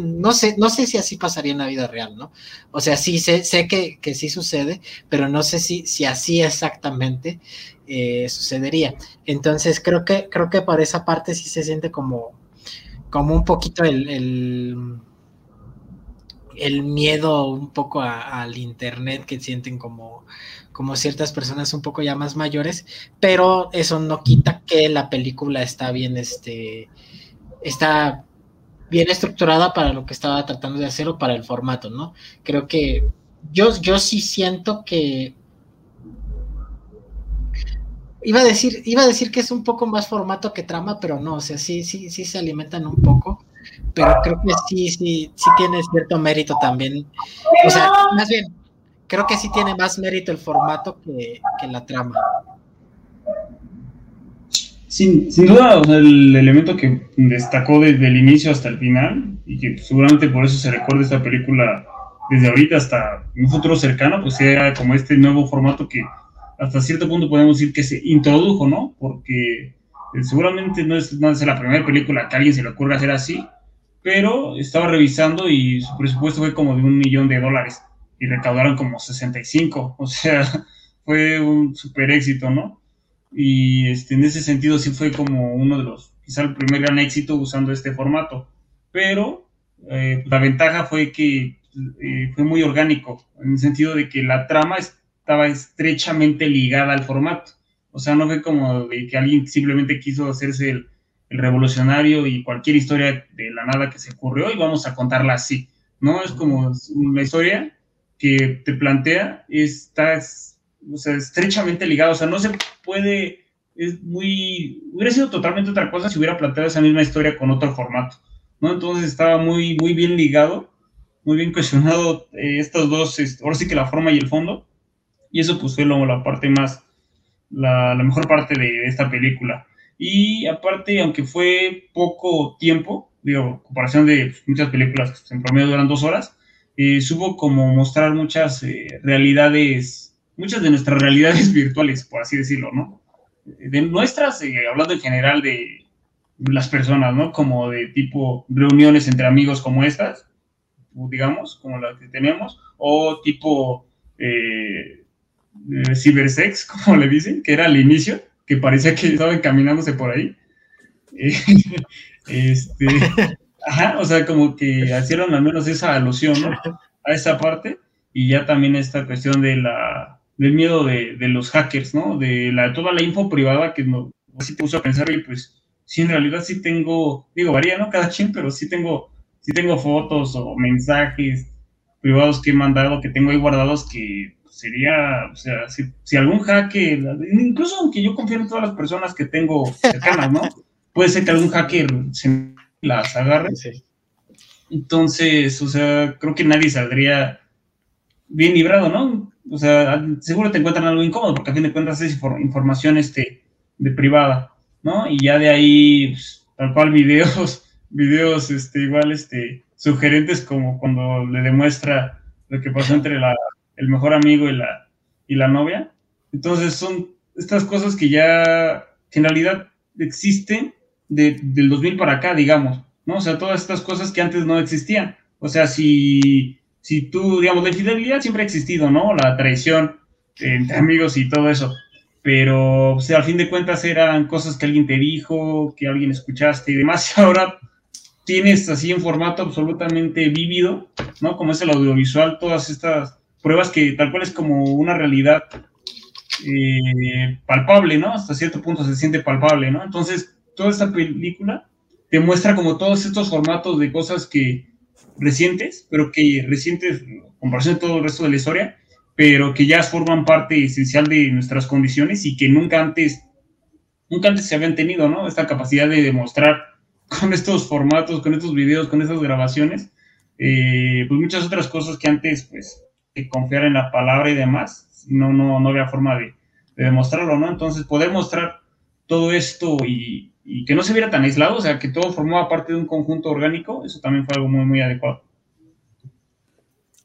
no 0.00 0.32
sé, 0.32 0.56
no 0.58 0.70
sé 0.70 0.86
si 0.86 0.96
así 0.96 1.16
pasaría 1.16 1.52
en 1.52 1.58
la 1.58 1.66
vida 1.66 1.86
real, 1.86 2.16
¿no? 2.16 2.32
O 2.70 2.80
sea, 2.80 2.96
sí 2.96 3.18
sé, 3.18 3.44
sé 3.44 3.68
que, 3.68 3.98
que 4.00 4.14
sí 4.14 4.28
sucede, 4.28 4.80
pero 5.08 5.28
no 5.28 5.42
sé 5.42 5.58
si, 5.58 5.86
si 5.86 6.04
así 6.04 6.40
exactamente 6.42 7.40
eh, 7.86 8.28
sucedería. 8.28 8.94
Entonces 9.24 9.80
creo 9.80 10.04
que, 10.04 10.28
creo 10.30 10.50
que 10.50 10.62
por 10.62 10.80
esa 10.80 11.04
parte 11.06 11.34
sí 11.34 11.48
se 11.48 11.62
siente 11.62 11.90
como, 11.90 12.32
como 13.08 13.34
un 13.34 13.44
poquito 13.44 13.82
el, 13.84 15.00
el, 16.56 16.82
miedo 16.82 17.48
un 17.48 17.70
poco 17.70 18.02
al 18.02 18.58
internet 18.58 19.24
que 19.24 19.40
sienten 19.40 19.78
como, 19.78 20.26
como 20.78 20.94
ciertas 20.94 21.32
personas 21.32 21.74
un 21.74 21.82
poco 21.82 22.02
ya 22.02 22.14
más 22.14 22.36
mayores, 22.36 22.86
pero 23.18 23.68
eso 23.72 23.98
no 23.98 24.22
quita 24.22 24.62
que 24.64 24.88
la 24.88 25.10
película 25.10 25.60
está 25.60 25.90
bien, 25.90 26.16
este, 26.16 26.88
está 27.62 28.24
bien 28.88 29.10
estructurada 29.10 29.72
para 29.72 29.92
lo 29.92 30.06
que 30.06 30.14
estaba 30.14 30.46
tratando 30.46 30.78
de 30.78 30.86
hacer 30.86 31.08
o 31.08 31.18
para 31.18 31.34
el 31.34 31.42
formato, 31.42 31.90
¿no? 31.90 32.14
Creo 32.44 32.68
que 32.68 33.08
yo, 33.52 33.76
yo 33.80 33.98
sí 33.98 34.20
siento 34.20 34.84
que 34.84 35.34
iba 38.22 38.38
a 38.38 38.44
decir, 38.44 38.80
iba 38.84 39.02
a 39.02 39.08
decir 39.08 39.32
que 39.32 39.40
es 39.40 39.50
un 39.50 39.64
poco 39.64 39.84
más 39.84 40.06
formato 40.06 40.52
que 40.52 40.62
trama, 40.62 41.00
pero 41.00 41.18
no, 41.18 41.34
o 41.34 41.40
sea, 41.40 41.58
sí, 41.58 41.82
sí, 41.82 42.08
sí 42.08 42.24
se 42.24 42.38
alimentan 42.38 42.86
un 42.86 43.02
poco, 43.02 43.44
pero 43.94 44.14
creo 44.22 44.40
que 44.46 44.54
sí, 44.68 44.88
sí, 44.90 45.32
sí 45.34 45.50
tiene 45.56 45.80
cierto 45.90 46.20
mérito 46.20 46.54
también. 46.60 47.04
O 47.66 47.68
sea, 47.68 47.90
más 48.14 48.28
bien, 48.28 48.54
creo 49.08 49.26
que 49.26 49.36
sí 49.36 49.50
tiene 49.52 49.74
más 49.74 49.98
mérito 49.98 50.30
el 50.30 50.38
formato 50.38 51.00
que, 51.02 51.40
la 51.68 51.84
trama. 51.84 52.14
Sin, 54.86 55.32
sin 55.32 55.46
duda, 55.46 55.78
o 55.78 55.84
sea, 55.84 55.96
el 55.96 56.36
elemento 56.36 56.76
que 56.76 57.08
destacó 57.16 57.80
desde 57.80 58.06
el 58.06 58.16
inicio 58.16 58.52
hasta 58.52 58.68
el 58.68 58.78
final, 58.78 59.38
y 59.46 59.58
que 59.58 59.78
seguramente 59.78 60.28
por 60.28 60.44
eso 60.44 60.56
se 60.56 60.70
recuerda 60.70 61.02
esta 61.02 61.22
película 61.22 61.86
desde 62.30 62.48
ahorita 62.48 62.76
hasta 62.76 63.24
un 63.36 63.48
futuro 63.50 63.76
cercano, 63.76 64.20
pues 64.22 64.40
era 64.40 64.72
como 64.74 64.94
este 64.94 65.16
nuevo 65.16 65.46
formato 65.46 65.88
que 65.88 66.02
hasta 66.58 66.80
cierto 66.80 67.08
punto 67.08 67.28
podemos 67.28 67.58
decir 67.58 67.72
que 67.72 67.82
se 67.82 68.00
introdujo, 68.04 68.66
¿no? 68.68 68.94
Porque 68.98 69.74
eh, 70.14 70.22
seguramente 70.22 70.84
no 70.84 70.96
es, 70.96 71.12
no 71.14 71.30
es 71.30 71.44
la 71.44 71.58
primera 71.58 71.84
película 71.84 72.28
que 72.28 72.36
a 72.36 72.38
alguien 72.38 72.54
se 72.54 72.62
le 72.62 72.70
ocurra 72.70 72.96
hacer 72.96 73.10
así, 73.10 73.46
pero 74.02 74.56
estaba 74.56 74.88
revisando 74.88 75.48
y 75.48 75.80
su 75.80 75.96
presupuesto 75.96 76.40
fue 76.40 76.54
como 76.54 76.74
de 76.74 76.82
un 76.82 76.98
millón 76.98 77.28
de 77.28 77.40
dólares 77.40 77.80
y 78.18 78.26
recaudaron 78.26 78.76
como 78.76 78.98
65, 78.98 79.96
o 79.98 80.06
sea, 80.06 80.44
fue 81.04 81.40
un 81.40 81.74
super 81.74 82.10
éxito, 82.10 82.50
¿no? 82.50 82.80
Y 83.30 83.88
este, 83.88 84.14
en 84.14 84.24
ese 84.24 84.42
sentido 84.42 84.78
sí 84.78 84.90
fue 84.90 85.12
como 85.12 85.54
uno 85.54 85.78
de 85.78 85.84
los, 85.84 86.12
quizá 86.24 86.42
el 86.42 86.54
primer 86.54 86.82
gran 86.82 86.98
éxito 86.98 87.36
usando 87.36 87.72
este 87.72 87.92
formato, 87.92 88.48
pero 88.90 89.48
eh, 89.90 90.24
la 90.26 90.38
ventaja 90.38 90.84
fue 90.84 91.12
que 91.12 91.58
eh, 92.00 92.32
fue 92.34 92.44
muy 92.44 92.62
orgánico, 92.62 93.24
en 93.42 93.52
el 93.52 93.58
sentido 93.58 93.94
de 93.94 94.08
que 94.08 94.22
la 94.22 94.46
trama 94.46 94.76
estaba 94.78 95.46
estrechamente 95.46 96.48
ligada 96.48 96.92
al 96.92 97.04
formato, 97.04 97.52
o 97.92 97.98
sea, 97.98 98.14
no 98.14 98.26
fue 98.26 98.42
como 98.42 98.86
de 98.86 99.06
que 99.06 99.18
alguien 99.18 99.46
simplemente 99.46 100.00
quiso 100.00 100.28
hacerse 100.28 100.70
el, 100.70 100.88
el 101.30 101.38
revolucionario 101.38 102.26
y 102.26 102.42
cualquier 102.42 102.76
historia 102.76 103.26
de 103.32 103.50
la 103.50 103.66
nada 103.66 103.90
que 103.90 103.98
se 103.98 104.12
ocurrió 104.12 104.50
y 104.50 104.56
vamos 104.56 104.86
a 104.86 104.94
contarla 104.94 105.34
así, 105.34 105.68
¿no? 106.00 106.22
Es 106.22 106.32
como 106.32 106.72
una 106.94 107.22
historia 107.22 107.77
que 108.18 108.62
te 108.64 108.74
plantea 108.74 109.44
está 109.48 110.20
o 110.92 110.96
sea, 110.96 111.16
estrechamente 111.16 111.86
ligado, 111.86 112.12
o 112.12 112.14
sea, 112.14 112.26
no 112.26 112.38
se 112.38 112.50
puede, 112.84 113.46
es 113.74 114.02
muy, 114.02 114.82
hubiera 114.92 115.12
sido 115.12 115.30
totalmente 115.30 115.70
otra 115.70 115.90
cosa 115.90 116.08
si 116.08 116.18
hubiera 116.18 116.36
planteado 116.36 116.68
esa 116.68 116.80
misma 116.80 117.02
historia 117.02 117.36
con 117.36 117.50
otro 117.50 117.74
formato, 117.74 118.16
¿no? 118.60 118.72
Entonces 118.72 119.04
estaba 119.08 119.38
muy, 119.38 119.76
muy 119.80 119.94
bien 119.94 120.16
ligado, 120.16 120.70
muy 121.24 121.36
bien 121.36 121.52
cuestionado 121.52 122.28
eh, 122.32 122.58
estos 122.58 122.88
dos, 122.90 123.18
ahora 123.42 123.54
sí 123.54 123.68
que 123.68 123.74
la 123.74 123.86
forma 123.86 124.10
y 124.10 124.18
el 124.18 124.28
fondo, 124.28 124.66
y 125.30 125.40
eso 125.40 125.58
pues 125.58 125.74
fue 125.74 125.84
luego 125.84 126.06
la 126.06 126.22
parte 126.22 126.48
más, 126.48 126.84
la, 127.50 127.94
la 127.94 128.02
mejor 128.02 128.26
parte 128.26 128.58
de 128.58 128.86
esta 128.86 129.10
película. 129.10 129.66
Y 129.98 130.46
aparte, 130.46 131.00
aunque 131.00 131.24
fue 131.24 131.88
poco 131.92 132.56
tiempo, 132.58 133.10
digo, 133.22 133.62
comparación 133.64 134.06
de 134.06 134.26
pues, 134.26 134.42
muchas 134.46 134.70
películas 134.70 135.20
que 135.20 135.34
en 135.34 135.42
promedio 135.42 135.66
duran 135.66 135.88
dos 135.88 136.04
horas, 136.04 136.37
eh, 136.80 137.00
supo 137.00 137.36
como 137.36 137.74
mostrar 137.74 138.14
muchas 138.14 138.62
eh, 138.62 139.00
realidades, 139.02 140.16
muchas 140.36 140.62
de 140.62 140.70
nuestras 140.70 141.02
realidades 141.02 141.52
virtuales, 141.52 142.04
por 142.04 142.22
así 142.22 142.36
decirlo, 142.36 142.70
¿no? 142.72 143.02
De 143.44 143.82
nuestras, 143.82 144.40
eh, 144.42 144.54
hablando 144.70 144.94
en 144.94 145.00
general 145.00 145.42
de 145.42 145.84
las 146.38 146.68
personas, 146.68 147.12
¿no? 147.16 147.32
Como 147.32 147.68
de 147.68 147.88
tipo 147.88 148.46
reuniones 148.48 149.08
entre 149.08 149.26
amigos 149.26 149.60
como 149.60 149.82
estas, 149.82 150.28
digamos, 150.92 151.56
como 151.56 151.78
las 151.78 151.98
que 151.98 152.06
tenemos, 152.06 152.60
o 152.76 153.20
tipo 153.22 153.84
cibersex, 155.96 156.64
como 156.84 156.96
le 156.96 157.08
dicen, 157.08 157.42
que 157.42 157.54
era 157.54 157.64
al 157.64 157.76
inicio, 157.76 158.22
que 158.46 158.56
parecía 158.56 158.94
que 158.94 159.08
estaba 159.08 159.34
encaminándose 159.34 159.94
por 159.94 160.12
ahí. 160.12 160.36
este, 162.28 162.86
Ajá, 163.68 163.98
o 163.98 164.04
sea, 164.04 164.24
como 164.24 164.56
que 164.56 164.86
hicieron 164.98 165.34
al 165.34 165.42
menos 165.42 165.68
esa 165.68 165.94
alusión, 165.94 166.40
¿no? 166.40 166.50
A 167.04 167.12
esa 167.12 167.36
parte. 167.36 167.78
Y 168.14 168.28
ya 168.28 168.46
también 168.46 168.76
esta 168.76 169.06
cuestión 169.06 169.42
de 169.42 169.56
la, 169.56 170.20
del 170.38 170.54
miedo 170.54 170.84
de, 170.84 171.16
los 171.20 171.50
hackers, 171.50 171.94
¿no? 171.94 172.16
De 172.16 172.50
la, 172.50 172.72
toda 172.72 172.92
la 172.92 173.02
info 173.02 173.28
privada 173.28 173.74
que 173.74 173.84
no, 173.84 174.10
así 174.38 174.54
puso 174.54 174.78
a 174.78 174.82
pensar, 174.82 175.10
y 175.10 175.22
pues, 175.22 175.62
sí, 175.84 176.02
en 176.02 176.08
realidad 176.08 176.42
sí 176.42 176.62
tengo, 176.62 177.28
digo, 177.34 177.52
varía, 177.52 177.76
¿no? 177.76 177.90
Cada 177.90 178.08
quien, 178.08 178.32
pero 178.32 178.50
sí 178.50 178.68
tengo, 178.68 179.12
sí 179.40 179.52
tengo 179.52 179.78
fotos 179.78 180.34
o 180.34 180.56
mensajes 180.56 181.52
privados 182.00 182.40
que 182.40 182.50
he 182.50 182.54
mandado, 182.54 183.00
que 183.02 183.10
tengo 183.10 183.30
ahí 183.30 183.36
guardados, 183.36 183.86
que 183.88 184.36
sería, 184.48 185.28
o 185.30 185.36
sea, 185.36 185.68
si, 185.68 185.92
si 186.04 186.16
algún 186.16 186.40
hacker, 186.40 187.00
incluso 187.32 187.76
aunque 187.80 188.02
yo 188.02 188.14
confío 188.14 188.40
en 188.40 188.48
todas 188.48 188.68
las 188.68 188.76
personas 188.76 189.14
que 189.14 189.26
tengo 189.26 189.66
cercanas, 189.74 190.32
¿no? 190.32 190.40
Puede 190.92 191.10
ser 191.10 191.24
que 191.24 191.32
algún 191.32 191.50
hacker 191.50 191.88
se 192.12 192.54
las 192.80 193.16
agarre. 193.16 193.50
Entonces, 194.70 195.60
o 195.62 195.68
sea, 195.68 196.16
creo 196.18 196.34
que 196.34 196.44
nadie 196.44 196.70
saldría 196.70 197.40
bien 198.28 198.54
librado, 198.54 198.88
¿no? 198.88 199.32
O 199.50 199.58
sea, 199.58 200.04
seguro 200.20 200.50
te 200.50 200.58
encuentran 200.58 200.86
algo 200.86 201.02
incómodo, 201.02 201.34
porque 201.34 201.50
a 201.50 201.54
fin 201.54 201.62
de 201.62 201.72
cuentas 201.72 202.00
es 202.02 202.20
información 202.40 202.98
este, 202.98 203.42
de 203.78 203.90
privada, 203.92 204.52
¿no? 204.82 205.10
Y 205.10 205.22
ya 205.22 205.38
de 205.38 205.48
ahí, 205.48 206.12
pues, 206.12 206.46
tal 206.56 206.74
cual, 206.74 206.92
videos, 206.92 207.64
videos, 207.90 208.50
este, 208.50 208.82
igual, 208.82 209.12
este, 209.12 209.64
sugerentes 209.74 210.42
como 210.42 210.78
cuando 210.78 211.24
le 211.24 211.40
demuestra 211.40 212.20
lo 212.48 212.60
que 212.60 212.70
pasó 212.70 212.94
entre 212.94 213.18
la, 213.18 213.34
el 213.76 213.88
mejor 213.88 214.12
amigo 214.12 214.48
y 214.48 214.56
la, 214.56 214.88
y 215.26 215.34
la 215.34 215.48
novia. 215.48 215.90
Entonces, 216.32 216.74
son 216.74 217.08
estas 217.36 217.64
cosas 217.64 217.96
que 217.96 218.10
ya, 218.10 218.86
que 219.10 219.20
en 219.20 219.24
realidad 219.24 219.68
existen, 219.98 220.74
del 221.08 221.68
2000 221.68 221.96
para 221.96 222.14
acá, 222.14 222.34
digamos, 222.34 222.80
¿no? 223.06 223.16
O 223.16 223.20
sea, 223.20 223.38
todas 223.38 223.60
estas 223.60 223.80
cosas 223.80 224.12
que 224.12 224.20
antes 224.20 224.44
no 224.44 224.58
existían. 224.58 225.16
O 225.38 225.48
sea, 225.48 225.66
si, 225.66 226.58
si 226.80 227.02
tú, 227.02 227.40
digamos, 227.40 227.62
la 227.64 227.70
infidelidad 227.70 228.20
siempre 228.20 228.42
ha 228.42 228.46
existido, 228.46 228.90
¿no? 228.90 229.14
La 229.14 229.36
traición 229.36 229.96
entre 230.38 230.76
amigos 230.76 231.16
y 231.16 231.28
todo 231.28 231.48
eso. 231.48 231.74
Pero, 232.22 232.96
o 232.96 233.00
sea, 233.00 233.18
al 233.18 233.24
fin 233.24 233.36
de 233.36 233.48
cuentas 233.48 233.84
eran 233.84 234.26
cosas 234.26 234.56
que 234.56 234.66
alguien 234.66 234.86
te 234.86 234.98
dijo, 234.98 235.74
que 235.76 235.88
alguien 235.88 236.10
escuchaste 236.10 236.72
y 236.72 236.74
demás. 236.74 237.14
Y 237.16 237.20
ahora 237.22 237.58
tienes 238.24 238.68
así 238.68 238.92
en 238.92 239.00
formato 239.00 239.42
absolutamente 239.42 240.28
vívido, 240.28 240.88
¿no? 241.20 241.36
Como 241.36 241.52
es 241.52 241.62
el 241.62 241.70
audiovisual, 241.70 242.38
todas 242.38 242.68
estas 242.68 243.18
pruebas 243.42 243.70
que 243.70 243.92
tal 243.92 244.10
cual 244.10 244.24
es 244.24 244.32
como 244.32 244.64
una 244.64 244.98
realidad 244.98 245.44
eh, 246.44 247.38
palpable, 247.46 247.96
¿no? 247.96 248.12
Hasta 248.12 248.34
cierto 248.34 248.60
punto 248.60 248.84
se 248.84 248.96
siente 248.96 249.20
palpable, 249.20 249.70
¿no? 249.70 249.82
Entonces, 249.82 250.36
toda 250.58 250.70
esta 250.70 250.92
película 250.92 251.68
te 252.10 252.18
muestra 252.20 252.54
como 252.56 252.76
todos 252.76 253.06
estos 253.06 253.30
formatos 253.30 253.78
de 253.78 253.92
cosas 253.92 254.26
que 254.26 254.66
recientes, 255.18 255.86
pero 255.88 256.10
que 256.10 256.44
recientes 256.48 257.02
en 257.02 257.22
comparación 257.38 257.74
de 257.74 257.80
todo 257.80 257.98
el 257.98 258.02
resto 258.02 258.24
de 258.24 258.30
la 258.30 258.36
historia, 258.36 258.76
pero 259.14 259.54
que 259.54 259.66
ya 259.66 259.82
forman 259.82 260.24
parte 260.24 260.64
esencial 260.64 261.06
de 261.06 261.30
nuestras 261.30 261.66
condiciones 261.66 262.26
y 262.26 262.36
que 262.36 262.48
nunca 262.48 262.80
antes, 262.80 263.22
nunca 264.10 264.28
antes 264.28 264.46
se 264.46 264.56
habían 264.56 264.74
tenido, 264.74 265.08
¿no? 265.08 265.28
Esta 265.28 265.46
capacidad 265.46 265.88
de 265.88 266.02
demostrar 266.02 266.60
con 267.06 267.32
estos 267.32 267.68
formatos, 267.68 268.20
con 268.20 268.34
estos 268.34 268.52
videos, 268.52 268.88
con 268.88 269.00
estas 269.00 269.20
grabaciones, 269.20 269.92
eh, 270.38 271.04
pues 271.08 271.20
muchas 271.20 271.46
otras 271.46 271.68
cosas 271.68 271.98
que 271.98 272.08
antes, 272.08 272.44
pues, 272.44 272.84
confiar 273.30 273.64
en 273.64 273.74
la 273.74 273.90
palabra 273.90 274.30
y 274.30 274.34
demás, 274.34 275.06
no, 275.08 275.32
no, 275.32 275.58
no 275.58 275.68
había 275.68 275.88
forma 275.88 276.16
de 276.18 276.34
demostrarlo, 276.76 277.38
¿no? 277.38 277.48
Entonces, 277.48 277.84
poder 277.84 278.10
mostrar 278.10 278.60
todo 279.06 279.32
esto 279.32 279.78
y, 279.84 280.32
y 280.50 280.64
que 280.64 280.74
no 280.74 280.82
se 280.82 280.94
viera 280.94 281.10
tan 281.10 281.24
aislado, 281.24 281.56
o 281.56 281.60
sea, 281.60 281.78
que 281.78 281.88
todo 281.88 282.10
formaba 282.10 282.48
parte 282.48 282.72
de 282.72 282.78
un 282.78 282.86
conjunto 282.86 283.28
orgánico, 283.28 283.84
eso 283.84 284.00
también 284.00 284.24
fue 284.24 284.36
algo 284.36 284.48
muy, 284.48 284.64
muy 284.64 284.80
adecuado. 284.80 285.22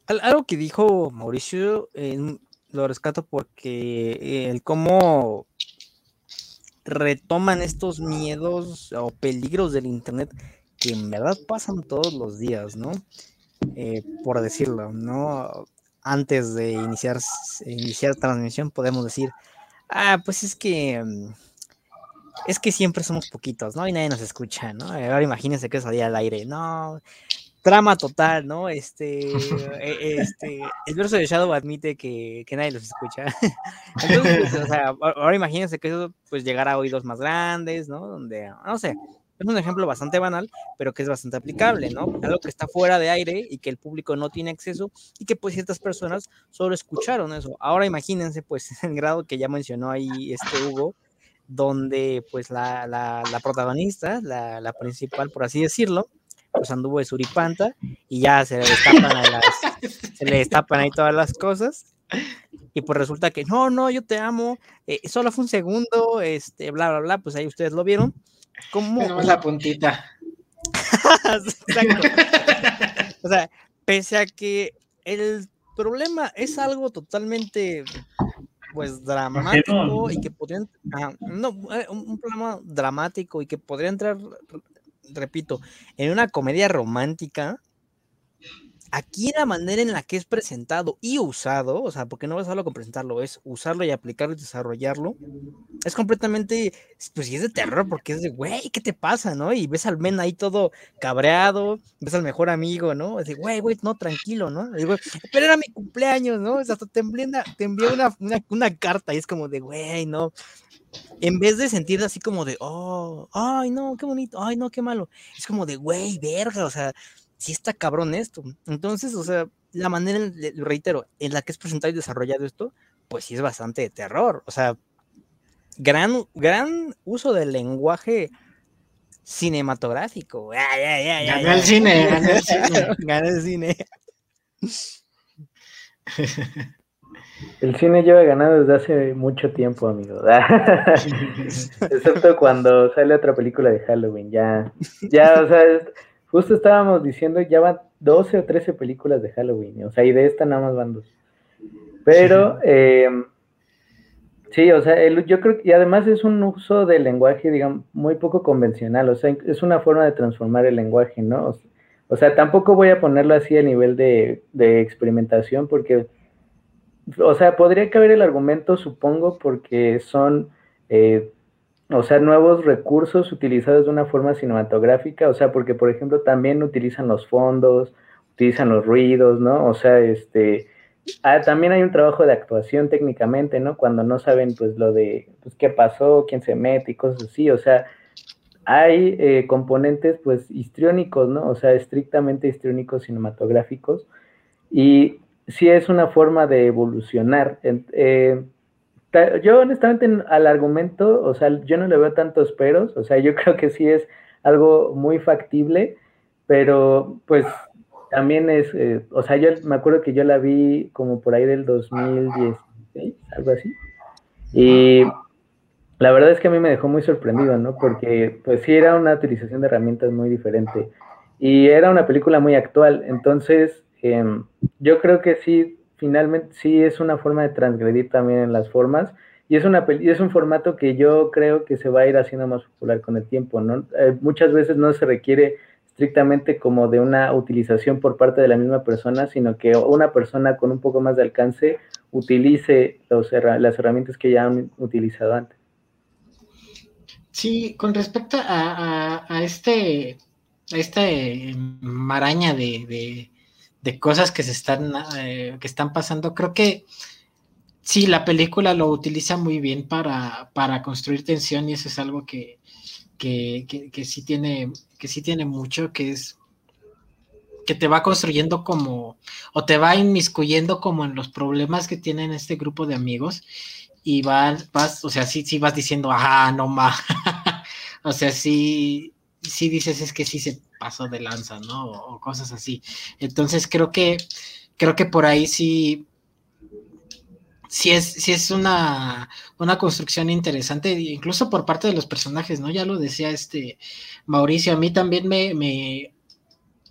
Algo 0.08 0.45
que 0.45 0.56
dijo 0.56 1.12
Mauricio, 1.12 1.89
lo 2.69 2.88
rescato 2.88 3.25
porque 3.25 4.12
eh, 4.13 4.49
el 4.49 4.63
cómo 4.63 5.45
retoman 6.86 7.62
estos 7.62 7.99
miedos 7.99 8.93
o 8.93 9.10
peligros 9.10 9.73
del 9.73 9.88
Internet 9.88 10.34
que 10.77 10.93
en 10.93 11.10
verdad 11.10 11.38
pasan 11.45 11.84
todos 11.84 12.13
los 12.13 12.39
días, 12.39 12.77
¿no? 12.77 12.91
Eh, 13.75 14.03
por 14.23 14.39
decirlo, 14.39 14.93
¿no? 14.93 15.65
Antes 16.01 16.56
de 16.56 16.71
iniciar, 16.71 17.19
iniciar 17.65 18.15
transmisión 18.15 18.71
podemos 18.71 19.03
decir, 19.03 19.32
ah, 19.89 20.21
pues 20.23 20.43
es 20.43 20.56
que 20.56 21.03
mm, 21.03 21.34
es 22.48 22.60
que 22.60 22.72
siempre 22.72 23.04
somos 23.04 23.30
poquitos, 23.30 23.76
¿no? 23.76 23.88
Y 23.88 23.91
nadie 23.91 24.10
nos 24.10 24.22
escucha, 24.22 24.74
¿no? 24.74 24.86
Ahora 24.86 25.24
imagínense 25.24 25.69
que 25.69 25.82
salía 25.82 26.08
al 26.08 26.15
aire, 26.15 26.46
no, 26.46 27.02
trama 27.63 27.96
total, 27.96 28.46
¿no? 28.46 28.69
Este, 28.69 29.32
e, 29.82 30.17
este, 30.22 30.62
el 30.86 30.96
verso 30.96 31.17
de 31.17 31.26
Shadow 31.26 31.54
admite 31.54 31.96
que, 31.96 32.43
que 32.46 32.56
nadie 32.56 32.72
los 32.72 32.84
escucha. 32.84 33.26
Entonces, 34.04 34.50
pues, 34.52 34.63
o 34.63 34.67
sea, 34.67 34.96
ahora 35.02 35.36
imagínense 35.36 35.80
que 35.80 35.88
eso 35.88 36.13
pues 36.30 36.43
llegará 36.43 36.74
a 36.74 36.78
oídos 36.78 37.04
más 37.06 37.19
grandes, 37.19 37.88
¿no? 37.88 38.06
Donde, 38.06 38.52
no 38.65 38.78
sé, 38.78 38.96
es 39.39 39.48
un 39.48 39.58
ejemplo 39.58 39.88
bastante 39.88 40.19
banal, 40.19 40.50
pero 40.78 40.93
que 40.93 41.04
es 41.04 41.10
bastante 41.10 41.38
aplicable, 41.38 41.89
¿no? 41.89 42.02
Algo 42.22 42.39
que 42.39 42.50
está 42.50 42.67
fuera 42.67 43.00
de 43.00 43.10
aire 43.10 43.48
y 43.50 43.58
que 43.58 43.69
el 43.69 43.78
público 43.78 44.15
no 44.15 44.30
tiene 44.30 44.52
acceso 44.52 44.91
y 45.17 45.26
que 45.26 45.36
pues 45.36 45.54
ciertas 45.54 45.80
personas 45.80 46.30
solo 46.52 46.76
escucharon 46.76 47.34
eso. 47.34 47.58
Ahora 47.60 47.86
imagínense 47.86 48.43
pues 48.43 48.69
el 48.84 48.96
grado 48.96 49.24
que 49.24 49.38
ya 49.38 49.48
mencionó 49.48 49.89
ahí 49.89 50.34
este 50.34 50.63
Hugo, 50.67 50.96
donde 51.47 52.23
pues 52.32 52.49
la, 52.49 52.88
la, 52.88 53.23
la 53.32 53.39
protagonista, 53.39 54.21
la, 54.21 54.62
la, 54.62 54.73
principal 54.73 55.29
por 55.29 55.43
así 55.43 55.62
decirlo, 55.62 56.10
pues 56.51 56.71
anduvo 56.71 56.99
de 56.99 57.06
suripanta 57.06 57.75
y 58.08 58.21
ya 58.21 58.45
se 58.45 58.58
le 58.58 58.67
destapan, 58.67 59.06
a 59.06 59.29
las, 59.29 59.43
se 60.17 60.25
le 60.25 60.38
destapan 60.38 60.79
ahí 60.82 60.89
todas 60.89 61.13
las 61.13 61.34
cosas 61.34 61.93
y 62.73 62.82
pues 62.82 62.97
resulta 62.97 63.32
que 63.32 63.43
no, 63.45 63.69
no, 63.69 63.89
yo 63.89 64.03
te 64.03 64.17
amo, 64.17 64.58
eh, 64.88 64.99
solo 65.08 65.32
fue 65.32 65.43
un 65.43 65.49
segundo, 65.49 66.21
este, 66.21 66.71
bla, 66.71 66.89
bla, 66.89 66.99
bla, 66.99 67.17
pues 67.17 67.36
ahí 67.36 67.47
ustedes 67.47 67.73
lo 67.73 67.84
vieron 67.84 68.13
¿Cómo? 68.71 69.01
Tenemos 69.01 69.25
la 69.25 69.39
puntita. 69.39 70.06
o 73.23 73.29
sea, 73.29 73.49
pese 73.86 74.17
a 74.17 74.25
que 74.25 74.73
el 75.06 75.47
problema 75.75 76.32
es 76.36 76.58
algo 76.58 76.89
totalmente 76.89 77.84
pues 78.73 79.03
dramático 79.03 80.09
y 80.09 80.19
que 80.19 80.31
podría 80.31 80.65
no, 81.19 81.49
eh, 81.73 81.86
un 81.89 82.19
problema 82.19 82.59
dramático 82.63 83.41
y 83.41 83.45
que 83.45 83.57
podría 83.57 83.89
entrar 83.89 84.17
repito 85.13 85.62
en 85.97 86.12
una 86.12 86.27
comedia 86.27 86.67
romántica 86.67 87.62
Aquí 88.95 89.32
la 89.36 89.47
manera 89.47 89.82
en 89.82 89.91
la 89.91 90.03
que 90.03 90.17
es 90.17 90.23
presentado 90.23 90.99
y 91.01 91.17
usado, 91.17 91.82
o 91.82 91.91
sea, 91.91 92.06
porque 92.06 92.27
no 92.27 92.36
vas 92.36 92.45
solo 92.45 92.63
con 92.63 92.73
presentarlo, 92.73 93.23
es 93.23 93.39
usarlo 93.43 93.84
y 93.84 93.89
aplicarlo 93.89 94.36
y 94.36 94.38
desarrollarlo, 94.38 95.15
es 95.84 95.95
completamente, 95.95 96.73
pues 97.15 97.25
sí 97.25 97.36
es 97.36 97.41
de 97.41 97.49
terror, 97.49 97.89
porque 97.89 98.13
es 98.13 98.21
de, 98.21 98.29
güey, 98.29 98.69
¿qué 98.69 98.82
te 98.82 98.93
pasa, 98.93 99.34
no? 99.34 99.51
Y 99.51 99.65
ves 99.65 99.88
al 99.88 99.97
men 99.97 100.19
ahí 100.19 100.34
todo 100.34 100.71
cabreado, 101.01 101.79
ves 102.01 102.13
al 102.13 102.21
mejor 102.21 102.51
amigo, 102.51 102.93
¿no? 102.93 103.19
Es 103.19 103.25
de, 103.25 103.34
güey, 103.34 103.62
güey, 103.62 103.79
no, 103.82 103.95
tranquilo, 103.95 104.51
¿no? 104.51 104.69
Pero 105.32 105.45
era 105.45 105.58
mi 105.58 105.73
cumpleaños, 105.73 106.39
¿no? 106.39 106.60
hasta 106.60 106.77
te 106.86 106.99
envié, 106.99 107.25
una, 107.25 107.43
te 107.58 107.63
envié 107.63 107.88
una, 107.91 108.15
una, 108.49 108.77
carta 108.77 109.15
y 109.15 109.17
es 109.17 109.25
como 109.25 109.47
de, 109.47 109.60
güey, 109.60 110.06
no. 110.06 110.34
En 111.19 111.39
vez 111.39 111.58
de 111.58 111.67
sentir 111.67 112.03
así 112.03 112.19
como 112.19 112.45
de, 112.45 112.58
oh, 112.60 113.27
ay, 113.34 113.71
no, 113.71 113.97
qué 113.97 114.06
bonito, 114.06 114.39
ay, 114.39 114.56
no, 114.56 114.69
qué 114.69 114.84
malo, 114.84 115.10
es 115.36 115.47
como 115.47 115.65
de, 115.65 115.77
güey, 115.77 116.19
verga, 116.19 116.63
o 116.63 116.69
sea, 116.69 116.93
sí 117.43 117.51
está 117.51 117.73
cabrón 117.73 118.13
esto. 118.13 118.41
Entonces, 118.67 119.15
o 119.15 119.23
sea, 119.23 119.49
la 119.73 119.89
manera, 119.89 120.19
lo 120.56 120.63
reitero, 120.63 121.08
en 121.19 121.34
la 121.34 121.41
que 121.41 121.51
es 121.51 121.58
presentado 121.58 121.91
y 121.91 121.95
desarrollado 121.95 122.45
esto, 122.45 122.73
pues 123.10 123.25
sí 123.25 123.36
es 123.36 123.41
bastante 123.41 123.82
de 123.82 123.89
terror. 123.89 124.43
O 124.45 124.51
sea, 124.51 124.77
gran, 125.77 126.23
gran 126.34 126.95
uso 127.03 127.34
del 127.34 127.51
lenguaje 127.51 128.29
cinematográfico. 129.23 130.47
Gana 130.47 130.99
el 131.56 131.62
cine, 131.63 132.06
gana 132.06 132.32
el 132.32 132.43
cine. 132.43 132.88
Gana 132.99 133.27
el 133.27 133.41
cine. 133.41 133.77
El 137.60 137.75
cine 137.75 138.03
lleva 138.03 138.23
ganado 138.23 138.63
desde 138.63 138.75
hace 138.75 139.13
mucho 139.15 139.51
tiempo, 139.51 139.89
amigo. 139.89 140.21
Excepto 141.91 142.38
cuando 142.38 142.93
sale 142.93 143.15
otra 143.15 143.36
película 143.36 143.69
de 143.69 143.79
Halloween. 143.82 144.32
Ya, 144.32 144.71
ya, 145.01 145.41
o 145.41 145.47
sea, 145.49 145.62
Justo 146.34 146.56
estábamos 146.56 147.04
diciendo, 147.04 147.41
ya 147.41 147.60
van 147.60 147.78
12 148.00 148.39
o 148.39 148.43
13 148.43 148.74
películas 148.74 149.22
de 149.22 149.30
Halloween, 149.34 149.86
o 149.86 149.91
sea, 149.91 150.04
y 150.04 150.12
de 150.12 150.26
esta 150.26 150.46
nada 150.46 150.63
más 150.63 150.76
van 150.76 150.93
dos. 150.93 151.06
Pero, 152.04 152.58
eh, 152.63 153.08
sí, 154.50 154.72
o 154.72 154.82
sea, 154.82 155.08
yo 155.28 155.39
creo 155.39 155.58
que, 155.60 155.69
y 155.69 155.74
además 155.74 156.08
es 156.08 156.24
un 156.24 156.41
uso 156.41 156.88
del 156.88 157.04
lenguaje, 157.04 157.52
digamos, 157.52 157.86
muy 157.93 158.15
poco 158.15 158.41
convencional, 158.41 159.10
o 159.10 159.15
sea, 159.15 159.38
es 159.46 159.62
una 159.62 159.82
forma 159.82 160.06
de 160.06 160.13
transformar 160.13 160.65
el 160.65 160.76
lenguaje, 160.76 161.22
¿no? 161.22 161.54
O, 162.08 162.17
sea, 162.17 162.34
tampoco 162.34 162.74
voy 162.74 162.89
a 162.89 163.00
ponerlo 163.00 163.36
así 163.36 163.56
a 163.56 163.62
nivel 163.62 163.96
de, 163.96 164.41
de 164.54 164.82
experimentación, 164.82 165.67
porque, 165.67 166.08
o 167.19 167.36
sea, 167.36 167.56
podría 167.56 167.91
caber 167.91 168.10
el 168.10 168.24
argumento, 168.24 168.76
supongo, 168.76 169.38
porque 169.38 170.00
son... 170.00 170.50
Eh, 170.89 171.32
o 171.93 172.03
sea, 172.03 172.19
nuevos 172.19 172.65
recursos 172.65 173.32
utilizados 173.32 173.86
de 173.86 173.91
una 173.91 174.06
forma 174.06 174.36
cinematográfica, 174.36 175.29
o 175.29 175.34
sea, 175.34 175.51
porque 175.51 175.75
por 175.75 175.89
ejemplo 175.89 176.21
también 176.21 176.63
utilizan 176.63 177.08
los 177.08 177.27
fondos, 177.27 177.93
utilizan 178.34 178.69
los 178.69 178.86
ruidos, 178.86 179.39
¿no? 179.39 179.65
O 179.65 179.73
sea, 179.73 179.99
este, 179.99 180.67
ah, 181.23 181.41
también 181.41 181.73
hay 181.73 181.84
un 181.84 181.91
trabajo 181.91 182.25
de 182.25 182.34
actuación 182.34 182.89
técnicamente, 182.89 183.60
¿no? 183.60 183.77
Cuando 183.77 184.03
no 184.03 184.19
saben 184.19 184.56
pues 184.56 184.77
lo 184.77 184.93
de, 184.93 185.29
pues 185.41 185.56
qué 185.56 185.69
pasó, 185.69 186.25
quién 186.27 186.41
se 186.41 186.56
mete 186.56 186.91
y 186.91 186.95
cosas 186.95 187.29
así, 187.29 187.49
o 187.49 187.58
sea, 187.58 187.86
hay 188.65 189.15
eh, 189.19 189.45
componentes 189.47 190.19
pues 190.23 190.49
histriónicos, 190.49 191.29
¿no? 191.29 191.49
O 191.49 191.56
sea, 191.56 191.73
estrictamente 191.73 192.47
histriónicos 192.47 193.03
cinematográficos 193.03 194.08
y 194.71 195.19
sí 195.47 195.69
es 195.69 195.89
una 195.89 196.08
forma 196.08 196.47
de 196.47 196.67
evolucionar. 196.67 197.60
Eh, 197.63 198.43
yo 199.43 199.60
honestamente 199.60 200.10
al 200.28 200.47
argumento, 200.47 201.21
o 201.23 201.34
sea, 201.34 201.49
yo 201.65 201.78
no 201.78 201.88
le 201.88 201.97
veo 201.97 202.13
tantos 202.13 202.52
peros, 202.54 202.95
o 202.97 203.04
sea, 203.04 203.17
yo 203.17 203.36
creo 203.36 203.58
que 203.58 203.69
sí 203.69 203.88
es 203.88 204.08
algo 204.43 204.93
muy 204.95 205.19
factible, 205.19 205.97
pero 206.47 207.19
pues 207.26 207.45
también 208.12 208.49
es, 208.49 208.73
eh, 208.73 209.06
o 209.12 209.23
sea, 209.23 209.38
yo 209.38 209.49
me 209.63 209.76
acuerdo 209.76 210.02
que 210.02 210.13
yo 210.13 210.23
la 210.23 210.38
vi 210.38 210.89
como 210.93 211.21
por 211.21 211.36
ahí 211.36 211.45
del 211.45 211.65
2016, 211.65 213.15
algo 213.38 213.52
así, 213.52 213.73
y 214.54 215.04
la 215.99 216.12
verdad 216.12 216.32
es 216.32 216.39
que 216.39 216.47
a 216.47 216.52
mí 216.52 216.60
me 216.60 216.69
dejó 216.69 216.88
muy 216.88 217.02
sorprendido, 217.02 217.58
¿no? 217.58 217.78
Porque 217.78 218.39
pues 218.43 218.62
sí 218.62 218.73
era 218.73 218.95
una 218.95 219.13
utilización 219.13 219.62
de 219.62 219.67
herramientas 219.67 220.12
muy 220.12 220.30
diferente 220.30 220.89
y 221.39 221.67
era 221.67 221.89
una 221.89 222.06
película 222.06 222.39
muy 222.39 222.56
actual, 222.56 223.04
entonces 223.08 223.84
em, 224.02 224.43
yo 224.80 224.99
creo 224.99 225.21
que 225.21 225.36
sí 225.38 225.80
finalmente 226.04 226.50
sí 226.52 226.84
es 226.84 227.00
una 227.00 227.18
forma 227.18 227.44
de 227.44 227.50
transgredir 227.50 228.10
también 228.10 228.39
en 228.39 228.52
las 228.52 228.70
formas 228.70 229.13
y 229.48 229.56
es, 229.56 229.63
una, 229.63 229.86
es 229.88 230.20
un 230.20 230.32
formato 230.32 230.76
que 230.76 230.98
yo 230.98 231.32
creo 231.32 231.63
que 231.63 231.78
se 231.78 231.88
va 231.88 232.02
a 232.02 232.08
ir 232.08 232.18
haciendo 232.18 232.46
más 232.46 232.62
popular 232.63 233.00
con 233.00 233.16
el 233.16 233.26
tiempo. 233.26 233.62
Eh, 233.98 234.18
muchas 234.20 234.52
veces 234.52 234.76
no 234.76 234.92
se 234.92 235.06
requiere 235.06 235.56
estrictamente 235.88 236.58
como 236.58 236.89
de 236.89 237.00
una 237.00 237.32
utilización 237.32 238.02
por 238.02 238.18
parte 238.18 238.42
de 238.42 238.50
la 238.50 238.58
misma 238.58 238.84
persona, 238.84 239.28
sino 239.28 239.56
que 239.56 239.78
una 239.78 240.12
persona 240.12 240.58
con 240.58 240.72
un 240.72 240.82
poco 240.82 241.00
más 241.00 241.16
de 241.16 241.22
alcance 241.22 241.80
utilice 242.12 243.00
las 243.08 243.80
herramientas 243.80 244.18
que 244.18 244.32
ya 244.32 244.44
han 244.44 244.72
utilizado 244.78 245.36
antes. 245.36 245.58
Sí, 247.32 247.76
con 247.78 247.94
respecto 247.94 248.36
a, 248.46 249.26
a, 249.30 249.42
este, 249.42 250.18
a 250.74 250.78
esta 250.78 251.02
maraña 251.80 252.54
de, 252.54 252.86
de 252.89 253.33
cosas 254.00 254.32
que 254.32 254.43
se 254.43 254.52
están, 254.52 254.93
eh, 255.17 255.58
que 255.60 255.67
están 255.67 255.93
pasando. 255.93 256.34
Creo 256.34 256.54
que 256.54 256.86
sí, 257.82 258.08
la 258.08 258.26
película 258.26 258.74
lo 258.74 258.88
utiliza 258.89 259.38
muy 259.38 259.60
bien 259.60 259.88
para, 259.88 260.50
para 260.54 260.82
construir 260.82 261.26
tensión 261.26 261.69
y 261.69 261.74
eso 261.74 261.89
es 261.89 262.00
algo 262.00 262.26
que, 262.26 262.60
que, 263.17 263.89
que, 263.91 264.06
sí 264.06 264.24
tiene, 264.24 264.72
que 264.98 265.08
sí 265.08 265.22
tiene 265.22 265.46
mucho, 265.46 265.93
que 265.93 266.12
es 266.12 266.38
que 267.65 267.76
te 267.76 267.88
va 267.88 268.04
construyendo 268.04 268.63
como, 268.63 269.17
o 269.54 269.65
te 269.65 269.78
va 269.78 269.96
inmiscuyendo 269.96 270.82
como 270.82 271.06
en 271.06 271.15
los 271.15 271.30
problemas 271.30 271.88
que 271.88 271.96
tienen 271.98 272.34
este 272.34 272.58
grupo 272.58 272.86
de 272.86 272.96
amigos 272.96 273.43
y 274.04 274.22
vas, 274.22 274.69
vas 274.74 275.04
o 275.06 275.10
sea, 275.10 275.26
sí, 275.26 275.46
sí 275.46 275.60
vas 275.60 275.76
diciendo, 275.76 276.10
ah, 276.12 276.52
no 276.56 276.67
más, 276.67 277.00
o 278.04 278.12
sea, 278.12 278.32
sí, 278.32 279.12
sí 279.43 279.69
dices, 279.69 280.01
es 280.01 280.13
que 280.13 280.25
sí 280.25 280.39
se 280.39 280.62
pasó 280.79 281.08
de 281.08 281.19
lanza, 281.19 281.60
¿no? 281.60 281.86
O, 281.86 282.19
cosas 282.19 282.51
así. 282.51 282.82
Entonces 283.19 283.67
creo 283.67 283.91
que, 283.91 284.17
creo 284.77 284.95
que 284.95 285.06
por 285.06 285.25
ahí 285.25 285.47
sí, 285.47 286.08
sí 287.67 287.91
es, 287.91 288.06
sí 288.06 288.32
es 288.32 288.51
una, 288.51 289.29
una 289.58 289.77
construcción 289.77 290.29
interesante, 290.29 290.91
incluso 290.91 291.49
por 291.49 291.65
parte 291.65 291.88
de 291.88 291.93
los 291.93 292.06
personajes, 292.06 292.60
¿no? 292.60 292.69
Ya 292.69 292.86
lo 292.86 292.97
decía 292.97 293.29
este 293.29 293.77
Mauricio, 294.25 294.73
a 294.73 294.77
mí 294.77 294.91
también 294.91 295.27
me, 295.27 295.53
me, 295.53 296.13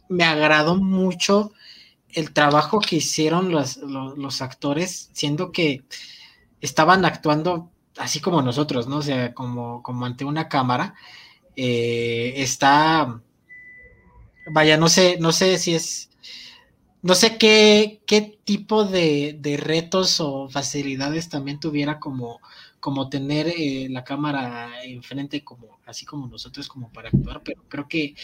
me 0.09 0.25
agradó 0.25 0.77
mucho 0.77 1.53
el 2.11 2.33
trabajo 2.33 2.81
que 2.81 2.97
hicieron 2.97 3.51
los, 3.51 3.79
los, 3.79 4.43
actores, 4.43 5.11
siendo 5.15 5.51
que 5.51 5.83
estaban 6.61 7.05
actuando 7.05 7.71
así 7.97 8.21
como 8.21 8.43
nosotros, 8.43 8.87
¿no? 8.87 8.99
O 8.99 9.03
sea, 9.03 9.35
como, 9.35 9.83
como 9.83 10.05
ante 10.05 10.25
una 10.25 10.49
cámara. 10.49 10.95
Eh, 11.57 12.35
está 12.37 13.23
vaya, 14.51 14.77
no 14.77 14.89
sé, 14.89 15.19
no 15.21 15.33
sé 15.33 15.59
si 15.59 15.75
es, 15.75 16.11
no 17.03 17.15
sé 17.15 17.39
qué, 17.39 18.03
qué 18.07 18.39
tipo 18.45 18.85
de, 18.85 19.39
retos 19.61 20.21
o 20.21 20.49
facilidades 20.49 21.29
también 21.29 21.61
tuviera 21.61 21.99
como, 22.01 22.41
como 22.81 23.09
tener 23.09 23.49
eh, 23.49 23.89
la 23.91 24.05
cámara 24.05 24.83
enfrente 24.85 25.45
como, 25.45 25.79
así 25.87 26.05
como 26.05 26.27
nosotros 26.27 26.69
como 26.69 26.93
para 26.93 27.09
actuar, 27.09 27.43
pero 27.45 27.63
creo 27.69 27.89
que 27.89 28.15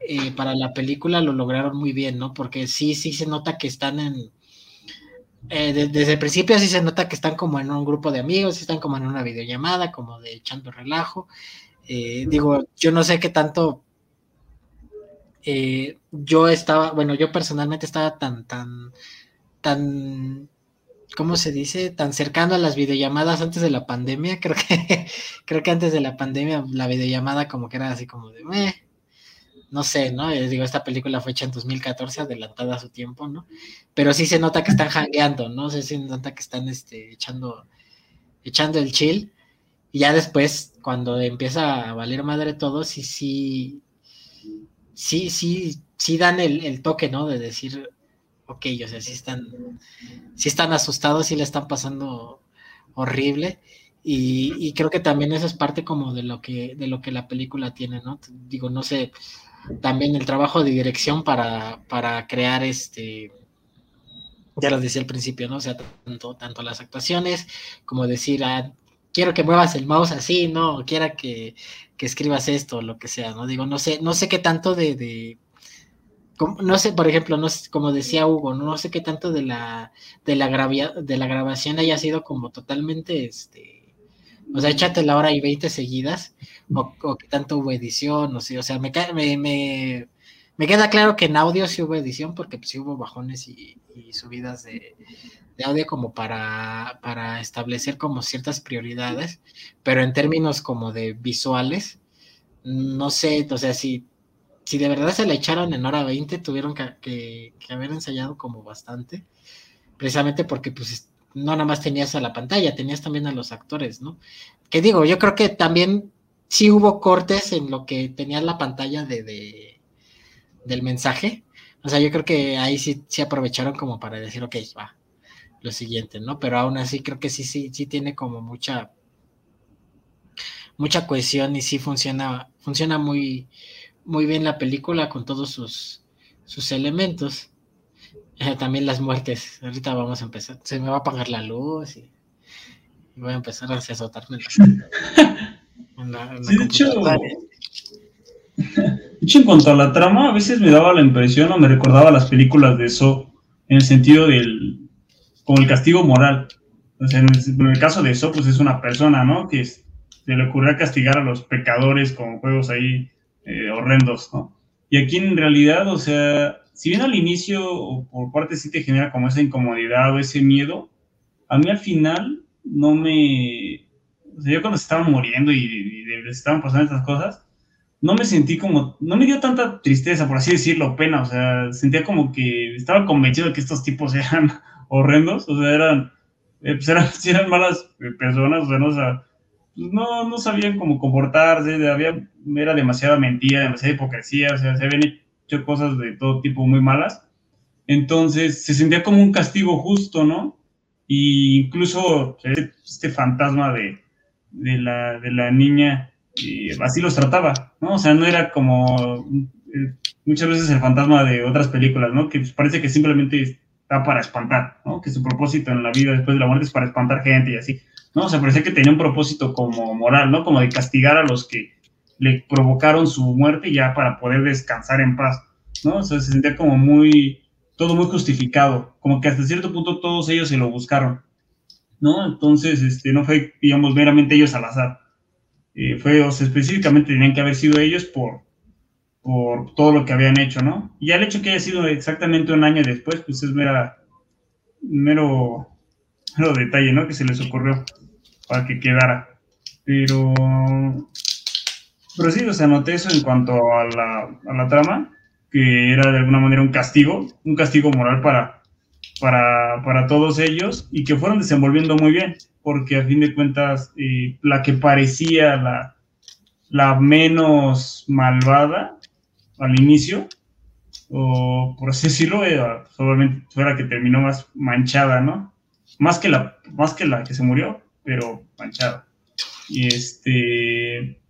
eh, 0.00 0.32
para 0.32 0.54
la 0.54 0.72
película 0.72 1.20
lo 1.20 1.32
lograron 1.32 1.76
muy 1.76 1.92
bien, 1.92 2.18
¿no? 2.18 2.34
Porque 2.34 2.66
sí, 2.66 2.94
sí 2.94 3.12
se 3.12 3.26
nota 3.26 3.58
que 3.58 3.68
están 3.68 4.00
en... 4.00 4.32
Eh, 5.48 5.88
desde 5.90 6.12
el 6.12 6.18
principio 6.20 6.56
sí 6.58 6.68
se 6.68 6.80
nota 6.82 7.08
que 7.08 7.16
están 7.16 7.34
como 7.34 7.58
en 7.58 7.70
un 7.70 7.84
grupo 7.84 8.12
de 8.12 8.20
amigos, 8.20 8.60
están 8.60 8.78
como 8.78 8.96
en 8.96 9.06
una 9.06 9.24
videollamada, 9.24 9.90
como 9.90 10.20
de 10.20 10.34
echando 10.34 10.70
relajo. 10.70 11.28
Eh, 11.88 12.26
digo, 12.28 12.64
yo 12.76 12.92
no 12.92 13.04
sé 13.04 13.20
qué 13.20 13.28
tanto 13.28 13.82
yo 16.12 16.48
estaba, 16.48 16.92
bueno, 16.92 17.14
yo 17.14 17.32
personalmente 17.32 17.86
estaba 17.86 18.18
tan, 18.18 18.44
tan, 18.46 18.92
tan 19.60 20.48
¿cómo 21.16 21.36
se 21.36 21.52
dice? 21.52 21.90
Tan 21.90 22.12
cercano 22.12 22.54
a 22.54 22.58
las 22.58 22.76
videollamadas 22.76 23.40
antes 23.40 23.62
de 23.62 23.70
la 23.70 23.86
pandemia. 23.86 24.40
Creo 24.40 24.56
que, 24.56 25.06
creo 25.44 25.62
que 25.62 25.70
antes 25.70 25.92
de 25.92 26.00
la 26.00 26.16
pandemia 26.16 26.64
la 26.70 26.86
videollamada 26.86 27.48
como 27.48 27.68
que 27.68 27.76
era 27.76 27.90
así 27.90 28.06
como 28.06 28.30
de, 28.30 28.42
no 29.70 29.82
sé, 29.82 30.12
¿no? 30.12 30.28
Les 30.30 30.50
digo, 30.50 30.64
esta 30.64 30.84
película 30.84 31.20
fue 31.20 31.32
hecha 31.32 31.46
en 31.46 31.50
2014, 31.50 32.22
adelantada 32.22 32.76
a 32.76 32.78
su 32.78 32.90
tiempo, 32.90 33.26
¿no? 33.28 33.46
Pero 33.94 34.12
sí 34.12 34.26
se 34.26 34.38
nota 34.38 34.62
que 34.62 34.70
están 34.70 34.88
jangueando, 34.90 35.48
¿no? 35.48 35.70
Sí 35.70 35.82
se 35.82 35.98
nota 35.98 36.34
que 36.34 36.42
están 36.42 36.68
este, 36.68 37.12
echando, 37.12 37.66
echando 38.44 38.78
el 38.78 38.92
chill. 38.92 39.32
Y 39.90 40.00
ya 40.00 40.12
después, 40.12 40.71
cuando 40.82 41.20
empieza 41.20 41.90
a 41.90 41.94
valer 41.94 42.22
madre 42.24 42.54
todo, 42.54 42.84
sí, 42.84 43.02
sí, 43.02 43.82
sí, 44.94 45.30
sí, 45.30 45.78
sí 45.96 46.18
dan 46.18 46.40
el, 46.40 46.82
toque, 46.82 47.08
¿no? 47.08 47.26
De 47.26 47.38
decir, 47.38 47.88
ok, 48.46 48.66
o 48.84 48.88
sea, 48.88 49.00
sí 49.00 49.12
están, 49.12 49.46
sí 50.34 50.48
están 50.48 50.72
asustados, 50.72 51.26
sí 51.26 51.36
le 51.36 51.44
están 51.44 51.68
pasando 51.68 52.42
horrible. 52.94 53.60
Y, 54.04 54.72
creo 54.74 54.90
que 54.90 55.00
también 55.00 55.32
eso 55.32 55.46
es 55.46 55.54
parte 55.54 55.84
como 55.84 56.12
de 56.12 56.24
lo 56.24 56.40
que, 56.42 56.74
de 56.76 56.88
lo 56.88 57.00
que 57.00 57.12
la 57.12 57.28
película 57.28 57.72
tiene, 57.72 58.02
¿no? 58.02 58.18
Digo, 58.48 58.68
no 58.68 58.82
sé, 58.82 59.12
también 59.80 60.16
el 60.16 60.26
trabajo 60.26 60.64
de 60.64 60.72
dirección 60.72 61.22
para, 61.22 61.82
para 61.88 62.26
crear 62.26 62.64
este, 62.64 63.32
ya 64.56 64.70
lo 64.70 64.80
decía 64.80 65.00
al 65.00 65.06
principio, 65.06 65.48
¿no? 65.48 65.56
O 65.56 65.60
sea, 65.60 65.76
tanto, 66.04 66.34
tanto 66.34 66.62
las 66.62 66.80
actuaciones 66.80 67.46
como 67.84 68.06
decir, 68.06 68.44
ah, 68.44 68.72
quiero 69.12 69.34
que 69.34 69.44
muevas 69.44 69.74
el 69.74 69.86
mouse 69.86 70.12
así, 70.12 70.48
¿no? 70.48 70.84
Quiera 70.86 71.14
que, 71.16 71.54
que 71.96 72.06
escribas 72.06 72.48
esto, 72.48 72.82
lo 72.82 72.98
que 72.98 73.08
sea, 73.08 73.32
¿no? 73.32 73.46
Digo, 73.46 73.66
no 73.66 73.78
sé, 73.78 74.00
no 74.02 74.14
sé 74.14 74.28
qué 74.28 74.38
tanto 74.38 74.74
de, 74.74 75.38
no 76.62 76.78
sé, 76.78 76.92
por 76.92 77.08
ejemplo, 77.08 77.36
no 77.36 77.48
sé, 77.48 77.70
como 77.70 77.92
decía 77.92 78.26
Hugo, 78.26 78.54
no 78.54 78.76
sé 78.76 78.90
qué 78.90 79.00
tanto 79.00 79.32
de 79.32 79.42
la, 79.42 79.92
de 80.24 80.36
la, 80.36 80.48
de 81.02 81.16
la 81.16 81.26
grabación 81.26 81.78
haya 81.78 81.98
sido 81.98 82.24
como 82.24 82.50
totalmente, 82.50 83.24
este, 83.26 83.94
o 84.54 84.60
sea, 84.60 84.70
échate 84.70 85.02
la 85.02 85.16
hora 85.16 85.32
y 85.32 85.40
20 85.40 85.70
seguidas, 85.70 86.34
o, 86.74 86.94
o 87.02 87.16
qué 87.16 87.28
tanto 87.28 87.58
hubo 87.58 87.72
edición, 87.72 88.34
o 88.36 88.40
sea, 88.40 88.60
o 88.60 88.62
sea, 88.62 88.78
me, 88.78 88.92
me, 89.14 90.08
me, 90.56 90.66
queda 90.66 90.90
claro 90.90 91.16
que 91.16 91.26
en 91.26 91.36
audio 91.36 91.66
sí 91.68 91.82
hubo 91.82 91.94
edición, 91.94 92.34
porque 92.34 92.58
pues, 92.58 92.70
sí 92.70 92.78
hubo 92.78 92.96
bajones 92.96 93.48
y, 93.48 93.76
subidas 94.12 94.64
de, 94.64 94.96
de, 95.56 95.64
audio 95.64 95.86
como 95.86 96.12
para, 96.14 97.00
para 97.02 97.40
establecer 97.40 97.98
como 97.98 98.22
ciertas 98.22 98.60
prioridades, 98.60 99.40
pero 99.82 100.02
en 100.02 100.12
términos 100.12 100.62
como 100.62 100.92
de 100.92 101.12
visuales, 101.14 102.00
no 102.64 103.10
sé, 103.10 103.46
o 103.50 103.58
sea, 103.58 103.74
si 103.74 104.06
si 104.64 104.78
de 104.78 104.88
verdad 104.88 105.12
se 105.12 105.26
le 105.26 105.34
echaron 105.34 105.74
en 105.74 105.84
hora 105.84 106.04
20, 106.04 106.38
tuvieron 106.38 106.74
que, 106.74 107.52
haber 107.68 107.90
ensayado 107.90 108.36
como 108.36 108.62
bastante, 108.62 109.24
precisamente 109.96 110.44
porque 110.44 110.72
pues 110.72 111.08
no 111.34 111.52
nada 111.52 111.64
más 111.64 111.80
tenías 111.80 112.14
a 112.14 112.20
la 112.20 112.32
pantalla, 112.32 112.74
tenías 112.74 113.02
también 113.02 113.26
a 113.26 113.32
los 113.32 113.52
actores, 113.52 114.02
¿no? 114.02 114.18
Que 114.70 114.82
digo, 114.82 115.04
yo 115.04 115.18
creo 115.18 115.34
que 115.34 115.48
también 115.48 116.12
sí 116.48 116.70
hubo 116.70 117.00
cortes 117.00 117.52
en 117.52 117.70
lo 117.70 117.86
que 117.86 118.08
tenía 118.10 118.40
la 118.40 118.58
pantalla 118.58 119.04
de, 119.04 119.80
del 120.64 120.82
mensaje. 120.82 121.44
O 121.82 121.88
sea, 121.88 121.98
yo 121.98 122.10
creo 122.10 122.24
que 122.24 122.58
ahí 122.58 122.78
sí, 122.78 123.02
sí 123.08 123.22
aprovecharon 123.22 123.74
como 123.74 123.98
para 123.98 124.20
decir, 124.20 124.42
ok, 124.44 124.56
va, 124.76 124.94
lo 125.62 125.70
siguiente, 125.72 126.20
¿no? 126.20 126.38
Pero 126.38 126.58
aún 126.58 126.76
así 126.76 127.00
creo 127.00 127.18
que 127.18 127.30
sí, 127.30 127.44
sí, 127.44 127.70
sí 127.72 127.86
tiene 127.86 128.14
como 128.14 128.40
mucha, 128.40 128.90
mucha 130.76 131.06
cohesión 131.06 131.56
y 131.56 131.62
sí 131.62 131.78
funciona, 131.78 132.48
funciona 132.58 132.98
muy, 132.98 133.48
muy 134.04 134.26
bien 134.26 134.44
la 134.44 134.58
película 134.58 135.08
con 135.08 135.24
todos 135.24 135.50
sus, 135.50 136.02
sus 136.44 136.72
elementos. 136.72 137.50
Eh, 138.38 138.56
también 138.58 138.86
las 138.86 139.00
muertes. 139.00 139.60
Ahorita 139.62 139.94
vamos 139.94 140.20
a 140.20 140.24
empezar. 140.24 140.58
Se 140.64 140.80
me 140.80 140.88
va 140.88 140.96
a 140.96 140.98
apagar 140.98 141.28
la 141.28 141.42
luz 141.42 141.96
y, 141.96 142.10
voy 143.14 143.32
a 143.32 143.36
empezar 143.36 143.70
a 143.70 143.76
azotarme 143.76 144.38
en 145.98 146.12
la, 146.12 146.34
de, 146.34 146.64
hecho, 146.64 146.86
en 149.38 149.44
cuanto 149.44 149.70
a 149.70 149.74
la 149.74 149.92
trama, 149.92 150.30
a 150.30 150.32
veces 150.32 150.60
me 150.60 150.70
daba 150.70 150.92
la 150.94 151.02
impresión 151.02 151.52
o 151.52 151.58
me 151.58 151.68
recordaba 151.68 152.10
las 152.10 152.26
películas 152.26 152.78
de 152.78 152.86
eso 152.86 153.30
en 153.68 153.76
el 153.76 153.82
sentido 153.82 154.26
del 154.26 154.81
como 155.44 155.60
el 155.60 155.68
castigo 155.68 156.04
moral. 156.04 156.48
O 157.00 157.08
sea, 157.08 157.20
en 157.20 157.28
el, 157.66 157.78
caso 157.78 158.02
de 158.02 158.12
eso, 158.12 158.30
pues 158.32 158.46
es 158.46 158.58
una 158.58 158.80
persona, 158.80 159.24
¿no? 159.24 159.48
Que 159.48 159.64
se 159.64 159.82
le 160.26 160.48
ocurrió 160.48 160.76
castigar 160.76 161.18
a 161.18 161.24
los 161.24 161.42
pecadores 161.42 162.12
con 162.12 162.38
juegos 162.38 162.70
ahí 162.70 163.10
eh, 163.44 163.70
horrendos, 163.70 164.30
¿no? 164.32 164.56
Y 164.88 164.98
aquí 164.98 165.16
en 165.16 165.36
realidad, 165.36 165.88
o 165.88 165.98
sea, 165.98 166.58
si 166.74 166.90
bien 166.90 167.02
al 167.02 167.14
inicio 167.14 168.06
por 168.10 168.30
parte 168.30 168.56
sí 168.56 168.70
te 168.70 168.82
genera 168.82 169.10
como 169.10 169.28
esa 169.28 169.42
incomodidad 169.42 170.14
o 170.14 170.18
ese 170.18 170.42
miedo, 170.42 170.90
a 171.48 171.58
mí 171.58 171.70
al 171.70 171.78
final 171.78 172.42
no 172.64 172.94
me... 172.94 173.86
O 174.36 174.40
sea, 174.40 174.52
yo 174.52 174.60
cuando 174.60 174.78
se 174.78 174.84
estaban 174.84 175.10
muriendo 175.10 175.50
y, 175.50 175.56
y, 175.56 176.28
estaban 176.28 176.62
pasando 176.62 176.84
estas 176.84 177.04
cosas, 177.04 177.44
no 178.00 178.14
me 178.14 178.24
sentí 178.24 178.58
como, 178.58 178.96
no 179.00 179.16
me 179.16 179.26
dio 179.26 179.40
tanta 179.40 179.80
tristeza, 179.82 180.26
por 180.26 180.36
así 180.36 180.52
decirlo, 180.52 180.96
pena, 180.96 181.22
o 181.22 181.26
sea, 181.26 181.72
sentía 181.72 182.04
como 182.04 182.32
que 182.32 182.74
estaba 182.76 183.06
convencido 183.06 183.48
de 183.48 183.52
que 183.52 183.60
estos 183.60 183.82
tipos 183.82 184.14
eran 184.14 184.52
horrendos, 184.94 185.48
o 185.48 185.58
sea, 185.58 185.70
eran, 185.74 186.12
eh, 186.60 186.74
pues 186.74 186.88
eran, 186.88 187.06
eran 187.26 187.48
malas 187.48 187.88
personas, 188.18 188.64
o 188.64 188.66
sea, 188.66 188.78
no, 188.78 188.90
pues, 189.74 189.92
no, 189.92 190.28
no 190.28 190.38
sabían 190.38 190.78
cómo 190.78 190.98
comportarse, 190.98 191.88
había, 191.90 192.28
era 192.56 192.74
demasiada 192.74 193.18
mentira, 193.18 193.60
demasiada 193.60 193.94
hipocresía, 193.94 194.50
o 194.54 194.58
sea, 194.58 194.76
se 194.76 194.84
habían 194.84 195.02
hecho 195.46 195.64
cosas 195.64 195.96
de 195.96 196.12
todo 196.12 196.42
tipo 196.42 196.66
muy 196.66 196.82
malas. 196.82 197.26
Entonces 197.86 198.64
se 198.64 198.74
sentía 198.74 199.02
como 199.02 199.22
un 199.22 199.32
castigo 199.32 199.78
justo, 199.78 200.24
¿no? 200.24 200.58
Y 201.06 201.60
incluso 201.60 202.36
este, 202.44 202.72
este 202.84 203.08
fantasma 203.08 203.72
de, 203.72 203.98
de, 204.50 204.78
la, 204.78 205.18
de 205.20 205.30
la 205.32 205.50
niña 205.50 206.10
así 206.80 207.00
los 207.00 207.14
trataba, 207.14 207.72
¿no? 207.80 207.94
O 207.94 207.98
sea, 207.98 208.14
no 208.14 208.26
era 208.26 208.50
como 208.50 209.26
eh, 209.74 209.94
muchas 210.26 210.48
veces 210.48 210.70
el 210.70 210.80
fantasma 210.80 211.24
de 211.24 211.44
otras 211.44 211.68
películas, 211.68 212.12
¿no? 212.12 212.28
Que 212.28 212.40
parece 212.54 212.80
que 212.80 212.88
simplemente 212.88 213.58
está 213.92 214.04
para 214.04 214.20
espantar, 214.20 214.78
¿no? 214.86 215.00
Que 215.00 215.10
su 215.10 215.22
propósito 215.22 215.70
en 215.70 215.82
la 215.82 215.92
vida 215.92 216.12
después 216.12 216.34
de 216.34 216.40
la 216.40 216.46
muerte 216.46 216.64
es 216.64 216.72
para 216.72 216.86
espantar 216.86 217.22
gente 217.22 217.52
y 217.52 217.56
así. 217.56 217.80
¿no? 218.14 218.22
O 218.24 218.28
sea, 218.28 218.40
parecía 218.40 218.62
que 218.62 218.70
tenía 218.70 218.92
un 218.92 218.98
propósito 218.98 219.52
como 219.52 219.94
moral, 219.94 220.30
¿no? 220.30 220.44
Como 220.44 220.60
de 220.60 220.68
castigar 220.70 221.16
a 221.18 221.24
los 221.24 221.46
que 221.46 221.72
le 222.18 222.44
provocaron 222.48 223.06
su 223.06 223.22
muerte 223.34 223.72
ya 223.72 223.92
para 223.94 224.18
poder 224.18 224.42
descansar 224.42 225.00
en 225.00 225.16
paz, 225.16 225.42
¿no? 225.84 225.96
O 225.96 226.02
sea, 226.02 226.20
se 226.20 226.32
sentía 226.32 226.56
como 226.56 226.78
muy, 226.78 227.42
todo 227.76 227.94
muy 227.94 228.06
justificado, 228.06 228.96
como 229.00 229.20
que 229.20 229.28
hasta 229.28 229.42
cierto 229.44 229.72
punto 229.72 230.00
todos 230.00 230.28
ellos 230.28 230.48
se 230.48 230.56
lo 230.56 230.70
buscaron, 230.70 231.20
¿no? 232.00 232.26
Entonces, 232.26 232.80
este, 232.82 233.12
no 233.12 233.24
fue, 233.24 233.54
digamos, 233.60 233.94
meramente 233.94 234.34
ellos 234.34 234.54
al 234.54 234.64
azar. 234.64 235.00
Eh, 235.74 235.98
fue, 235.98 236.22
o 236.22 236.30
sea, 236.30 236.46
específicamente 236.46 237.12
tenían 237.12 237.34
que 237.34 237.40
haber 237.40 237.54
sido 237.54 237.80
ellos 237.80 238.04
por, 238.04 238.42
por 239.22 239.74
todo 239.74 239.92
lo 239.92 240.04
que 240.04 240.12
habían 240.12 240.38
hecho, 240.38 240.62
¿no? 240.62 240.94
Y 240.98 241.08
ya 241.08 241.16
el 241.16 241.22
hecho 241.22 241.40
que 241.40 241.50
haya 241.50 241.60
sido 241.60 241.86
exactamente 241.86 242.52
un 242.52 242.64
año 242.64 242.82
después, 242.82 243.20
pues 243.20 243.42
es 243.42 243.52
mera, 243.52 243.98
mero, 244.82 245.68
mero 246.36 246.52
detalle, 246.52 246.92
¿no? 246.92 247.06
Que 247.06 247.14
se 247.14 247.24
les 247.24 247.40
ocurrió 247.40 247.84
para 248.48 248.66
que 248.66 248.80
quedara. 248.80 249.28
Pero, 249.84 250.34
pero 252.16 252.30
sí, 252.30 252.44
o 252.44 252.52
sea, 252.52 252.66
noté 252.66 252.94
eso 252.94 253.10
en 253.10 253.22
cuanto 253.22 253.52
a 253.52 253.84
la, 253.84 254.40
a 254.48 254.54
la 254.54 254.68
trama, 254.68 255.12
que 255.50 255.92
era 255.92 256.10
de 256.10 256.18
alguna 256.18 256.40
manera 256.40 256.62
un 256.62 256.72
castigo, 256.72 257.26
un 257.44 257.54
castigo 257.54 257.90
moral 257.90 258.22
para, 258.22 258.62
para, 259.20 259.82
para 259.84 260.06
todos 260.08 260.38
ellos 260.40 260.88
y 260.90 261.04
que 261.04 261.16
fueron 261.16 261.38
desenvolviendo 261.38 261.96
muy 261.96 262.12
bien, 262.12 262.36
porque 262.62 262.96
a 262.96 263.04
fin 263.04 263.20
de 263.20 263.34
cuentas 263.34 263.92
eh, 263.96 264.36
la 264.42 264.62
que 264.62 264.72
parecía 264.72 265.56
la, 265.56 265.96
la 266.70 266.98
menos 266.98 268.04
malvada 268.08 268.98
al 269.62 269.80
inicio, 269.80 270.28
o 271.08 271.76
por 271.78 271.90
así 271.90 272.08
decirlo, 272.08 272.44
era, 272.44 272.84
solamente 272.96 273.46
fue 273.50 273.64
la 273.64 273.76
que 273.76 273.84
terminó 273.84 274.20
más 274.20 274.48
manchada, 274.54 275.20
¿no? 275.20 275.52
Más 275.98 276.18
que 276.18 276.28
la, 276.28 276.56
más 276.72 276.94
que, 276.94 277.06
la 277.06 277.22
que 277.22 277.34
se 277.34 277.42
murió, 277.42 277.80
pero 278.04 278.42
manchado. 278.58 279.04
Y 279.68 279.86
este. 279.86 281.20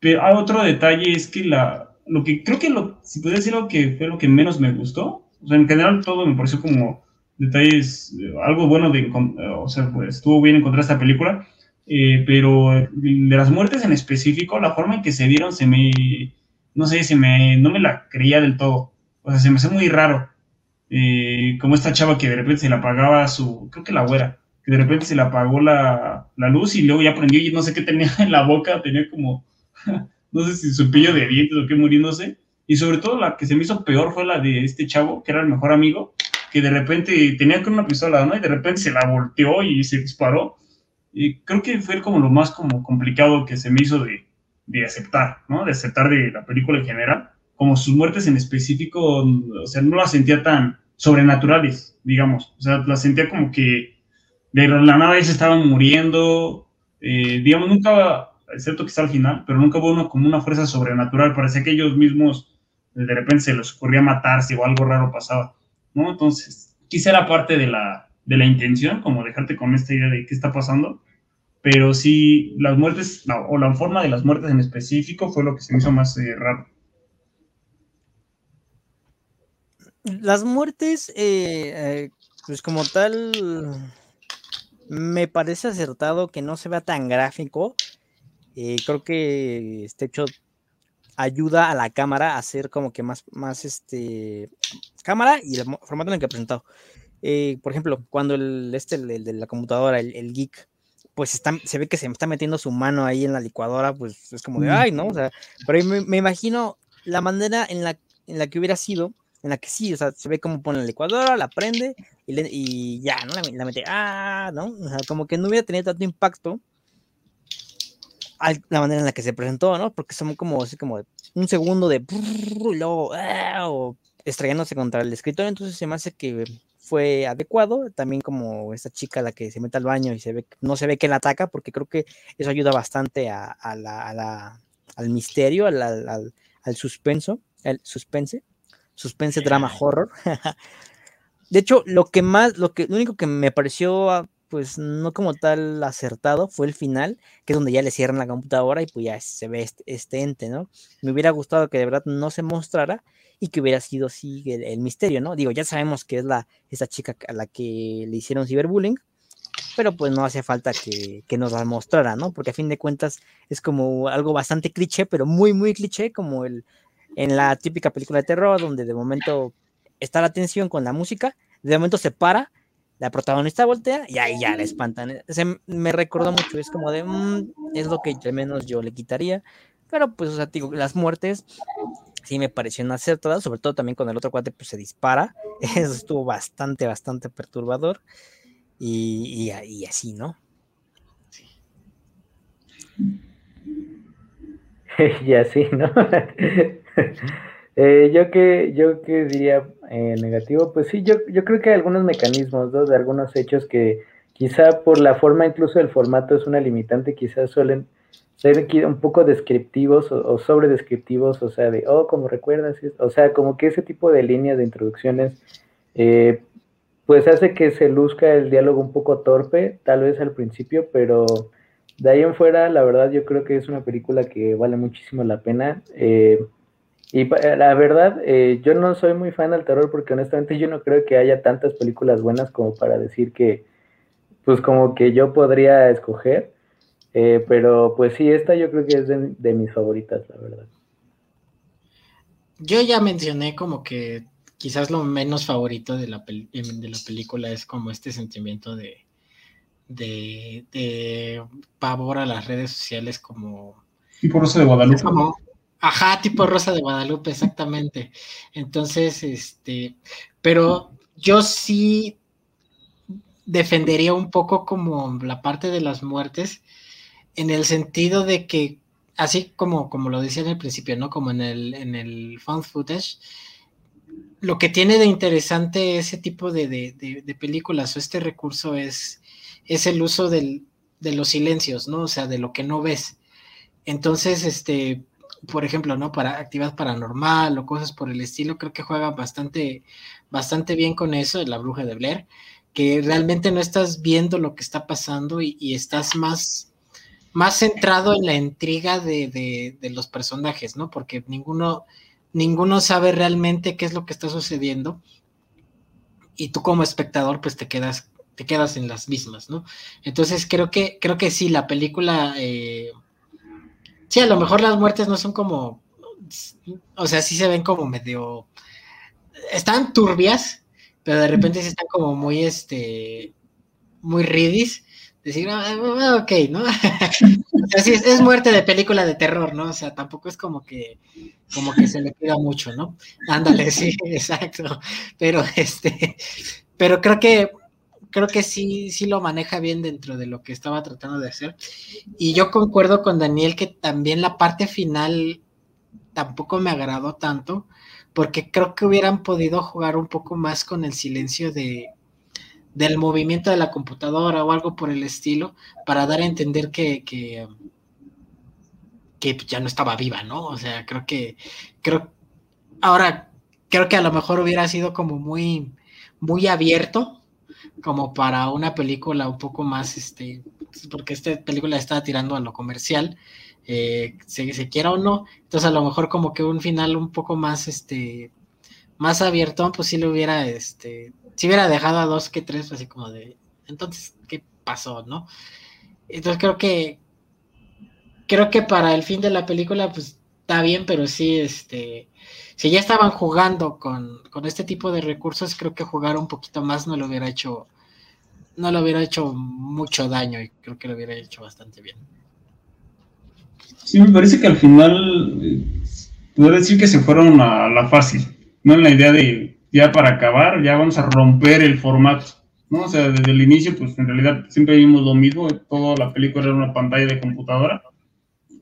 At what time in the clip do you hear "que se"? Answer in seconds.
15.02-15.26, 33.36-33.56, 43.44-43.70, 75.54-75.72, 101.88-102.06, 119.12-119.32, 129.32-129.58, 217.54-217.88, 331.72-332.02, 406.78-407.00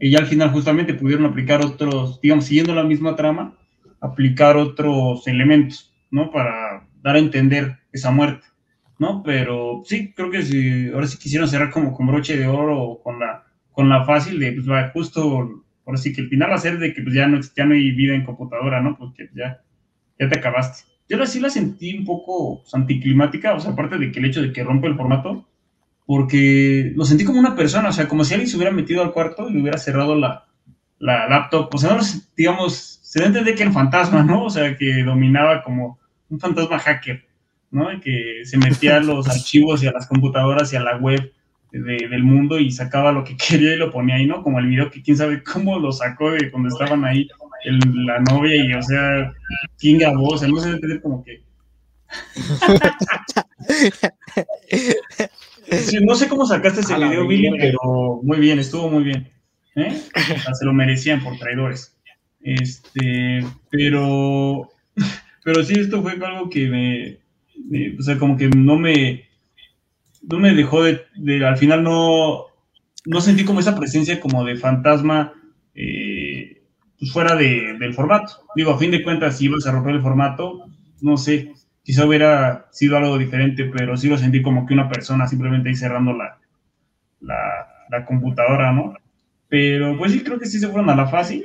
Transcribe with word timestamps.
y 0.00 0.10
ya 0.10 0.20
al 0.20 0.26
final 0.26 0.50
justamente 0.50 0.94
pudieron 0.94 1.26
aplicar 1.26 1.62
otros, 1.64 2.18
digamos, 2.22 2.46
siguiendo 2.46 2.74
la 2.74 2.82
misma 2.82 3.14
trama, 3.14 3.54
aplicar 4.02 4.56
otros 4.56 5.26
elementos, 5.26 5.94
¿no? 6.10 6.30
Para 6.30 6.86
dar 7.02 7.16
a 7.16 7.20
entender 7.20 7.78
esa 7.92 8.10
muerte, 8.10 8.46
¿no? 8.98 9.22
Pero 9.22 9.82
sí, 9.84 10.12
creo 10.12 10.30
que 10.30 10.42
si 10.42 10.90
ahora 10.90 11.06
sí 11.06 11.16
quisieron 11.16 11.48
cerrar 11.48 11.70
como 11.70 11.94
con 11.94 12.08
broche 12.08 12.36
de 12.36 12.46
oro 12.46 13.00
con 13.02 13.20
la, 13.20 13.44
con 13.70 13.88
la 13.88 14.04
fácil 14.04 14.38
de, 14.40 14.52
pues, 14.52 14.68
va, 14.68 14.90
justo, 14.90 15.64
ahora 15.86 15.98
sí 15.98 16.12
que 16.12 16.20
el 16.20 16.28
final 16.28 16.50
va 16.50 16.56
a 16.56 16.58
ser 16.58 16.78
de 16.78 16.92
que 16.92 17.02
pues, 17.02 17.14
ya, 17.14 17.26
no, 17.28 17.40
ya 17.40 17.64
no 17.64 17.74
hay 17.74 17.92
vida 17.92 18.14
en 18.14 18.24
computadora, 18.24 18.82
¿no? 18.82 18.98
Porque 18.98 19.30
ya, 19.34 19.62
ya 20.18 20.28
te 20.28 20.38
acabaste. 20.38 20.84
Yo 21.08 21.16
ahora 21.16 21.26
sí 21.26 21.40
la 21.40 21.50
sentí 21.50 21.96
un 21.96 22.04
poco 22.04 22.62
pues, 22.62 22.74
anticlimática, 22.74 23.54
o 23.54 23.60
sea, 23.60 23.72
aparte 23.72 23.98
de 23.98 24.10
que 24.10 24.18
el 24.18 24.26
hecho 24.26 24.42
de 24.42 24.52
que 24.52 24.64
rompe 24.64 24.88
el 24.88 24.96
formato, 24.96 25.48
porque 26.06 26.92
lo 26.96 27.04
sentí 27.04 27.24
como 27.24 27.38
una 27.38 27.54
persona, 27.54 27.90
o 27.90 27.92
sea, 27.92 28.08
como 28.08 28.24
si 28.24 28.34
alguien 28.34 28.48
se 28.48 28.56
hubiera 28.56 28.72
metido 28.72 29.02
al 29.02 29.12
cuarto 29.12 29.48
y 29.48 29.60
hubiera 29.60 29.78
cerrado 29.78 30.16
la, 30.16 30.46
la 30.98 31.28
laptop, 31.28 31.72
o 31.72 31.78
sea, 31.78 31.94
no, 31.94 32.02
digamos, 32.36 33.01
se 33.12 33.18
da 33.18 33.26
a 33.26 33.28
entender 33.28 33.54
que 33.54 33.60
era 33.60 33.68
un 33.68 33.74
fantasma, 33.74 34.22
¿no? 34.22 34.44
O 34.44 34.48
sea, 34.48 34.74
que 34.74 35.04
dominaba 35.04 35.62
como 35.62 35.98
un 36.30 36.40
fantasma 36.40 36.78
hacker, 36.78 37.22
¿no? 37.70 37.88
Que 38.00 38.40
se 38.44 38.56
metía 38.56 38.96
a 38.96 39.00
los 39.00 39.28
archivos 39.28 39.82
y 39.82 39.86
a 39.86 39.92
las 39.92 40.06
computadoras 40.06 40.72
y 40.72 40.76
a 40.76 40.80
la 40.80 40.96
web 40.96 41.30
del 41.72 42.24
mundo 42.24 42.58
y 42.58 42.70
sacaba 42.70 43.12
lo 43.12 43.22
que 43.22 43.36
quería 43.48 43.74
y 43.74 43.76
lo 43.76 43.90
ponía 43.90 44.14
ahí, 44.14 44.26
¿no? 44.26 44.42
Como 44.42 44.60
el 44.60 44.66
video 44.66 44.90
que 44.90 45.02
quién 45.02 45.18
sabe 45.18 45.42
cómo 45.42 45.78
lo 45.78 45.92
sacó 45.92 46.30
de 46.30 46.50
cuando 46.50 46.70
estaban 46.70 47.04
ahí 47.04 47.28
la 47.66 48.18
novia 48.20 48.56
y, 48.56 48.72
o 48.72 48.82
sea, 48.82 49.30
quién 49.78 49.98
grabó, 49.98 50.28
o 50.28 50.38
sea, 50.38 50.48
no 50.48 50.64
entender 50.64 51.02
como 51.02 51.22
que... 51.22 51.42
no 56.02 56.14
sé 56.14 56.28
cómo 56.28 56.46
sacaste 56.46 56.80
ese 56.80 56.96
video, 56.96 57.26
Billy, 57.26 57.50
pero 57.58 58.22
muy 58.22 58.38
bien, 58.38 58.58
estuvo 58.58 58.88
muy 58.88 59.04
bien. 59.04 59.28
¿eh? 59.76 60.00
se 60.58 60.64
lo 60.64 60.72
merecían 60.72 61.22
por 61.22 61.36
traidores. 61.36 61.94
Este, 62.42 63.44
pero, 63.70 64.68
pero 65.44 65.62
sí, 65.62 65.74
esto 65.78 66.02
fue 66.02 66.12
algo 66.12 66.50
que 66.50 66.68
me, 66.68 67.96
o 67.98 68.02
sea, 68.02 68.18
como 68.18 68.36
que 68.36 68.48
no 68.48 68.78
me, 68.78 69.28
no 70.22 70.38
me 70.38 70.54
dejó 70.54 70.82
de, 70.82 71.00
al 71.46 71.56
final 71.56 71.82
no, 71.82 72.46
no 73.06 73.20
sentí 73.20 73.44
como 73.44 73.60
esa 73.60 73.76
presencia 73.76 74.20
como 74.20 74.44
de 74.44 74.56
fantasma 74.56 75.34
eh, 75.74 76.62
pues 76.98 77.12
fuera 77.12 77.36
de, 77.36 77.76
del 77.78 77.94
formato. 77.94 78.44
Digo, 78.54 78.72
a 78.72 78.78
fin 78.78 78.90
de 78.90 79.02
cuentas, 79.02 79.38
si 79.38 79.46
ibas 79.46 79.66
a 79.66 79.72
romper 79.72 79.94
el 79.94 80.02
formato, 80.02 80.66
no 81.00 81.16
sé, 81.16 81.52
quizá 81.82 82.06
hubiera 82.06 82.68
sido 82.70 82.96
algo 82.96 83.18
diferente, 83.18 83.64
pero 83.64 83.96
sí 83.96 84.08
lo 84.08 84.18
sentí 84.18 84.42
como 84.42 84.66
que 84.66 84.74
una 84.74 84.88
persona 84.88 85.26
simplemente 85.26 85.68
ahí 85.68 85.76
cerrando 85.76 86.12
la, 86.12 86.38
la, 87.20 87.36
la 87.90 88.04
computadora, 88.04 88.72
¿no? 88.72 88.94
Pero 89.48 89.96
pues 89.98 90.12
sí, 90.12 90.22
creo 90.22 90.38
que 90.38 90.46
sí 90.46 90.58
se 90.58 90.68
fueron 90.68 90.90
a 90.90 90.96
la 90.96 91.06
fácil 91.06 91.44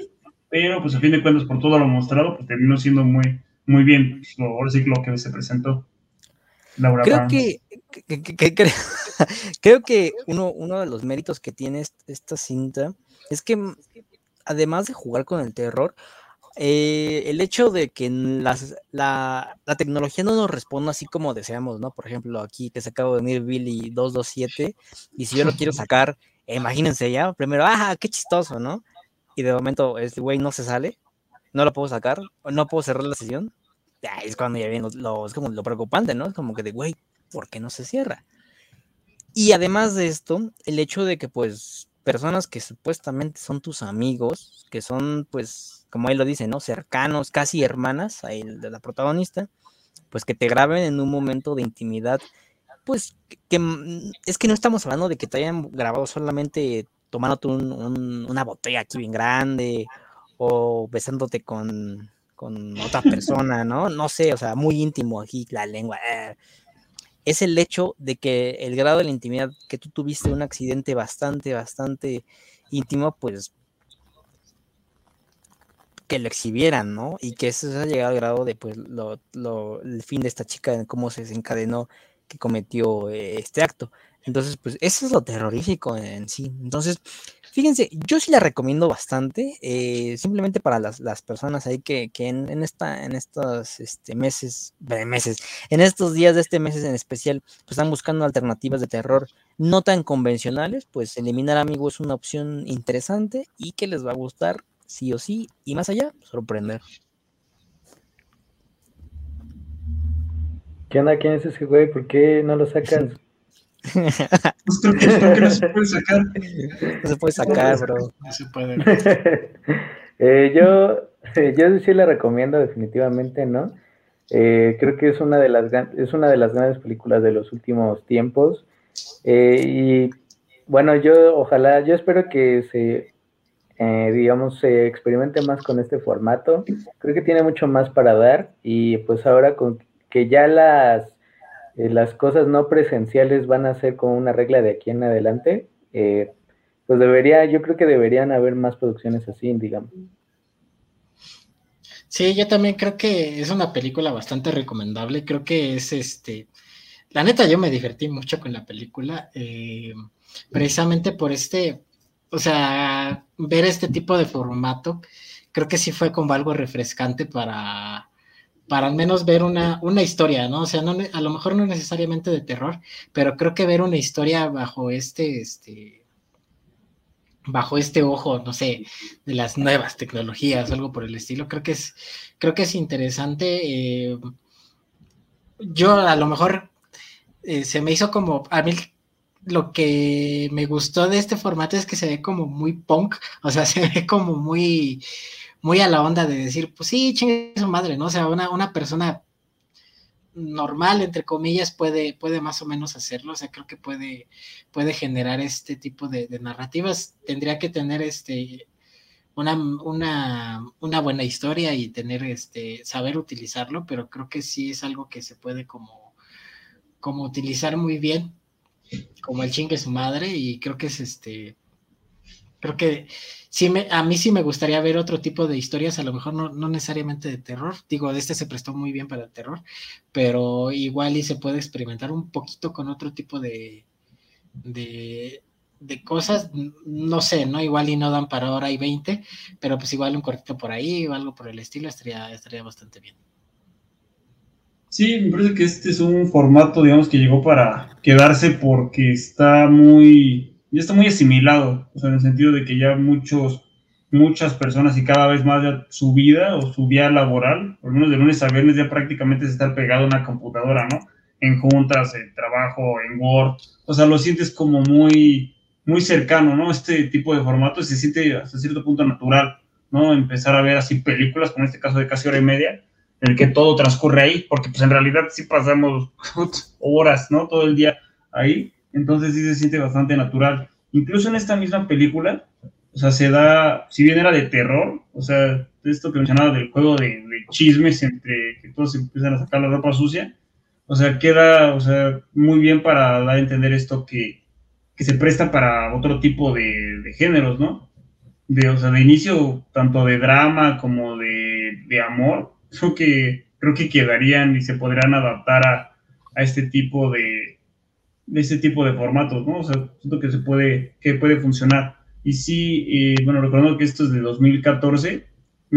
pero 0.49 0.81
pues 0.81 0.95
a 0.95 0.99
fin 0.99 1.11
de 1.11 1.21
cuentas 1.21 1.45
por 1.45 1.59
todo 1.59 1.77
lo 1.77 1.87
mostrado, 1.87 2.35
pues 2.35 2.47
terminó 2.47 2.77
siendo 2.77 3.03
muy, 3.03 3.41
muy 3.65 3.83
bien 3.83 4.21
lo, 4.37 4.45
ahora 4.45 4.71
sí 4.71 4.83
lo 4.83 5.01
que 5.03 5.17
se 5.17 5.29
presentó. 5.29 5.85
Laura 6.77 7.03
creo 7.03 7.27
que, 7.27 7.61
creo 9.61 9.81
que 9.81 10.13
uno, 10.27 10.51
uno 10.51 10.79
de 10.79 10.85
los 10.85 11.03
méritos 11.03 11.39
que 11.39 11.51
tiene 11.51 11.83
esta 12.07 12.37
cinta 12.37 12.93
es 13.29 13.41
que 13.41 13.57
además 14.45 14.85
de 14.85 14.93
jugar 14.93 15.25
con 15.25 15.41
el 15.41 15.53
terror, 15.53 15.95
eh, 16.55 17.23
el 17.27 17.41
hecho 17.41 17.69
de 17.69 17.89
que 17.89 18.09
las, 18.09 18.75
la, 18.91 19.59
la, 19.65 19.75
tecnología 19.75 20.23
no 20.23 20.35
nos 20.35 20.49
responda 20.49 20.91
así 20.91 21.05
como 21.05 21.35
deseamos, 21.35 21.79
¿no? 21.79 21.91
Por 21.91 22.07
ejemplo, 22.07 22.41
aquí 22.41 22.71
que 22.71 22.81
se 22.81 22.89
acaba 22.89 23.15
de 23.15 23.21
venir 23.21 23.41
Billy 23.41 23.91
227 23.91 24.75
y 25.15 25.25
si 25.25 25.35
yo 25.35 25.45
lo 25.45 25.51
quiero 25.51 25.71
sacar, 25.71 26.17
imagínense 26.47 27.11
ya, 27.11 27.33
primero, 27.33 27.63
ah, 27.65 27.95
qué 27.99 28.09
chistoso, 28.09 28.59
¿no? 28.59 28.83
Y 29.37 29.43
de 29.43 29.53
momento 29.53 29.99
este 29.99 30.19
güey 30.19 30.39
no 30.39 30.51
se 30.51 30.63
sale, 30.63 30.97
no 31.53 31.63
lo 31.63 31.71
puedo 31.71 31.87
sacar, 31.87 32.19
no 32.43 32.65
puedo 32.65 32.81
cerrar 32.81 33.03
la 33.03 33.13
sesión, 33.13 33.53
es 34.25 34.35
cuando 34.35 34.57
ya 34.57 34.67
viene 34.67 34.89
lo, 34.95 35.27
es 35.27 35.33
como 35.35 35.49
lo 35.49 35.61
preocupante, 35.61 36.15
¿no? 36.15 36.25
Es 36.25 36.33
como 36.33 36.55
que 36.55 36.63
de, 36.63 36.71
güey, 36.71 36.95
¿por 37.31 37.47
qué 37.47 37.59
no 37.59 37.69
se 37.69 37.85
cierra? 37.85 38.25
Y 39.35 39.51
además 39.51 39.93
de 39.93 40.07
esto, 40.07 40.51
el 40.65 40.79
hecho 40.79 41.05
de 41.05 41.19
que 41.19 41.29
pues 41.29 41.87
personas 42.03 42.47
que 42.47 42.61
supuestamente 42.61 43.39
son 43.39 43.61
tus 43.61 43.83
amigos, 43.83 44.65
que 44.71 44.81
son 44.81 45.27
pues, 45.29 45.85
como 45.91 46.09
él 46.09 46.17
lo 46.17 46.25
dice, 46.25 46.47
¿no? 46.47 46.59
Cercanos, 46.59 47.29
casi 47.29 47.63
hermanas 47.63 48.23
a 48.23 48.29
de 48.29 48.71
la 48.71 48.79
protagonista, 48.79 49.49
pues 50.09 50.25
que 50.25 50.33
te 50.33 50.47
graben 50.47 50.83
en 50.83 50.99
un 50.99 51.11
momento 51.11 51.53
de 51.53 51.61
intimidad, 51.61 52.21
pues 52.85 53.15
que 53.49 53.59
es 54.25 54.39
que 54.39 54.47
no 54.47 54.55
estamos 54.55 54.83
hablando 54.87 55.09
de 55.09 55.17
que 55.17 55.27
te 55.27 55.37
hayan 55.37 55.69
grabado 55.69 56.07
solamente 56.07 56.87
tomándote 57.09 57.47
una 57.47 58.43
botella 58.43 58.81
aquí 58.81 58.97
bien 58.97 59.11
grande 59.11 59.85
o 60.37 60.87
besándote 60.87 61.41
con, 61.41 62.09
otra 62.85 63.01
persona, 63.01 63.63
¿no? 63.63 63.89
No 63.89 64.09
sé, 64.09 64.33
o 64.33 64.37
sea, 64.37 64.55
muy 64.55 64.81
íntimo 64.81 65.21
aquí 65.21 65.47
la 65.49 65.65
lengua. 65.65 65.97
Eh. 66.09 66.35
Es 67.25 67.41
el 67.41 67.57
hecho 67.57 67.95
de 67.97 68.15
que 68.15 68.51
el 68.61 68.75
grado 68.75 68.99
de 68.99 69.05
la 69.05 69.09
intimidad 69.09 69.49
que 69.67 69.77
tú 69.77 69.89
tuviste 69.89 70.29
un 70.29 70.41
accidente 70.41 70.95
bastante, 70.95 71.53
bastante 71.53 72.23
íntimo, 72.69 73.15
pues 73.19 73.53
que 76.07 76.19
lo 76.19 76.27
exhibieran, 76.27 76.95
¿no? 76.95 77.17
Y 77.21 77.33
que 77.33 77.49
eso 77.49 77.67
ha 77.79 77.85
llegado 77.85 78.11
al 78.11 78.15
grado 78.15 78.45
de, 78.45 78.55
pues, 78.55 78.77
lo, 78.77 79.19
el 79.81 80.03
fin 80.03 80.21
de 80.21 80.29
esta 80.29 80.45
chica, 80.45 80.85
cómo 80.85 81.09
se 81.09 81.21
desencadenó 81.21 81.89
que 82.27 82.37
cometió 82.37 83.09
eh, 83.09 83.37
este 83.37 83.61
acto. 83.61 83.91
Entonces, 84.27 84.57
pues 84.57 84.77
eso 84.81 85.05
es 85.05 85.13
lo 85.13 85.23
terrorífico 85.23 85.95
en 85.95 86.27
sí. 86.27 86.51
Entonces, 86.61 86.99
fíjense, 87.53 87.89
yo 88.05 88.19
sí 88.19 88.29
la 88.29 88.41
recomiendo 88.41 88.89
bastante, 88.89 89.57
eh, 89.61 90.17
simplemente 90.17 90.59
para 90.59 90.79
las, 90.79 91.21
personas 91.21 91.65
ahí 91.65 91.79
que, 91.79 92.11
en, 92.17 92.61
esta, 92.61 93.05
en 93.05 93.13
estos 93.13 93.79
este, 93.79 94.15
meses, 94.15 94.73
meses, 94.79 95.37
en 95.69 95.79
estos 95.79 96.13
días 96.13 96.35
de 96.35 96.41
este 96.41 96.59
mes 96.59 96.75
en 96.75 96.93
especial, 96.93 97.41
pues 97.41 97.71
están 97.71 97.89
buscando 97.89 98.25
alternativas 98.25 98.81
de 98.81 98.87
terror 98.87 99.29
no 99.57 99.81
tan 99.81 100.03
convencionales, 100.03 100.85
pues 100.91 101.15
eliminar 101.15 101.57
amigos 101.57 101.95
es 101.95 101.99
una 102.01 102.13
opción 102.13 102.67
interesante 102.67 103.47
y 103.57 103.71
que 103.71 103.87
les 103.87 104.05
va 104.05 104.11
a 104.11 104.15
gustar 104.15 104.57
sí 104.85 105.13
o 105.13 105.19
sí, 105.19 105.47
y 105.63 105.75
más 105.75 105.87
allá, 105.87 106.11
sorprender. 106.19 106.81
¿Qué 110.89 110.99
onda? 110.99 111.17
¿Quién 111.17 111.33
es 111.33 111.45
ese 111.45 111.63
güey? 111.63 111.89
¿Por 111.89 112.07
qué 112.07 112.43
no 112.43 112.57
lo 112.57 112.65
sacas? 112.65 113.05
Pues 113.93 114.79
creo 114.81 115.33
que, 115.33 115.41
no 115.41 115.49
se 115.49 115.69
puede 115.69 115.85
sacar. 115.85 116.21
No 117.03 117.09
se 117.09 117.15
puede 117.15 117.31
sacar, 117.31 117.79
bro. 117.79 118.13
No 118.23 118.31
se 118.31 118.45
puede. 118.45 118.77
Eh, 120.19 120.51
yo, 120.55 121.11
yo 121.35 121.79
sí 121.79 121.93
la 121.93 122.07
recomiendo 122.07 122.57
definitivamente, 122.57 123.45
¿no? 123.45 123.71
Eh, 124.31 124.77
creo 124.79 124.97
que 124.97 125.09
es 125.09 125.21
una 125.21 125.37
de 125.37 125.47
las 125.47 125.71
es 125.95 126.13
una 126.13 126.27
de 126.27 126.37
las 126.37 126.53
grandes 126.53 126.79
películas 126.79 127.23
de 127.23 127.31
los 127.31 127.53
últimos 127.53 128.03
tiempos. 128.05 128.65
Eh, 129.23 129.61
y 129.63 130.09
bueno, 130.65 130.95
yo 130.95 131.37
ojalá, 131.37 131.81
yo 131.81 131.95
espero 131.95 132.29
que 132.29 132.63
se, 132.71 133.13
eh, 133.77 134.11
digamos, 134.11 134.59
se 134.59 134.87
experimente 134.87 135.41
más 135.41 135.63
con 135.63 135.79
este 135.79 135.99
formato. 135.99 136.65
Creo 136.99 137.15
que 137.15 137.21
tiene 137.21 137.43
mucho 137.43 137.67
más 137.67 137.89
para 137.89 138.13
dar 138.15 138.51
y 138.63 138.97
pues 138.99 139.25
ahora 139.25 139.55
con 139.55 139.79
que 140.09 140.27
ya 140.27 140.47
las, 140.47 141.13
eh, 141.77 141.89
las 141.89 142.13
cosas 142.15 142.47
no 142.47 142.69
presenciales 142.69 143.47
van 143.47 143.65
a 143.65 143.75
ser 143.75 143.95
como 143.95 144.17
una 144.17 144.33
regla 144.33 144.61
de 144.61 144.71
aquí 144.71 144.89
en 144.89 145.03
adelante, 145.03 145.69
eh, 145.93 146.33
pues 146.87 146.99
debería, 146.99 147.45
yo 147.45 147.61
creo 147.61 147.77
que 147.77 147.85
deberían 147.85 148.31
haber 148.31 148.55
más 148.55 148.77
producciones 148.77 149.27
así, 149.29 149.53
digamos. 149.53 149.91
Sí, 152.07 152.33
yo 152.35 152.47
también 152.47 152.75
creo 152.75 152.97
que 152.97 153.41
es 153.41 153.49
una 153.49 153.73
película 153.73 154.11
bastante 154.11 154.51
recomendable. 154.51 155.25
Creo 155.25 155.43
que 155.43 155.75
es 155.75 155.91
este. 155.93 156.47
La 157.11 157.23
neta, 157.23 157.47
yo 157.47 157.57
me 157.57 157.69
divertí 157.69 158.09
mucho 158.09 158.39
con 158.39 158.53
la 158.53 158.65
película. 158.65 159.29
eh, 159.33 159.93
precisamente 160.51 161.11
por 161.13 161.31
este. 161.31 161.83
O 162.31 162.39
sea, 162.39 163.25
ver 163.37 163.65
este 163.65 163.87
tipo 163.89 164.17
de 164.17 164.25
formato. 164.25 165.01
Creo 165.51 165.67
que 165.67 165.77
sí 165.77 165.91
fue 165.91 166.11
como 166.11 166.33
algo 166.33 166.53
refrescante 166.53 167.25
para. 167.25 168.06
Para 168.67 168.87
al 168.87 168.95
menos 168.95 169.25
ver 169.25 169.43
una, 169.43 169.79
una 169.81 170.01
historia, 170.01 170.49
¿no? 170.49 170.61
O 170.61 170.65
sea, 170.65 170.81
no, 170.81 170.97
a 171.13 171.21
lo 171.21 171.29
mejor 171.29 171.55
no 171.55 171.65
necesariamente 171.65 172.29
de 172.31 172.41
terror, 172.41 172.79
pero 173.13 173.37
creo 173.37 173.53
que 173.55 173.65
ver 173.65 173.81
una 173.81 173.97
historia 173.97 174.47
bajo 174.49 174.89
este, 174.91 175.39
este, 175.41 176.05
bajo 177.47 177.77
este 177.77 178.03
ojo, 178.03 178.39
no 178.39 178.53
sé, 178.53 178.85
de 179.25 179.33
las 179.35 179.57
nuevas 179.57 179.97
tecnologías 179.97 180.71
algo 180.71 180.91
por 180.91 181.03
el 181.05 181.15
estilo. 181.15 181.47
Creo 181.47 181.63
que 181.63 181.71
es, 181.73 181.95
creo 182.39 182.53
que 182.53 182.63
es 182.63 182.75
interesante. 182.75 183.59
eh, 183.63 184.19
yo 185.59 185.95
a 185.95 186.15
lo 186.15 186.25
mejor 186.27 186.69
eh, 187.43 187.65
se 187.65 187.81
me 187.81 187.91
hizo 187.91 188.11
como, 188.11 188.43
a 188.49 188.61
mí 188.61 188.73
lo 189.45 189.71
que 189.71 190.49
me 190.51 190.65
gustó 190.65 191.07
de 191.07 191.17
este 191.19 191.37
formato 191.37 191.77
es 191.77 191.85
que 191.85 191.95
se 191.95 192.07
ve 192.07 192.21
como 192.21 192.45
muy 192.47 192.73
punk, 192.73 193.15
o 193.43 193.51
sea, 193.51 193.65
se 193.65 193.81
ve 193.89 194.05
como 194.07 194.35
muy, 194.35 195.03
muy 195.67 195.81
a 195.81 195.89
la 195.89 196.01
onda 196.01 196.25
de 196.25 196.37
decir, 196.37 196.73
pues 196.73 196.87
sí, 196.87 197.13
chingue 197.13 197.53
su 197.57 197.67
madre, 197.67 197.97
¿no? 197.97 198.05
O 198.05 198.09
sea, 198.09 198.27
una, 198.29 198.49
una 198.49 198.71
persona 198.71 199.21
normal, 200.33 201.01
entre 201.01 201.23
comillas, 201.25 201.71
puede, 201.71 202.13
puede 202.13 202.39
más 202.39 202.61
o 202.61 202.65
menos 202.65 202.95
hacerlo, 202.95 203.33
o 203.33 203.35
sea, 203.35 203.51
creo 203.51 203.67
que 203.67 203.75
puede, 203.75 204.29
puede 204.71 204.93
generar 204.93 205.41
este 205.41 205.75
tipo 205.75 206.07
de, 206.07 206.29
narrativas. 206.39 207.15
Tendría 207.25 207.59
que 207.59 207.67
tener 207.67 208.01
este 208.01 208.67
una, 209.35 209.55
una, 209.55 210.65
una 210.79 211.01
buena 211.01 211.23
historia 211.23 211.73
y 211.73 211.89
tener 211.89 212.23
este 212.23 212.85
saber 212.85 213.17
utilizarlo, 213.17 213.85
pero 213.85 214.09
creo 214.09 214.29
que 214.29 214.41
sí 214.41 214.71
es 214.71 214.85
algo 214.85 215.09
que 215.09 215.21
se 215.21 215.35
puede 215.35 215.67
como, 215.67 216.15
como 217.01 217.23
utilizar 217.23 217.75
muy 217.75 217.97
bien, 217.99 218.33
como 219.21 219.43
el 219.43 219.51
chingue 219.51 219.77
su 219.77 219.91
madre, 219.91 220.29
y 220.29 220.59
creo 220.59 220.77
que 220.77 220.87
es 220.87 221.01
este 221.01 221.57
creo 222.59 222.77
que 222.77 223.07
sí 223.49 223.69
me, 223.69 223.87
a 223.89 224.03
mí 224.03 224.17
sí 224.17 224.31
me 224.31 224.43
gustaría 224.43 224.81
ver 224.81 224.97
otro 224.97 225.21
tipo 225.21 225.47
de 225.47 225.57
historias, 225.57 225.99
a 225.99 226.03
lo 226.03 226.13
mejor 226.13 226.33
no, 226.33 226.49
no 226.49 226.69
necesariamente 226.69 227.29
de 227.29 227.37
terror, 227.37 227.75
digo, 227.89 228.11
este 228.11 228.35
se 228.35 228.45
prestó 228.47 228.73
muy 228.73 228.91
bien 228.91 229.07
para 229.07 229.23
el 229.23 229.31
terror, 229.31 229.61
pero 230.11 230.71
igual 230.71 231.17
y 231.17 231.23
se 231.23 231.35
puede 231.35 231.57
experimentar 231.57 232.11
un 232.11 232.31
poquito 232.31 232.73
con 232.73 232.89
otro 232.89 233.13
tipo 233.13 233.39
de, 233.39 233.85
de, 234.53 235.43
de 235.79 236.03
cosas, 236.03 236.51
no 236.85 237.21
sé, 237.21 237.45
¿no? 237.45 237.61
Igual 237.61 237.89
y 237.89 237.95
no 237.95 238.11
dan 238.11 238.29
para 238.29 238.51
hora 238.51 238.71
y 238.71 238.77
20, 238.77 239.23
pero 239.59 239.77
pues 239.77 239.93
igual 239.93 240.15
un 240.15 240.21
cortito 240.21 240.57
por 240.57 240.71
ahí 240.71 241.07
o 241.07 241.13
algo 241.13 241.35
por 241.35 241.47
el 241.47 241.59
estilo 241.59 241.89
estaría, 241.89 242.31
estaría 242.31 242.63
bastante 242.63 242.99
bien. 242.99 243.15
Sí, 244.89 245.19
me 245.19 245.31
parece 245.31 245.53
que 245.53 245.63
este 245.63 245.89
es 245.89 245.99
un 245.99 246.27
formato, 246.27 246.81
digamos, 246.81 247.09
que 247.09 247.17
llegó 247.17 247.43
para 247.43 247.97
quedarse 248.01 248.51
porque 248.51 249.11
está 249.11 249.67
muy, 249.67 250.56
ya 250.71 250.81
está 250.81 250.93
muy 250.93 251.07
asimilado, 251.07 251.89
o 251.93 251.99
sea, 251.99 252.09
en 252.09 252.15
el 252.15 252.21
sentido 252.21 252.51
de 252.51 252.65
que 252.65 252.77
ya 252.77 252.95
muchos, 252.95 253.63
muchas 254.11 254.53
personas 254.53 254.97
y 254.97 255.03
cada 255.03 255.27
vez 255.27 255.45
más 255.45 255.63
ya 255.63 255.85
su 255.89 256.13
vida 256.13 256.55
o 256.55 256.73
su 256.73 256.87
vida 256.87 257.09
laboral, 257.09 257.77
por 257.81 257.91
lo 257.91 257.95
menos 257.95 258.09
de 258.09 258.17
lunes 258.17 258.43
a 258.43 258.47
viernes 258.47 258.75
ya 258.75 258.89
prácticamente 258.89 259.45
es 259.45 259.51
estar 259.51 259.73
pegado 259.75 260.03
a 260.03 260.07
una 260.07 260.23
computadora, 260.23 260.87
¿no? 260.91 260.99
En 261.39 261.59
juntas, 261.59 262.15
en 262.15 262.33
trabajo, 262.33 262.95
en 263.01 263.19
Word, 263.19 263.57
o 263.85 263.93
sea, 263.93 264.05
lo 264.05 264.17
sientes 264.17 264.51
como 264.51 264.81
muy, 264.81 265.55
muy 265.85 266.01
cercano, 266.01 266.55
¿no? 266.55 266.71
Este 266.71 267.03
tipo 267.05 267.35
de 267.35 267.43
formato 267.43 267.81
se 267.83 267.95
siente 267.95 268.35
hasta 268.35 268.57
cierto 268.57 268.83
punto 268.83 269.05
natural, 269.05 269.59
¿no? 269.91 270.13
Empezar 270.13 270.55
a 270.55 270.61
ver 270.61 270.77
así 270.77 270.95
películas, 270.95 271.51
como 271.51 271.63
en 271.63 271.69
este 271.69 271.79
caso 271.79 271.99
de 271.99 272.07
casi 272.07 272.27
hora 272.27 272.39
y 272.39 272.43
media, 272.43 272.83
en 273.21 273.31
el 273.31 273.37
que 273.37 273.47
todo 273.47 273.75
transcurre 273.75 274.21
ahí, 274.21 274.45
porque 274.49 274.69
pues 274.69 274.81
en 274.81 274.89
realidad 274.89 275.27
sí 275.29 275.43
pasamos 275.43 276.11
horas, 276.79 277.31
¿no? 277.31 277.47
Todo 277.47 277.63
el 277.63 277.75
día 277.75 277.97
ahí, 278.31 278.73
entonces 278.93 279.33
sí 279.33 279.43
se 279.43 279.55
siente 279.55 279.79
bastante 279.79 280.17
natural. 280.17 280.69
Incluso 280.91 281.29
en 281.29 281.35
esta 281.35 281.55
misma 281.55 281.87
película, 281.87 282.45
o 282.93 282.97
sea, 282.97 283.11
se 283.11 283.29
da, 283.29 283.87
si 283.89 284.03
bien 284.03 284.17
era 284.19 284.31
de 284.31 284.43
terror, 284.43 285.01
o 285.13 285.21
sea, 285.21 285.67
esto 285.83 286.11
que 286.11 286.19
mencionaba 286.19 286.51
del 286.51 286.71
juego 286.71 286.95
de, 286.95 287.25
chismes 287.49 288.03
entre 288.03 288.59
que 288.61 288.69
todos 288.69 288.95
empiezan 288.95 289.35
a 289.35 289.39
sacar 289.39 289.61
la 289.61 289.69
ropa 289.69 289.93
sucia, 289.93 290.35
o 290.85 290.95
sea, 290.95 291.17
queda, 291.17 291.75
o 291.75 291.79
sea, 291.79 292.19
muy 292.33 292.59
bien 292.59 292.81
para 292.81 293.19
dar 293.19 293.29
a 293.29 293.39
entender 293.39 293.71
esto 293.71 294.05
que, 294.05 294.43
que 294.95 295.03
se 295.03 295.13
presta 295.13 295.51
para 295.51 295.95
otro 295.95 296.19
tipo 296.19 296.53
de, 296.53 297.01
de 297.03 297.13
géneros, 297.13 297.59
¿no? 297.59 297.89
De, 298.47 298.67
o 298.69 298.77
sea, 298.77 298.91
de 298.91 299.01
inicio, 299.01 299.65
tanto 299.71 300.03
de 300.03 300.17
drama 300.17 300.77
como 300.77 301.17
de, 301.17 301.83
de 301.87 302.01
amor, 302.01 302.53
creo 302.79 302.95
que, 302.95 303.45
creo 303.59 303.73
que 303.73 303.89
quedarían 303.89 304.55
y 304.55 304.61
se 304.61 304.73
podrían 304.73 305.13
adaptar 305.13 305.67
a, 305.67 305.91
a 306.35 306.43
este 306.43 306.63
tipo 306.63 307.11
de, 307.11 307.56
de 308.27 308.41
este 308.41 308.57
tipo 308.57 308.85
de 308.85 308.93
formatos, 308.93 309.45
¿no? 309.47 309.59
O 309.59 309.63
sea, 309.63 309.89
siento 309.99 310.19
que 310.19 310.31
se 310.31 310.39
puede, 310.39 310.95
que 311.01 311.15
puede 311.15 311.39
funcionar. 311.39 311.97
Y 312.23 312.33
sí, 312.33 312.87
eh, 312.89 313.15
bueno, 313.23 313.41
recordando 313.41 313.77
que 313.77 313.85
esto 313.85 314.03
es 314.03 314.11
de 314.11 314.19
2014, 314.19 315.25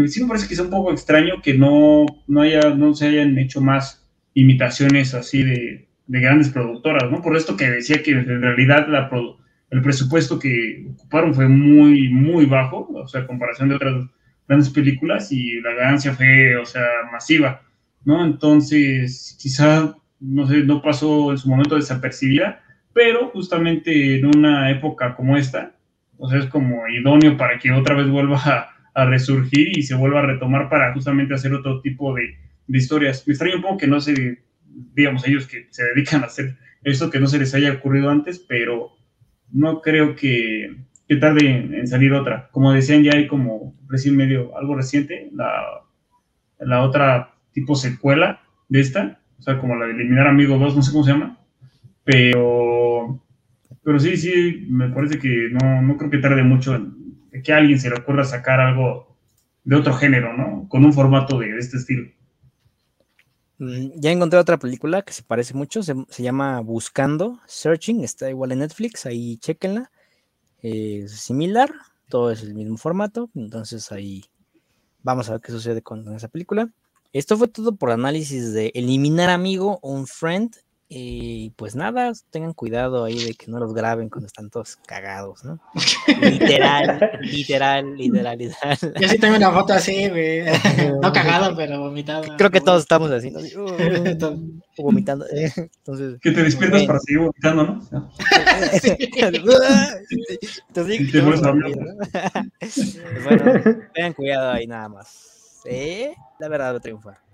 sí 0.07 0.21
me 0.21 0.27
parece 0.27 0.47
que 0.47 0.53
es 0.53 0.59
un 0.59 0.69
poco 0.69 0.91
extraño 0.91 1.41
que 1.41 1.53
no, 1.53 2.05
no, 2.27 2.41
haya, 2.41 2.75
no 2.75 2.93
se 2.93 3.07
hayan 3.07 3.37
hecho 3.37 3.61
más 3.61 4.07
imitaciones 4.33 5.13
así 5.13 5.43
de, 5.43 5.87
de 6.07 6.19
grandes 6.19 6.49
productoras, 6.49 7.09
¿no? 7.09 7.21
Por 7.21 7.35
esto 7.35 7.55
que 7.55 7.69
decía 7.69 8.03
que 8.03 8.11
en 8.11 8.41
realidad 8.41 8.87
la, 8.89 9.09
el 9.69 9.81
presupuesto 9.81 10.39
que 10.39 10.85
ocuparon 10.93 11.33
fue 11.33 11.47
muy, 11.47 12.09
muy 12.09 12.45
bajo, 12.45 12.89
o 12.93 13.07
sea, 13.07 13.21
en 13.21 13.27
comparación 13.27 13.69
de 13.69 13.75
otras 13.75 14.05
grandes 14.47 14.69
películas 14.69 15.31
y 15.31 15.61
la 15.61 15.73
ganancia 15.73 16.13
fue, 16.13 16.57
o 16.57 16.65
sea, 16.65 16.85
masiva, 17.11 17.61
¿no? 18.03 18.25
Entonces, 18.25 19.37
quizá, 19.39 19.95
no 20.21 20.47
sé, 20.47 20.63
no 20.63 20.81
pasó 20.81 21.31
en 21.31 21.37
su 21.37 21.49
momento 21.49 21.75
desapercibida, 21.75 22.63
pero 22.93 23.29
justamente 23.29 24.19
en 24.19 24.25
una 24.25 24.69
época 24.69 25.15
como 25.15 25.35
esta, 25.35 25.75
o 26.17 26.29
sea, 26.29 26.39
es 26.39 26.45
como 26.45 26.87
idóneo 26.87 27.35
para 27.35 27.57
que 27.57 27.71
otra 27.71 27.95
vez 27.95 28.07
vuelva 28.07 28.37
a, 28.93 29.05
resurgir 29.05 29.77
y 29.77 29.83
se 29.83 29.95
vuelva 29.95 30.19
a 30.19 30.25
retomar 30.25 30.69
para 30.69 30.93
justamente 30.93 31.33
hacer 31.33 31.53
otro 31.53 31.81
tipo 31.81 32.13
de, 32.13 32.37
historias. 32.67 33.25
Me 33.25 33.31
extraña 33.31 33.55
un 33.55 33.61
poco 33.61 33.77
que 33.77 33.87
no 33.87 33.99
se, 33.99 34.43
digamos, 34.93 35.27
ellos 35.27 35.47
que 35.47 35.67
se 35.71 35.83
dedican 35.85 36.23
a 36.23 36.27
hacer 36.27 36.57
esto, 36.83 37.09
que 37.09 37.19
no 37.19 37.27
se 37.27 37.39
les 37.39 37.53
haya 37.55 37.71
ocurrido 37.71 38.09
antes, 38.09 38.39
pero 38.39 38.91
no 39.51 39.81
creo 39.81 40.15
que, 40.15 40.75
que 41.07 41.15
tarde 41.15 41.49
en, 41.49 41.73
en, 41.73 41.87
salir 41.87 42.13
otra. 42.13 42.49
Como 42.51 42.71
decían, 42.73 43.03
ya 43.03 43.13
hay 43.13 43.27
como 43.27 43.75
recién 43.87 44.15
medio, 44.15 44.57
algo 44.57 44.75
reciente, 44.75 45.29
la, 45.33 45.63
la 46.59 46.83
otra 46.83 47.33
tipo 47.53 47.75
secuela 47.75 48.41
de 48.69 48.81
esta, 48.81 49.20
o 49.41 49.43
sea, 49.43 49.59
como 49.59 49.75
la 49.75 49.87
de 49.87 49.93
Eliminar 49.93 50.27
Amigo 50.27 50.59
2, 50.59 50.75
no 50.75 50.83
sé 50.83 50.91
cómo 50.91 51.03
se 51.03 51.13
llama, 51.13 51.39
pero, 52.03 53.19
pero 53.83 53.99
sí, 53.99 54.15
sí, 54.15 54.67
me 54.69 54.89
parece 54.89 55.17
que 55.17 55.49
no, 55.51 55.81
no 55.81 55.97
creo 55.97 56.11
que 56.11 56.19
tarde 56.19 56.43
mucho 56.43 56.75
en 56.75 57.41
que 57.43 57.51
a 57.51 57.57
alguien 57.57 57.79
se 57.79 57.89
le 57.89 57.95
ocurra 57.95 58.23
sacar 58.23 58.59
algo 58.59 59.17
de 59.63 59.75
otro 59.75 59.95
género, 59.95 60.37
¿no? 60.37 60.67
Con 60.69 60.85
un 60.85 60.93
formato 60.93 61.39
de, 61.39 61.57
este 61.57 61.77
estilo. 61.77 62.07
Ya 63.57 64.11
encontré 64.11 64.37
otra 64.37 64.59
película 64.59 65.01
que 65.01 65.13
se 65.13 65.23
parece 65.23 65.55
mucho, 65.55 65.81
se, 65.81 65.95
se, 66.09 66.21
llama 66.21 66.59
Buscando, 66.59 67.39
Searching, 67.47 68.03
está 68.03 68.29
igual 68.29 68.51
en 68.51 68.59
Netflix, 68.59 69.07
ahí 69.07 69.37
chequenla. 69.37 69.91
Eh, 70.61 71.01
es 71.05 71.13
similar, 71.13 71.71
todo 72.09 72.29
es 72.29 72.43
el 72.43 72.53
mismo 72.53 72.77
formato, 72.77 73.31
entonces 73.33 73.91
ahí 73.91 74.23
vamos 75.01 75.29
a 75.29 75.33
ver 75.33 75.41
qué 75.41 75.51
sucede 75.51 75.81
con 75.81 76.07
esa 76.15 76.27
película. 76.27 76.69
Esto 77.13 77.37
fue 77.37 77.49
todo 77.49 77.75
por 77.75 77.91
análisis 77.91 78.53
de 78.53 78.71
Eliminar 78.73 79.29
Amigo, 79.29 79.79
un 79.81 80.07
Friend. 80.07 80.55
Y 80.93 81.51
pues 81.51 81.73
nada, 81.73 82.11
tengan 82.31 82.51
cuidado 82.51 83.05
ahí 83.05 83.17
de 83.23 83.33
que 83.33 83.49
no 83.49 83.59
los 83.59 83.73
graben 83.73 84.09
cuando 84.09 84.27
están 84.27 84.49
todos 84.49 84.75
cagados, 84.85 85.41
¿no? 85.45 85.57
literal, 86.21 87.11
literal, 87.21 87.95
literal, 87.95 88.37
literal. 88.37 88.77
Yo 88.99 89.07
sí 89.07 89.17
tengo 89.17 89.37
una 89.37 89.51
foto 89.53 89.71
así, 89.71 90.09
güey. 90.09 90.43
No 91.01 91.13
cagado, 91.13 91.55
pero 91.55 91.79
vomitado. 91.79 92.35
Creo 92.37 92.51
que 92.51 92.59
todos 92.59 92.81
estamos 92.81 93.09
así, 93.09 93.31
¿no? 93.31 93.39
Uh, 93.39 94.61
vomitando. 94.77 95.25
Entonces, 95.31 96.19
que 96.21 96.31
te 96.31 96.43
despiertas 96.43 96.83
para 96.83 96.99
seguir 96.99 97.21
vomitando, 97.21 97.63
¿no? 97.63 98.11
Entonces, 100.67 100.99
y 100.99 101.09
te 101.09 101.21
vuelves 101.21 101.43
a 101.43 101.53
¿no? 101.53 101.69
Bueno, 103.23 103.77
tengan 103.93 104.13
cuidado 104.13 104.51
ahí 104.51 104.67
nada 104.67 104.89
más. 104.89 105.40
¿Eh? 105.65 106.15
La 106.39 106.47
verdad 106.47 106.73
va 106.73 106.77
a 106.77 106.81
triunfar. 106.81 107.30